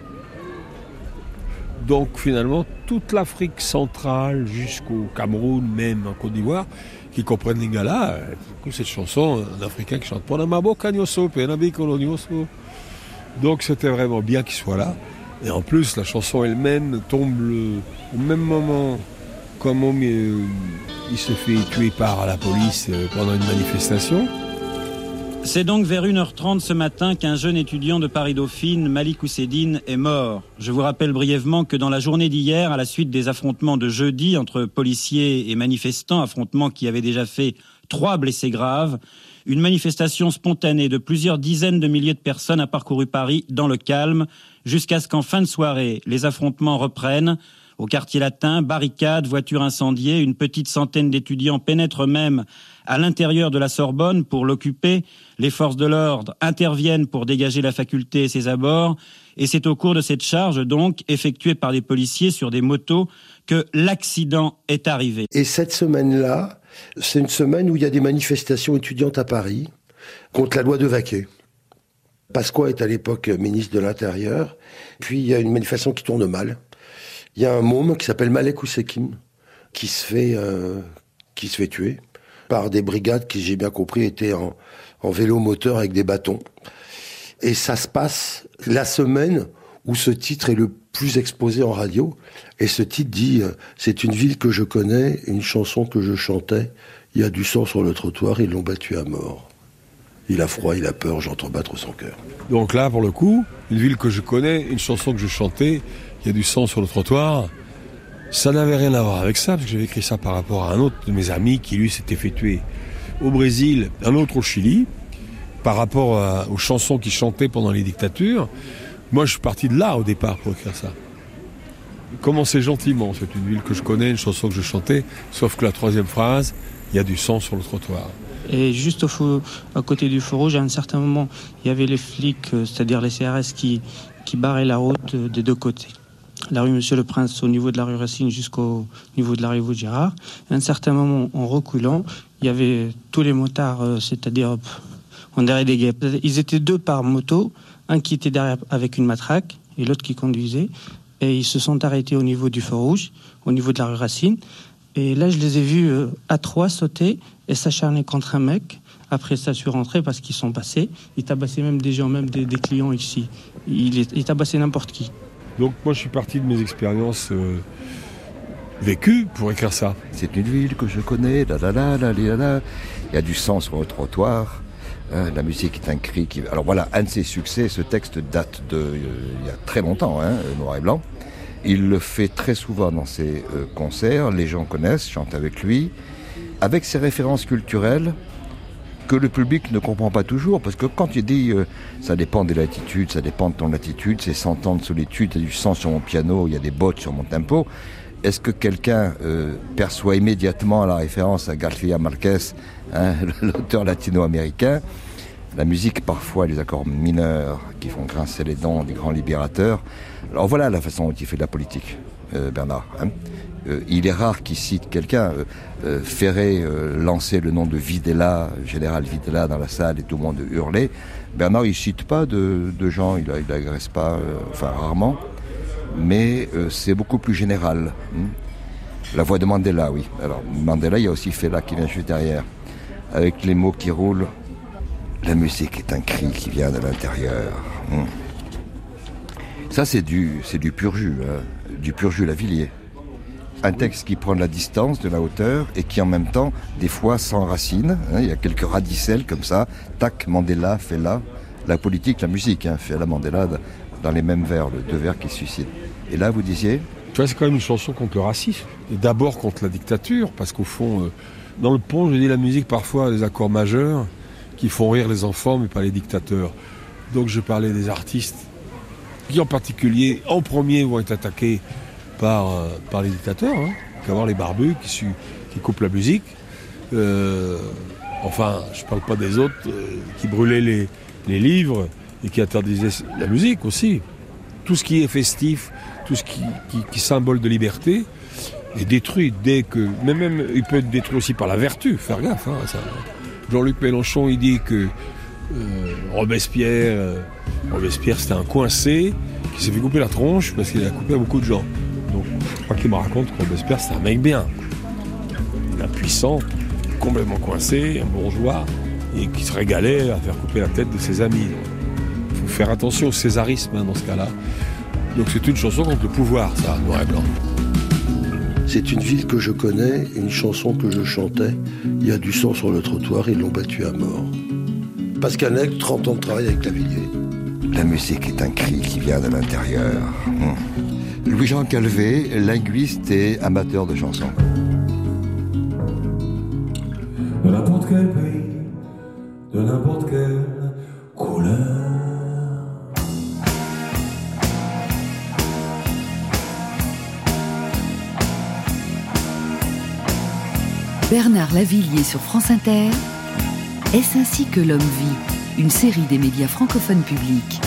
Donc 1.88 2.18
finalement, 2.18 2.66
toute 2.86 3.12
l'Afrique 3.12 3.60
centrale 3.60 4.46
jusqu'au 4.46 5.10
Cameroun, 5.16 5.68
même 5.76 6.06
en 6.08 6.14
Côte 6.14 6.34
d'Ivoire, 6.34 6.66
qui 7.12 7.24
comprennent 7.24 7.60
Lingala, 7.60 8.12
euh, 8.12 8.30
du 8.30 8.54
coup, 8.64 8.72
cette 8.72 8.88
chanson, 8.88 9.44
un 9.60 9.66
Africain 9.66 10.00
qui 10.00 10.08
chante. 10.08 10.24
Donc 13.42 13.64
c'était 13.64 13.90
vraiment 13.90 14.22
bien 14.22 14.44
qu'il 14.44 14.56
soit 14.56 14.78
là. 14.78 14.96
Et 15.44 15.50
en 15.50 15.62
plus, 15.62 15.98
la 15.98 16.04
chanson 16.04 16.44
elle-même 16.44 17.02
tombe 17.10 17.34
au 18.14 18.18
même 18.18 18.42
moment 18.42 19.00
comme 19.60 19.84
on, 19.84 19.94
euh, 20.02 20.40
il 21.12 21.18
se 21.18 21.34
fait 21.34 21.58
tuer 21.70 21.92
par 21.92 22.26
la 22.26 22.36
police 22.36 22.88
euh, 22.90 23.08
pendant 23.14 23.36
une 23.36 23.46
manifestation. 23.46 24.28
C'est 25.44 25.64
donc 25.64 25.86
vers 25.86 26.06
1h30 26.06 26.60
ce 26.60 26.72
matin 26.72 27.16
qu'un 27.16 27.36
jeune 27.36 27.58
étudiant 27.58 28.00
de 28.00 28.08
Paris-Dauphine, 28.08 28.88
Malik 28.88 29.24
Oussedine, 29.24 29.82
est 29.88 29.98
mort. 29.98 30.44
Je 30.60 30.72
vous 30.72 30.82
rappelle 30.82 31.12
brièvement 31.12 31.66
que 31.66 31.76
dans 31.76 31.90
la 31.90 32.00
journée 32.00 32.30
d'hier, 32.30 32.72
à 32.72 32.78
la 32.78 32.86
suite 32.86 33.10
des 33.10 33.28
affrontements 33.28 33.76
de 33.76 33.90
jeudi 33.90 34.38
entre 34.38 34.66
policiers 34.66 35.50
et 35.50 35.56
manifestants, 35.56 36.22
affrontements 36.22 36.70
qui 36.70 36.88
avaient 36.88 37.02
déjà 37.02 37.26
fait 37.26 37.56
trois 37.90 38.18
blessés 38.18 38.50
graves, 38.50 39.00
une 39.46 39.60
manifestation 39.60 40.32
spontanée 40.32 40.90
de 40.90 40.98
plusieurs 40.98 41.38
dizaines 41.38 41.80
de 41.80 41.88
milliers 41.88 42.14
de 42.14 42.20
personnes 42.20 42.60
a 42.60 42.68
parcouru 42.68 43.08
Paris 43.08 43.44
dans 43.50 43.68
le 43.68 43.78
calme, 43.78 44.28
jusqu'à 44.66 45.00
ce 45.00 45.08
qu'en 45.08 45.24
fin 45.24 45.42
de 45.42 45.48
soirée, 45.48 46.02
les 46.06 46.26
affrontements 46.26 46.78
reprennent. 46.78 47.38
Au 47.82 47.88
quartier 47.88 48.20
latin, 48.20 48.62
barricades, 48.62 49.26
voitures 49.26 49.64
incendiées, 49.64 50.20
une 50.20 50.36
petite 50.36 50.68
centaine 50.68 51.10
d'étudiants 51.10 51.58
pénètrent 51.58 52.06
même 52.06 52.46
à 52.86 53.00
l'intérieur 53.00 53.50
de 53.50 53.58
la 53.58 53.70
Sorbonne 53.70 54.24
pour 54.24 54.46
l'occuper. 54.46 55.04
Les 55.40 55.50
forces 55.50 55.78
de 55.78 55.88
l'ordre 55.88 56.36
interviennent 56.42 57.08
pour 57.08 57.26
dégager 57.26 57.64
la 57.64 57.72
faculté 57.72 58.26
et 58.26 58.28
ses 58.28 58.48
abords. 58.48 58.98
Et 59.36 59.48
c'est 59.48 59.66
au 59.66 59.76
cours 59.76 59.96
de 59.96 60.02
cette 60.02 60.22
charge, 60.22 60.58
donc, 60.64 61.00
effectuée 61.08 61.56
par 61.56 61.72
des 61.72 61.82
policiers 61.82 62.30
sur 62.30 62.52
des 62.52 62.62
motos, 62.62 63.08
que 63.48 63.66
l'accident 63.74 64.60
est 64.68 64.88
arrivé. 64.88 65.26
Et 65.34 65.44
cette 65.44 65.74
semaine-là, 65.74 66.62
c'est 66.98 67.18
une 67.18 67.30
semaine 67.30 67.68
où 67.68 67.78
il 67.78 67.82
y 67.82 67.86
a 67.86 67.90
des 67.90 68.00
manifestations 68.00 68.78
étudiantes 68.78 69.18
à 69.18 69.24
Paris 69.24 69.70
contre 70.34 70.56
la 70.56 70.62
loi 70.62 70.78
de 70.78 70.86
Vaquet. 70.86 71.28
Pasqua 72.32 72.70
est 72.70 72.84
à 72.84 72.86
l'époque 72.86 73.28
ministre 73.28 73.74
de 73.74 73.80
l'Intérieur. 73.80 74.56
Puis 75.00 75.20
il 75.20 75.26
y 75.26 75.34
a 75.34 75.40
une 75.40 75.52
manifestation 75.52 75.94
qui 75.94 76.04
tourne 76.04 76.28
mal. 76.28 76.60
Il 77.36 77.44
y 77.44 77.46
a 77.46 77.54
un 77.54 77.62
môme 77.62 77.98
qui 77.98 78.06
s'appelle 78.06 78.30
Malek 78.30 78.62
Oussekim 78.64 79.18
qui 79.74 79.88
se 79.88 80.06
fait 80.06 80.34
euh, 80.36 80.80
qui 81.36 81.48
se 81.48 81.56
fait 81.58 81.68
tuer 81.68 82.00
par 82.50 82.70
des 82.70 82.82
brigades 82.82 83.28
qui, 83.28 83.42
j'ai 83.42 83.56
bien 83.56 83.70
compris, 83.70 84.04
étaient 84.04 84.34
en, 84.34 84.56
en 85.02 85.12
vélo 85.12 85.40
moteur 85.40 85.78
avec 85.78 85.94
des 85.94 86.04
bâtons. 86.04 86.40
Et 87.42 87.54
ça 87.54 87.76
se 87.76 87.88
passe 87.88 88.48
la 88.68 88.84
semaine 88.84 89.48
où 89.86 89.96
ce 89.96 90.12
titre 90.12 90.50
est 90.50 90.56
le 90.56 90.70
plus 90.92 91.18
exposé 91.18 91.64
en 91.64 91.72
radio. 91.72 92.16
Et 92.60 92.68
ce 92.68 92.84
titre 92.84 93.10
dit 93.10 93.42
euh, 93.42 93.52
C'est 93.78 94.04
une 94.04 94.12
ville 94.12 94.38
que 94.38 94.52
je 94.52 94.64
connais, 94.64 95.20
une 95.28 95.42
chanson 95.42 95.86
que 95.86 96.02
je 96.02 96.16
chantais. 96.16 96.72
Il 97.16 97.22
y 97.22 97.24
a 97.24 97.30
du 97.30 97.44
sang 97.44 97.66
sur 97.66 97.84
le 97.84 97.94
trottoir, 97.94 98.42
ils 98.42 98.50
l'ont 98.50 98.62
battu 98.62 98.98
à 98.98 99.04
mort. 99.04 99.50
Il 100.30 100.42
a 100.42 100.48
froid, 100.48 100.78
il 100.78 100.86
a 100.86 100.94
peur, 100.94 101.20
j'entends 101.20 101.50
battre 101.50 101.78
son 101.78 101.92
cœur. 101.92 102.16
Donc 102.50 102.74
là, 102.74 102.90
pour 102.90 103.02
le 103.02 103.12
coup, 103.12 103.44
une 103.70 103.78
ville 103.78 103.98
que 103.98 104.10
je 104.10 104.22
connais, 104.22 104.62
une 104.62 104.80
chanson 104.80 105.14
que 105.14 105.20
je 105.20 105.28
chantais, 105.28 105.82
il 106.24 106.28
y 106.28 106.30
a 106.30 106.34
du 106.34 106.44
sang 106.44 106.68
sur 106.68 106.82
le 106.82 106.88
trottoir. 106.88 107.48
Ça 108.32 108.52
n'avait 108.52 108.78
rien 108.78 108.94
à 108.94 109.02
voir 109.02 109.18
avec 109.22 109.36
ça, 109.38 109.54
parce 109.54 109.66
que 109.66 109.72
j'avais 109.72 109.84
écrit 109.86 110.02
ça 110.02 110.18
par 110.18 110.34
rapport 110.34 110.64
à 110.64 110.74
un 110.74 110.80
autre 110.80 110.96
de 111.06 111.12
mes 111.12 111.30
amis 111.32 111.60
qui, 111.60 111.76
lui, 111.76 111.90
s'était 111.90 112.16
fait 112.16 112.32
tuer 112.32 112.60
au 113.22 113.30
Brésil, 113.30 113.90
un 114.06 114.16
autre 114.16 114.38
au 114.38 114.42
Chili, 114.42 114.86
par 115.64 115.76
rapport 115.76 116.18
à- 116.18 116.48
aux 116.50 116.58
chansons 116.58 116.98
qu'il 116.98 117.12
chantait 117.12 117.50
pendant 117.50 117.72
les 117.72 117.84
dictatures. 117.84 118.48
Moi, 119.12 119.26
je 119.26 119.32
suis 119.32 119.40
parti 119.42 119.68
de 119.68 119.76
là 119.78 119.98
au 119.98 120.04
départ 120.04 120.38
pour 120.38 120.54
écrire 120.54 120.76
ça. 120.76 120.92
Commencez 122.22 122.62
gentiment, 122.62 123.14
c'est 123.14 123.34
une 123.36 123.48
ville 123.48 123.62
que 123.62 123.74
je 123.74 123.82
connais, 123.82 124.10
une 124.10 124.18
chanson 124.18 124.50
que 124.50 124.56
je 124.56 124.62
chantais, 124.62 125.04
sauf 125.32 125.56
que 125.56 125.66
la 125.66 125.72
troisième 125.72 126.06
phrase, 126.06 126.54
il 126.94 126.98
y 126.98 127.00
a 127.00 127.04
du 127.04 127.16
sang 127.18 127.40
sur 127.40 127.56
le 127.56 127.62
trottoir. 127.62 128.08
Et 128.50 128.74
juste 128.74 129.04
au 129.06 129.42
à 129.76 129.82
côté 129.82 130.10
du 130.10 130.20
feu 130.20 130.36
rouge, 130.36 130.56
à 130.56 130.62
un 130.62 130.68
certain 130.68 131.00
moment, 131.00 131.30
il 131.64 131.68
y 131.70 131.72
avait 131.72 131.86
les 131.86 131.98
flics, 131.98 132.54
euh, 132.54 132.66
c'est-à-dire 132.66 133.00
les 133.02 133.10
CRS, 133.10 133.54
qui, 133.56 133.82
qui 134.26 134.36
barraient 134.36 134.66
la 134.66 134.78
route 134.78 135.14
euh, 135.14 135.30
des 135.30 135.42
deux 135.44 135.56
côtés. 135.56 135.88
La 136.50 136.64
rue 136.64 136.72
Monsieur 136.72 136.96
le 136.96 137.04
Prince 137.04 137.44
au 137.44 137.48
niveau 137.48 137.72
de 137.72 137.78
la 137.78 137.86
rue 137.86 137.96
Racine 137.96 138.30
jusqu'au 138.30 138.86
niveau 139.16 139.36
de 139.36 139.42
la 139.42 139.50
rue 139.50 139.60
Vaugirard. 139.60 140.14
À 140.50 140.56
un 140.56 140.60
certain 140.60 140.92
moment, 140.92 141.30
en 141.34 141.48
reculant, 141.48 142.04
il 142.42 142.48
y 142.48 142.50
avait 142.50 142.90
tous 143.12 143.22
les 143.22 143.32
motards, 143.32 143.82
euh, 143.82 144.00
c'est-à-dire 144.00 144.58
en 145.36 145.44
derrière 145.44 145.66
des 145.66 145.78
guêpes. 145.78 146.06
Ils 146.24 146.40
étaient 146.40 146.60
deux 146.60 146.78
par 146.78 147.04
moto, 147.04 147.52
un 147.88 148.00
qui 148.00 148.16
était 148.16 148.32
derrière 148.32 148.58
avec 148.70 148.98
une 148.98 149.06
matraque 149.06 149.58
et 149.78 149.86
l'autre 149.86 150.04
qui 150.04 150.16
conduisait. 150.16 150.70
Et 151.22 151.38
ils 151.38 151.46
se 151.46 151.60
sont 151.60 151.86
arrêtés 151.86 152.16
au 152.16 152.24
niveau 152.24 152.50
du 152.50 152.62
feu 152.62 152.76
rouge, 152.76 153.12
au 153.46 153.52
niveau 153.52 153.72
de 153.72 153.80
la 153.80 153.86
rue 153.86 153.96
Racine. 153.96 154.38
Et 154.96 155.16
là, 155.16 155.30
je 155.30 155.38
les 155.38 155.58
ai 155.58 155.62
vus 155.62 155.90
euh, 155.90 156.08
à 156.28 156.38
trois 156.38 156.68
sauter 156.68 157.20
et 157.48 157.56
s'acharner 157.56 158.04
contre 158.04 158.36
un 158.36 158.40
mec. 158.40 158.82
Après 159.10 159.36
ça, 159.36 159.54
je 159.54 159.58
suis 159.58 159.70
rentré 159.70 160.02
parce 160.02 160.20
qu'ils 160.20 160.36
sont 160.36 160.52
passés. 160.52 160.90
Ils 161.18 161.24
tabassaient 161.24 161.62
même 161.62 161.82
des 161.82 161.94
gens, 161.94 162.10
même 162.10 162.30
des, 162.30 162.46
des 162.46 162.58
clients 162.58 162.92
ici. 162.92 163.28
Ils, 163.68 164.00
ils 164.00 164.24
tabassaient 164.26 164.58
n'importe 164.58 164.92
qui. 164.92 165.12
Donc 165.62 165.74
moi, 165.86 165.94
je 165.94 166.00
suis 166.00 166.10
parti 166.10 166.40
de 166.40 166.48
mes 166.48 166.60
expériences 166.60 167.32
euh, 167.32 167.60
vécues 168.82 169.28
pour 169.36 169.52
écrire 169.52 169.72
ça. 169.72 169.94
C'est 170.12 170.36
une 170.36 170.48
ville 170.48 170.76
que 170.76 170.88
je 170.88 171.02
connais, 171.02 171.46
la 171.46 171.60
la 171.60 171.72
la 171.72 171.98
la 172.00 172.14
la 172.14 172.36
la. 172.36 172.62
Il 173.12 173.14
y 173.14 173.18
a 173.18 173.22
du 173.22 173.36
sang 173.36 173.60
sur 173.60 173.80
le 173.80 173.86
trottoir. 173.86 174.64
hein, 175.14 175.30
la 175.36 175.44
musique 175.44 175.76
est 175.76 175.92
un 175.92 175.98
cri 175.98 176.26
qui. 176.26 176.42
Alors 176.52 176.64
voilà, 176.64 176.90
un 176.94 177.04
de 177.04 177.10
ses 177.10 177.22
succès, 177.22 177.70
ce 177.70 177.84
texte 177.84 178.18
date 178.18 178.64
de 178.72 178.78
euh, 178.78 178.96
il 179.40 179.46
y 179.46 179.50
a 179.52 179.58
très 179.68 179.82
longtemps, 179.82 180.20
hein, 180.20 180.32
euh, 180.32 180.56
noir 180.58 180.78
et 180.78 180.82
blanc. 180.82 181.00
Il 181.64 181.90
le 181.90 182.00
fait 182.00 182.28
très 182.28 182.56
souvent 182.56 182.92
dans 182.92 183.06
ses 183.06 183.46
concerts. 183.76 184.32
Les 184.32 184.48
gens 184.48 184.66
connaissent, 184.66 185.08
chantent 185.08 185.36
avec 185.36 185.62
lui, 185.62 185.92
avec 186.60 186.86
ses 186.86 186.98
références 186.98 187.46
culturelles 187.46 188.16
que 189.12 189.18
le 189.18 189.28
public 189.28 189.74
ne 189.74 189.80
comprend 189.80 190.10
pas 190.10 190.24
toujours, 190.24 190.62
parce 190.62 190.78
que 190.78 190.86
quand 190.86 191.18
il 191.18 191.26
dit 191.26 191.52
euh, 191.52 191.66
ça 192.00 192.16
dépend 192.16 192.46
des 192.46 192.54
latitudes, 192.54 193.12
ça 193.12 193.20
dépend 193.20 193.50
de 193.50 193.56
ton 193.56 193.74
attitude, 193.74 194.22
c'est 194.22 194.34
100 194.34 194.66
ans 194.68 194.76
de 194.76 194.84
solitude, 194.84 195.34
il 195.36 195.42
y 195.42 195.46
du 195.48 195.52
sang 195.52 195.74
sur 195.74 195.90
mon 195.90 196.00
piano, 196.00 196.48
il 196.48 196.54
y 196.54 196.56
a 196.56 196.60
des 196.60 196.72
bottes 196.72 197.02
sur 197.02 197.12
mon 197.12 197.26
tempo, 197.26 197.68
est-ce 198.24 198.40
que 198.40 198.52
quelqu'un 198.52 199.14
euh, 199.22 199.56
perçoit 199.76 200.16
immédiatement 200.16 200.86
la 200.86 200.96
référence 200.96 201.50
à 201.50 201.58
García 201.58 201.98
Márquez, 201.98 202.54
hein, 202.94 203.16
l'auteur 203.42 203.84
latino-américain? 203.84 204.80
La 205.58 205.66
musique, 205.66 206.06
parfois, 206.06 206.48
les 206.48 206.60
accords 206.60 206.88
mineurs 206.88 207.60
qui 207.82 207.90
font 207.90 208.06
grincer 208.06 208.46
les 208.46 208.56
dents 208.56 208.86
des 208.86 208.94
grands 208.94 209.12
libérateurs. 209.12 209.84
Alors 210.32 210.48
voilà 210.48 210.70
la 210.70 210.80
façon 210.80 211.08
dont 211.10 211.16
il 211.20 211.26
fait 211.26 211.36
de 211.36 211.42
la 211.42 211.48
politique, 211.48 211.98
euh, 212.34 212.50
Bernard. 212.50 212.86
hein. 213.02 213.10
Euh, 213.68 213.82
il 213.88 214.08
est 214.08 214.12
rare 214.12 214.44
qu'il 214.44 214.56
cite 214.56 214.90
quelqu'un. 214.90 215.32
Euh, 215.32 215.44
euh, 215.86 216.00
Ferré 216.04 216.64
lançait 216.98 217.40
le 217.40 217.52
nom 217.52 217.66
de 217.66 217.78
Videla, 217.78 218.50
général 218.66 219.04
Videla, 219.04 219.48
dans 219.48 219.58
la 219.58 219.68
salle 219.68 220.00
et 220.00 220.04
tout 220.04 220.18
le 220.18 220.24
monde 220.24 220.40
hurlait. 220.52 220.90
Bernard, 221.36 221.66
il 221.66 221.76
cite 221.76 222.04
pas 222.04 222.26
de, 222.26 222.72
gens, 222.90 223.18
il, 223.18 223.26
il 223.48 223.52
agresse 223.52 223.88
pas, 223.88 224.20
enfin 224.52 224.68
rarement, 224.68 225.16
mais 225.98 226.50
c'est 226.70 226.94
beaucoup 226.94 227.18
plus 227.18 227.34
général. 227.34 227.94
hein. 228.16 228.28
La 229.16 229.24
voix 229.24 229.40
de 229.40 229.46
Mandela, 229.46 229.92
oui. 229.92 230.08
Alors 230.24 230.42
Mandela, 230.54 230.98
il 230.98 231.04
y 231.04 231.08
a 231.08 231.12
aussi 231.12 231.32
Fela 231.32 231.62
qui 231.62 231.76
vient 231.76 231.88
juste 231.88 232.08
derrière, 232.08 232.44
avec 233.14 233.44
les 233.44 233.56
mots 233.56 233.74
qui 233.74 233.92
roulent. 233.92 234.28
La 235.24 235.36
musique 235.36 235.80
est 235.80 235.94
un 235.94 236.00
cri 236.00 236.32
qui 236.32 236.50
vient 236.50 236.72
de 236.72 236.80
l'intérieur. 236.80 237.52
Hmm. 237.90 238.06
Ça, 239.70 239.86
c'est 239.86 240.02
du, 240.02 240.42
c'est 240.44 240.58
du 240.60 240.72
pur 240.72 240.96
jus, 240.96 241.18
hein, 241.24 241.42
du 241.80 241.94
pur 241.94 242.12
jus 242.12 242.26
Lavillier. 242.26 242.70
Un 243.64 243.74
texte 243.74 244.08
qui 244.08 244.16
prend 244.16 244.34
de 244.34 244.40
la 244.40 244.48
distance, 244.48 245.00
de 245.00 245.10
la 245.10 245.22
hauteur, 245.22 245.68
et 245.76 245.84
qui 245.84 246.02
en 246.02 246.08
même 246.08 246.26
temps, 246.32 246.52
des 246.80 246.88
fois, 246.88 247.18
s'enracine. 247.20 247.98
hein, 248.12 248.20
il 248.20 248.28
y 248.28 248.32
a 248.32 248.36
quelques 248.36 248.68
radicelles 248.68 249.26
comme 249.26 249.44
ça. 249.44 249.68
Tac, 250.00 250.28
Mandela, 250.28 250.78
Fela. 250.80 251.22
La 251.68 251.78
politique, 251.78 252.22
la 252.22 252.28
musique, 252.28 252.66
hein, 252.66 252.78
Fela, 252.80 253.06
Mandela, 253.06 253.48
dans 254.02 254.12
les 254.12 254.24
mêmes 254.24 254.46
vers, 254.46 254.70
le 254.70 254.82
deux 254.82 254.98
vers 254.98 255.18
qui 255.20 255.30
se 255.30 255.36
suicident. 255.36 255.70
Et 256.12 256.18
là, 256.18 256.32
vous 256.32 256.42
disiez 256.42 256.82
Tu 257.14 257.18
vois, 257.18 257.28
c'est 257.28 257.36
quand 257.36 257.46
même 257.46 257.54
une 257.54 257.62
chanson 257.62 257.94
contre 257.94 258.18
le 258.18 258.22
racisme. 258.22 258.66
Et 258.92 258.98
d'abord 258.98 259.38
contre 259.38 259.64
la 259.64 259.70
dictature, 259.70 260.32
parce 260.32 260.52
qu'au 260.54 260.64
fond, 260.64 261.02
euh, 261.04 261.12
dans 261.60 261.72
le 261.72 261.80
pont, 261.80 262.10
je 262.10 262.16
dis 262.16 262.28
la 262.28 262.38
musique 262.38 262.68
parfois 262.68 263.08
a 263.08 263.12
des 263.12 263.22
accords 263.24 263.50
majeurs 263.50 264.08
qui 264.58 264.70
font 264.70 264.90
rire 264.90 265.08
les 265.08 265.24
enfants, 265.24 265.60
mais 265.60 265.68
pas 265.68 265.82
les 265.82 265.92
dictateurs. 265.92 266.52
Donc 267.14 267.28
je 267.28 267.40
parlais 267.42 267.72
des 267.72 267.90
artistes 267.90 268.48
qui 269.30 269.40
en 269.40 269.46
particulier, 269.46 270.22
en 270.28 270.42
premier, 270.42 270.84
vont 270.84 271.00
être 271.00 271.12
attaqués 271.12 271.62
par, 272.22 272.52
euh, 272.52 272.70
par 272.92 273.02
les 273.02 273.10
dictateurs, 273.10 273.56
hein, 273.58 273.72
qu'à 274.06 274.14
voir 274.14 274.28
les 274.28 274.36
barbus 274.36 274.76
qui, 274.82 275.60
coupent 275.62 275.82
la 275.82 275.90
musique. 275.90 276.24
Euh, 276.94 277.58
enfin, 278.24 278.62
je 278.74 278.86
parle 278.86 279.02
pas 279.02 279.16
des 279.16 279.38
autres 279.40 279.56
euh, 279.68 279.98
qui 280.20 280.28
brûlaient 280.28 280.62
les, 280.62 280.88
livres 281.40 281.90
et 282.24 282.30
qui 282.30 282.40
interdisaient 282.40 283.04
la 283.20 283.28
musique 283.28 283.66
aussi. 283.66 284.02
Tout 284.64 284.76
ce 284.76 284.84
qui 284.84 285.04
est 285.04 285.08
festif, 285.08 285.72
tout 286.06 286.16
ce 286.16 286.24
qui, 286.24 286.42
qui, 286.92 287.00
symbole 287.00 287.40
de 287.40 287.50
liberté 287.50 288.04
est 288.80 288.86
détruit 288.86 289.34
dès 289.44 289.64
que. 289.64 289.88
Mais 290.04 290.14
même, 290.14 290.46
il 290.54 290.64
peut 290.64 290.78
être 290.78 290.90
détruit 290.90 291.18
aussi 291.18 291.34
par 291.34 291.48
la 291.48 291.58
vertu, 291.58 291.98
faire 291.98 292.22
gaffe. 292.22 292.48
hein. 292.48 292.54
Jean-Luc 293.52 293.82
Mélenchon, 293.82 294.30
il 294.30 294.38
dit 294.38 294.60
que 294.64 294.88
Robespierre, 296.14 297.16
Robespierre 297.72 298.20
c'était 298.20 298.34
un 298.34 298.44
coincé 298.44 299.14
qui 299.56 299.64
s'est 299.64 299.72
fait 299.72 299.80
couper 299.80 300.00
la 300.00 300.08
tronche 300.08 300.54
parce 300.56 300.72
qu'il 300.72 300.86
a 300.86 300.90
coupé 300.90 301.16
à 301.16 301.18
beaucoup 301.18 301.40
de 301.40 301.46
gens. 301.46 301.64
Donc 302.14 302.24
je 302.58 302.64
crois 302.64 302.76
qu'il 302.76 302.90
me 302.90 302.96
raconte 302.96 303.28
que 303.36 303.44
Robespierre 303.44 303.80
c'est 303.80 303.94
un 303.94 304.00
mec 304.00 304.22
bien. 304.22 304.46
Un 305.82 305.88
puissant, 305.88 306.40
complètement 307.00 307.38
coincé, 307.38 308.02
un 308.02 308.06
bourgeois, 308.06 308.66
et 309.18 309.28
qui 309.28 309.44
se 309.44 309.52
régalait 309.52 310.12
à 310.12 310.18
faire 310.18 310.38
couper 310.38 310.60
la 310.62 310.68
tête 310.68 310.90
de 310.90 310.98
ses 310.98 311.22
amis. 311.22 311.48
Il 312.30 312.38
faut 312.38 312.48
faire 312.48 312.70
attention 312.70 313.08
au 313.08 313.12
césarisme 313.12 313.72
hein, 313.76 313.84
dans 313.84 313.96
ce 313.96 314.04
cas-là. 314.04 314.28
Donc 315.18 315.28
c'est 315.34 315.46
une 315.48 315.56
chanson 315.56 315.84
contre 315.84 316.04
le 316.04 316.10
pouvoir, 316.10 316.56
ça, 316.58 316.78
noir 316.86 317.02
et 317.02 317.06
blanc. 317.06 317.24
C'est 318.68 318.92
une 318.94 319.02
ville 319.02 319.28
que 319.28 319.38
je 319.38 319.52
connais, 319.52 320.08
une 320.16 320.30
chanson 320.30 320.74
que 320.74 320.90
je 320.90 321.04
chantais. 321.04 321.54
Il 322.00 322.08
y 322.08 322.12
a 322.12 322.18
du 322.18 322.32
sang 322.32 322.54
sur 322.54 322.72
le 322.72 322.82
trottoir, 322.82 323.28
ils 323.28 323.38
l'ont 323.38 323.50
battu 323.50 323.84
à 323.86 323.92
mort. 323.92 324.26
Pascal 325.20 325.56
Nègre, 325.56 325.78
30 325.78 326.08
ans 326.08 326.16
de 326.16 326.20
travail 326.20 326.48
avec 326.48 326.64
Lavillier. 326.64 327.10
La 327.74 327.84
musique 327.84 328.28
est 328.30 328.42
un 328.42 328.50
cri 328.50 328.80
qui 328.80 329.00
vient 329.00 329.20
de 329.20 329.28
l'intérieur. 329.28 330.02
Hmm. 330.26 330.54
Louis-Jean 331.32 331.64
Calvé, 331.64 332.28
linguiste 332.42 333.10
et 333.10 333.40
amateur 333.40 333.86
de 333.86 333.96
chansons. 333.96 334.30
de 337.44 337.50
n'importe 337.50 337.88
quel 337.88 338.10
pays, 338.12 338.44
de 339.54 339.62
n'importe 339.62 340.10
quelle 340.10 340.46
couleur. 341.16 341.58
Bernard 351.10 351.54
Lavillier 351.54 352.04
sur 352.04 352.20
France 352.20 352.52
Inter. 352.52 352.90
Est-ce 353.94 354.18
ainsi 354.18 354.46
que 354.46 354.60
l'homme 354.60 354.80
vit? 354.80 355.62
Une 355.62 355.70
série 355.70 356.06
des 356.10 356.18
médias 356.18 356.48
francophones 356.48 357.04
publics. 357.04 357.62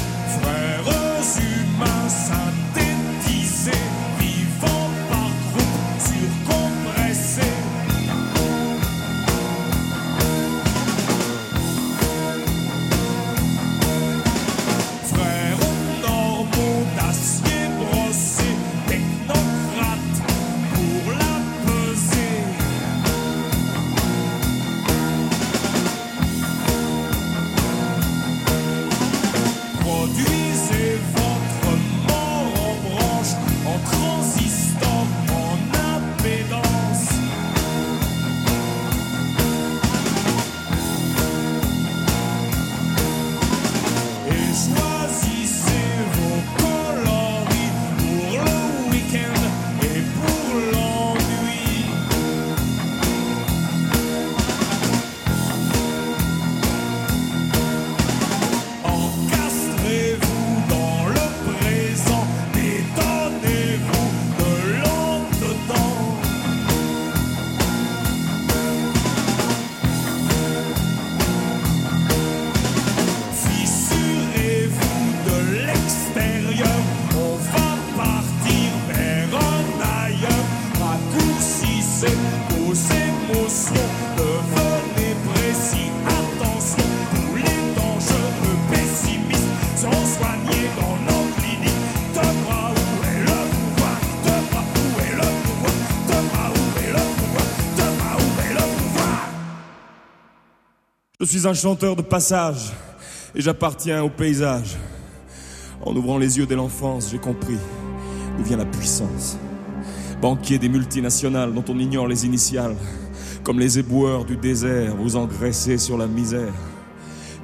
Suis 101.38 101.48
un 101.48 101.54
chanteur 101.54 101.96
de 101.96 102.02
passage 102.02 102.72
et 103.34 103.40
j'appartiens 103.40 104.04
au 104.04 104.08
paysage. 104.08 104.76
En 105.84 105.94
ouvrant 105.96 106.16
les 106.16 106.38
yeux 106.38 106.46
dès 106.46 106.54
l'enfance, 106.54 107.08
j'ai 107.10 107.18
compris 107.18 107.56
d'où 108.36 108.44
vient 108.44 108.56
la 108.56 108.64
puissance. 108.64 109.36
Banquier 110.22 110.60
des 110.60 110.68
multinationales 110.68 111.52
dont 111.52 111.64
on 111.68 111.78
ignore 111.80 112.06
les 112.06 112.24
initiales, 112.24 112.76
comme 113.42 113.58
les 113.58 113.80
éboueurs 113.80 114.24
du 114.24 114.36
désert, 114.36 114.94
vous 114.94 115.16
engraissez 115.16 115.76
sur 115.76 115.98
la 115.98 116.06
misère. 116.06 116.54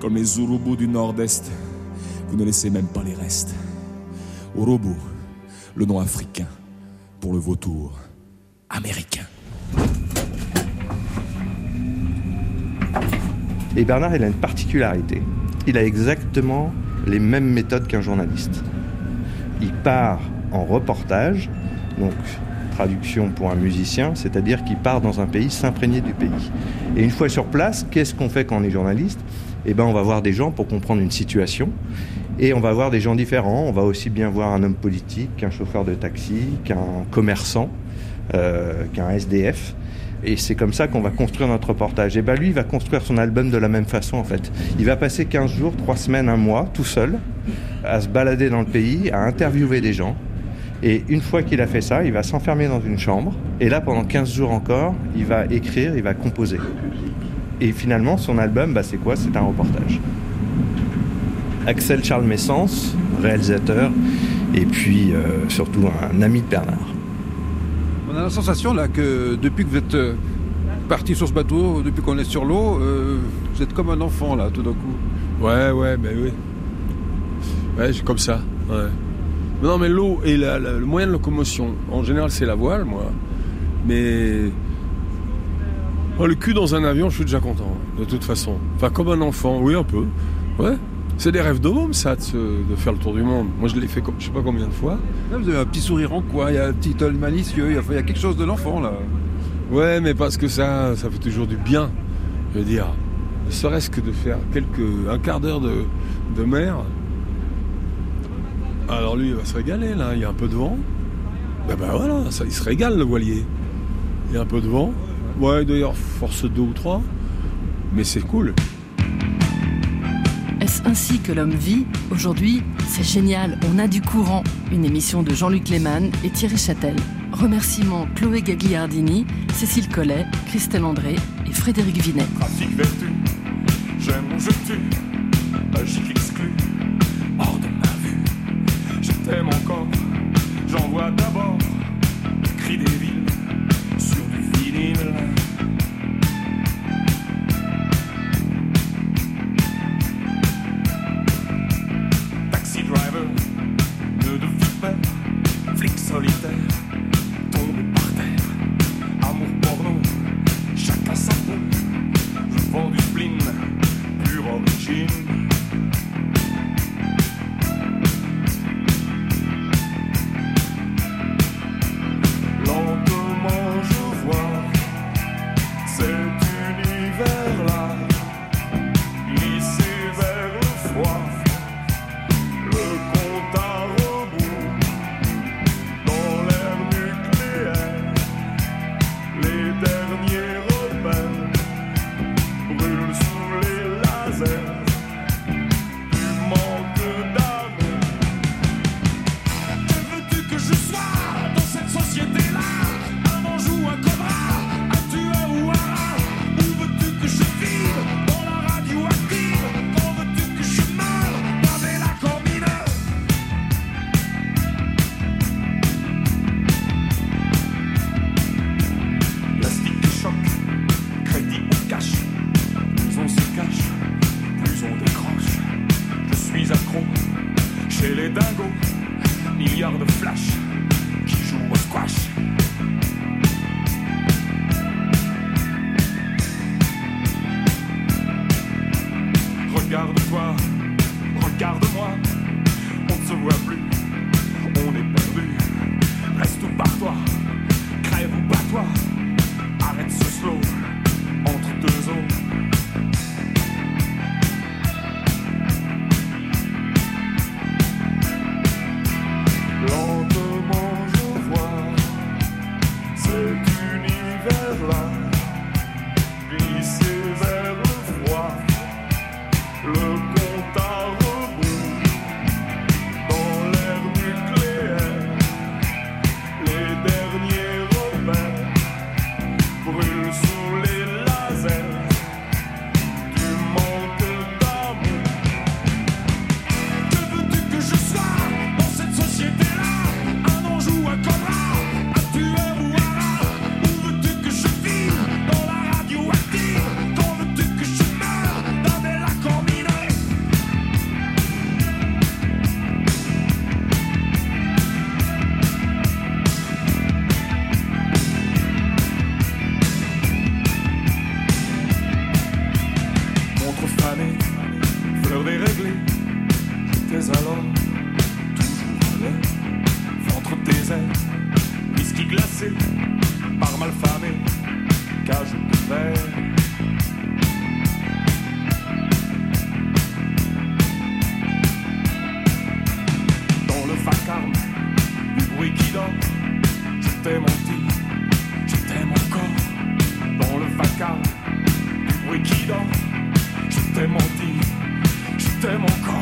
Comme 0.00 0.14
les 0.14 0.38
Urubus 0.38 0.76
du 0.76 0.86
nord-est, 0.86 1.50
vous 2.28 2.36
ne 2.36 2.44
laissez 2.44 2.70
même 2.70 2.86
pas 2.86 3.02
les 3.02 3.14
restes. 3.14 3.52
Urubu, 4.56 4.94
le 5.74 5.84
nom 5.84 5.98
africain 5.98 6.46
pour 7.20 7.32
le 7.32 7.40
vautour 7.40 7.98
américain. 8.68 9.19
Et 13.80 13.84
Bernard, 13.84 14.14
il 14.14 14.22
a 14.22 14.26
une 14.26 14.34
particularité. 14.34 15.22
Il 15.66 15.78
a 15.78 15.82
exactement 15.82 16.70
les 17.06 17.18
mêmes 17.18 17.48
méthodes 17.48 17.86
qu'un 17.86 18.02
journaliste. 18.02 18.62
Il 19.62 19.72
part 19.72 20.20
en 20.52 20.66
reportage, 20.66 21.48
donc 21.98 22.12
traduction 22.72 23.30
pour 23.30 23.50
un 23.50 23.54
musicien, 23.54 24.14
c'est-à-dire 24.14 24.64
qu'il 24.64 24.76
part 24.76 25.00
dans 25.00 25.22
un 25.22 25.26
pays 25.26 25.48
s'imprégner 25.48 26.02
du 26.02 26.12
pays. 26.12 26.50
Et 26.94 27.02
une 27.02 27.10
fois 27.10 27.30
sur 27.30 27.46
place, 27.46 27.86
qu'est-ce 27.90 28.14
qu'on 28.14 28.28
fait 28.28 28.44
quand 28.44 28.58
on 28.58 28.64
est 28.64 28.70
journaliste? 28.70 29.20
Eh 29.64 29.72
ben, 29.72 29.84
on 29.84 29.94
va 29.94 30.02
voir 30.02 30.20
des 30.20 30.34
gens 30.34 30.50
pour 30.50 30.66
comprendre 30.66 31.00
une 31.00 31.10
situation. 31.10 31.70
Et 32.38 32.52
on 32.52 32.60
va 32.60 32.74
voir 32.74 32.90
des 32.90 33.00
gens 33.00 33.14
différents. 33.14 33.64
On 33.66 33.72
va 33.72 33.82
aussi 33.82 34.10
bien 34.10 34.28
voir 34.28 34.52
un 34.52 34.62
homme 34.62 34.74
politique 34.74 35.34
qu'un 35.38 35.50
chauffeur 35.50 35.86
de 35.86 35.94
taxi, 35.94 36.58
qu'un 36.66 37.06
commerçant, 37.10 37.70
euh, 38.34 38.84
qu'un 38.92 39.08
SDF. 39.08 39.74
Et 40.24 40.36
c'est 40.36 40.54
comme 40.54 40.72
ça 40.72 40.86
qu'on 40.86 41.00
va 41.00 41.10
construire 41.10 41.48
notre 41.48 41.68
reportage. 41.68 42.16
Et 42.16 42.22
ben 42.22 42.34
lui, 42.34 42.48
il 42.48 42.52
va 42.52 42.64
construire 42.64 43.02
son 43.02 43.16
album 43.16 43.50
de 43.50 43.56
la 43.56 43.68
même 43.68 43.86
façon 43.86 44.16
en 44.18 44.24
fait. 44.24 44.52
Il 44.78 44.84
va 44.84 44.96
passer 44.96 45.24
15 45.24 45.50
jours, 45.50 45.74
3 45.76 45.96
semaines, 45.96 46.28
un 46.28 46.36
mois, 46.36 46.68
tout 46.74 46.84
seul, 46.84 47.18
à 47.84 48.00
se 48.00 48.08
balader 48.08 48.50
dans 48.50 48.60
le 48.60 48.66
pays, 48.66 49.10
à 49.10 49.20
interviewer 49.20 49.80
des 49.80 49.92
gens. 49.92 50.16
Et 50.82 51.04
une 51.08 51.20
fois 51.20 51.42
qu'il 51.42 51.60
a 51.60 51.66
fait 51.66 51.80
ça, 51.80 52.04
il 52.04 52.12
va 52.12 52.22
s'enfermer 52.22 52.68
dans 52.68 52.80
une 52.80 52.98
chambre. 52.98 53.34
Et 53.60 53.68
là, 53.68 53.80
pendant 53.80 54.04
15 54.04 54.32
jours 54.32 54.50
encore, 54.50 54.94
il 55.16 55.26
va 55.26 55.44
écrire, 55.46 55.94
il 55.96 56.02
va 56.02 56.14
composer. 56.14 56.58
Et 57.60 57.72
finalement, 57.72 58.16
son 58.16 58.38
album, 58.38 58.72
bah, 58.72 58.82
c'est 58.82 58.96
quoi? 58.96 59.16
C'est 59.16 59.36
un 59.36 59.42
reportage. 59.42 60.00
Axel 61.66 62.02
Charles 62.02 62.24
Messence, 62.24 62.96
réalisateur, 63.22 63.90
et 64.54 64.64
puis 64.64 65.12
euh, 65.12 65.48
surtout 65.48 65.86
un 65.86 66.22
ami 66.22 66.40
de 66.40 66.46
Bernard. 66.46 66.99
On 68.12 68.16
a 68.16 68.22
la 68.22 68.30
sensation 68.30 68.74
là 68.74 68.88
que 68.88 69.36
depuis 69.40 69.64
que 69.64 69.70
vous 69.70 69.76
êtes 69.76 69.94
euh, 69.94 70.14
parti 70.88 71.14
sur 71.14 71.28
ce 71.28 71.32
bateau, 71.32 71.82
depuis 71.82 72.02
qu'on 72.02 72.18
est 72.18 72.24
sur 72.24 72.44
l'eau, 72.44 72.78
euh, 72.80 73.18
vous 73.54 73.62
êtes 73.62 73.72
comme 73.72 73.90
un 73.90 74.00
enfant 74.00 74.34
là 74.34 74.50
tout 74.52 74.62
d'un 74.62 74.72
coup. 74.72 75.44
Ouais, 75.44 75.70
ouais, 75.70 75.96
ben 75.96 76.16
oui. 76.20 76.32
Ouais, 77.78 77.92
c'est 77.92 78.04
comme 78.04 78.18
ça. 78.18 78.40
Non, 79.62 79.78
mais 79.78 79.88
l'eau 79.88 80.20
la- 80.24 80.58
le 80.58 80.84
moyen 80.84 81.06
de 81.06 81.12
locomotion. 81.12 81.74
En 81.92 82.02
général, 82.02 82.30
c'est 82.30 82.46
la 82.46 82.54
voile, 82.54 82.84
moi. 82.84 83.04
Mais. 83.86 84.50
Oh, 86.18 86.26
le 86.26 86.34
cul 86.34 86.52
dans 86.52 86.74
un 86.74 86.84
avion, 86.84 87.08
je 87.10 87.16
suis 87.16 87.24
déjà 87.24 87.40
content, 87.40 87.76
de 87.98 88.04
toute 88.04 88.24
façon. 88.24 88.56
Enfin, 88.76 88.90
comme 88.90 89.08
un 89.08 89.20
enfant, 89.22 89.58
oui, 89.62 89.74
un 89.74 89.84
peu. 89.84 90.04
Ouais. 90.58 90.76
C'est 91.20 91.32
des 91.32 91.42
rêves 91.42 91.60
de 91.60 91.68
môme, 91.68 91.92
ça, 91.92 92.16
de, 92.16 92.22
se- 92.22 92.34
de 92.38 92.76
faire 92.76 92.94
le 92.94 92.98
tour 92.98 93.12
du 93.12 93.22
monde. 93.22 93.48
Moi, 93.58 93.68
je 93.68 93.76
l'ai 93.78 93.86
fait, 93.88 94.02
je 94.18 94.24
sais 94.24 94.30
pas 94.30 94.40
combien 94.42 94.66
de 94.66 94.72
fois. 94.72 94.98
Là, 95.30 95.36
vous 95.36 95.46
avez 95.50 95.58
un 95.58 95.66
petit 95.66 95.80
sourire 95.82 96.14
en 96.14 96.22
coin, 96.22 96.48
il 96.50 96.54
y 96.54 96.58
a 96.58 96.68
un 96.68 96.72
petit 96.72 96.96
œil 97.04 97.12
malicieux, 97.12 97.66
il 97.68 97.74
y 97.74 97.78
a, 97.78 97.82
il 97.90 97.94
y 97.94 97.98
a 97.98 98.02
quelque 98.02 98.18
chose 98.18 98.38
de 98.38 98.44
l'enfant 98.44 98.80
là. 98.80 98.94
Ouais, 99.70 100.00
mais 100.00 100.14
parce 100.14 100.38
que 100.38 100.48
ça, 100.48 100.96
ça 100.96 101.10
fait 101.10 101.18
toujours 101.18 101.46
du 101.46 101.58
bien. 101.58 101.90
Je 102.54 102.60
veux 102.60 102.64
dire, 102.64 102.86
ne 103.46 103.50
serait-ce 103.50 103.90
que 103.90 104.00
de 104.00 104.12
faire 104.12 104.38
quelques, 104.50 104.80
un 105.10 105.18
quart 105.18 105.40
d'heure 105.40 105.60
de, 105.60 105.84
de 106.38 106.42
mer. 106.44 106.76
Alors 108.88 109.14
lui, 109.14 109.28
il 109.28 109.34
va 109.34 109.44
se 109.44 109.54
régaler, 109.54 109.94
là. 109.94 110.14
Il 110.14 110.20
y 110.20 110.24
a 110.24 110.30
un 110.30 110.34
peu 110.34 110.48
de 110.48 110.54
vent. 110.54 110.78
Ben, 111.68 111.76
ben 111.76 111.90
voilà, 111.94 112.30
ça, 112.30 112.44
il 112.46 112.52
se 112.52 112.62
régale, 112.64 112.96
le 112.96 113.04
voilier. 113.04 113.44
Il 114.30 114.34
y 114.34 114.38
a 114.38 114.40
un 114.40 114.46
peu 114.46 114.62
de 114.62 114.68
vent. 114.68 114.92
Ouais, 115.38 115.66
d'ailleurs, 115.66 115.94
force 115.94 116.44
2 116.44 116.60
ou 116.62 116.72
3. 116.72 117.02
Mais 117.94 118.04
c'est 118.04 118.20
cool. 118.22 118.54
Ainsi 120.84 121.18
que 121.20 121.32
l'homme 121.32 121.54
vit 121.54 121.86
Aujourd'hui, 122.10 122.62
c'est 122.88 123.04
génial, 123.04 123.58
on 123.72 123.78
a 123.78 123.86
du 123.86 124.00
courant. 124.00 124.42
Une 124.72 124.84
émission 124.84 125.22
de 125.22 125.34
Jean-Luc 125.34 125.68
Lehmann 125.68 126.10
et 126.24 126.30
Thierry 126.30 126.56
Châtel. 126.56 126.96
Remerciements 127.32 128.06
Chloé 128.14 128.42
Gagliardini, 128.42 129.26
Cécile 129.54 129.88
Collet, 129.88 130.26
Christelle 130.46 130.84
André 130.84 131.16
et 131.46 131.52
Frédéric 131.52 131.96
Vinet. 131.98 132.26
D'abord 141.16 141.58
cri 142.58 142.76
des 142.78 142.84
sur. 143.98 145.39
Well. 240.30 240.79
mon 345.80 345.86
corps. 346.04 346.19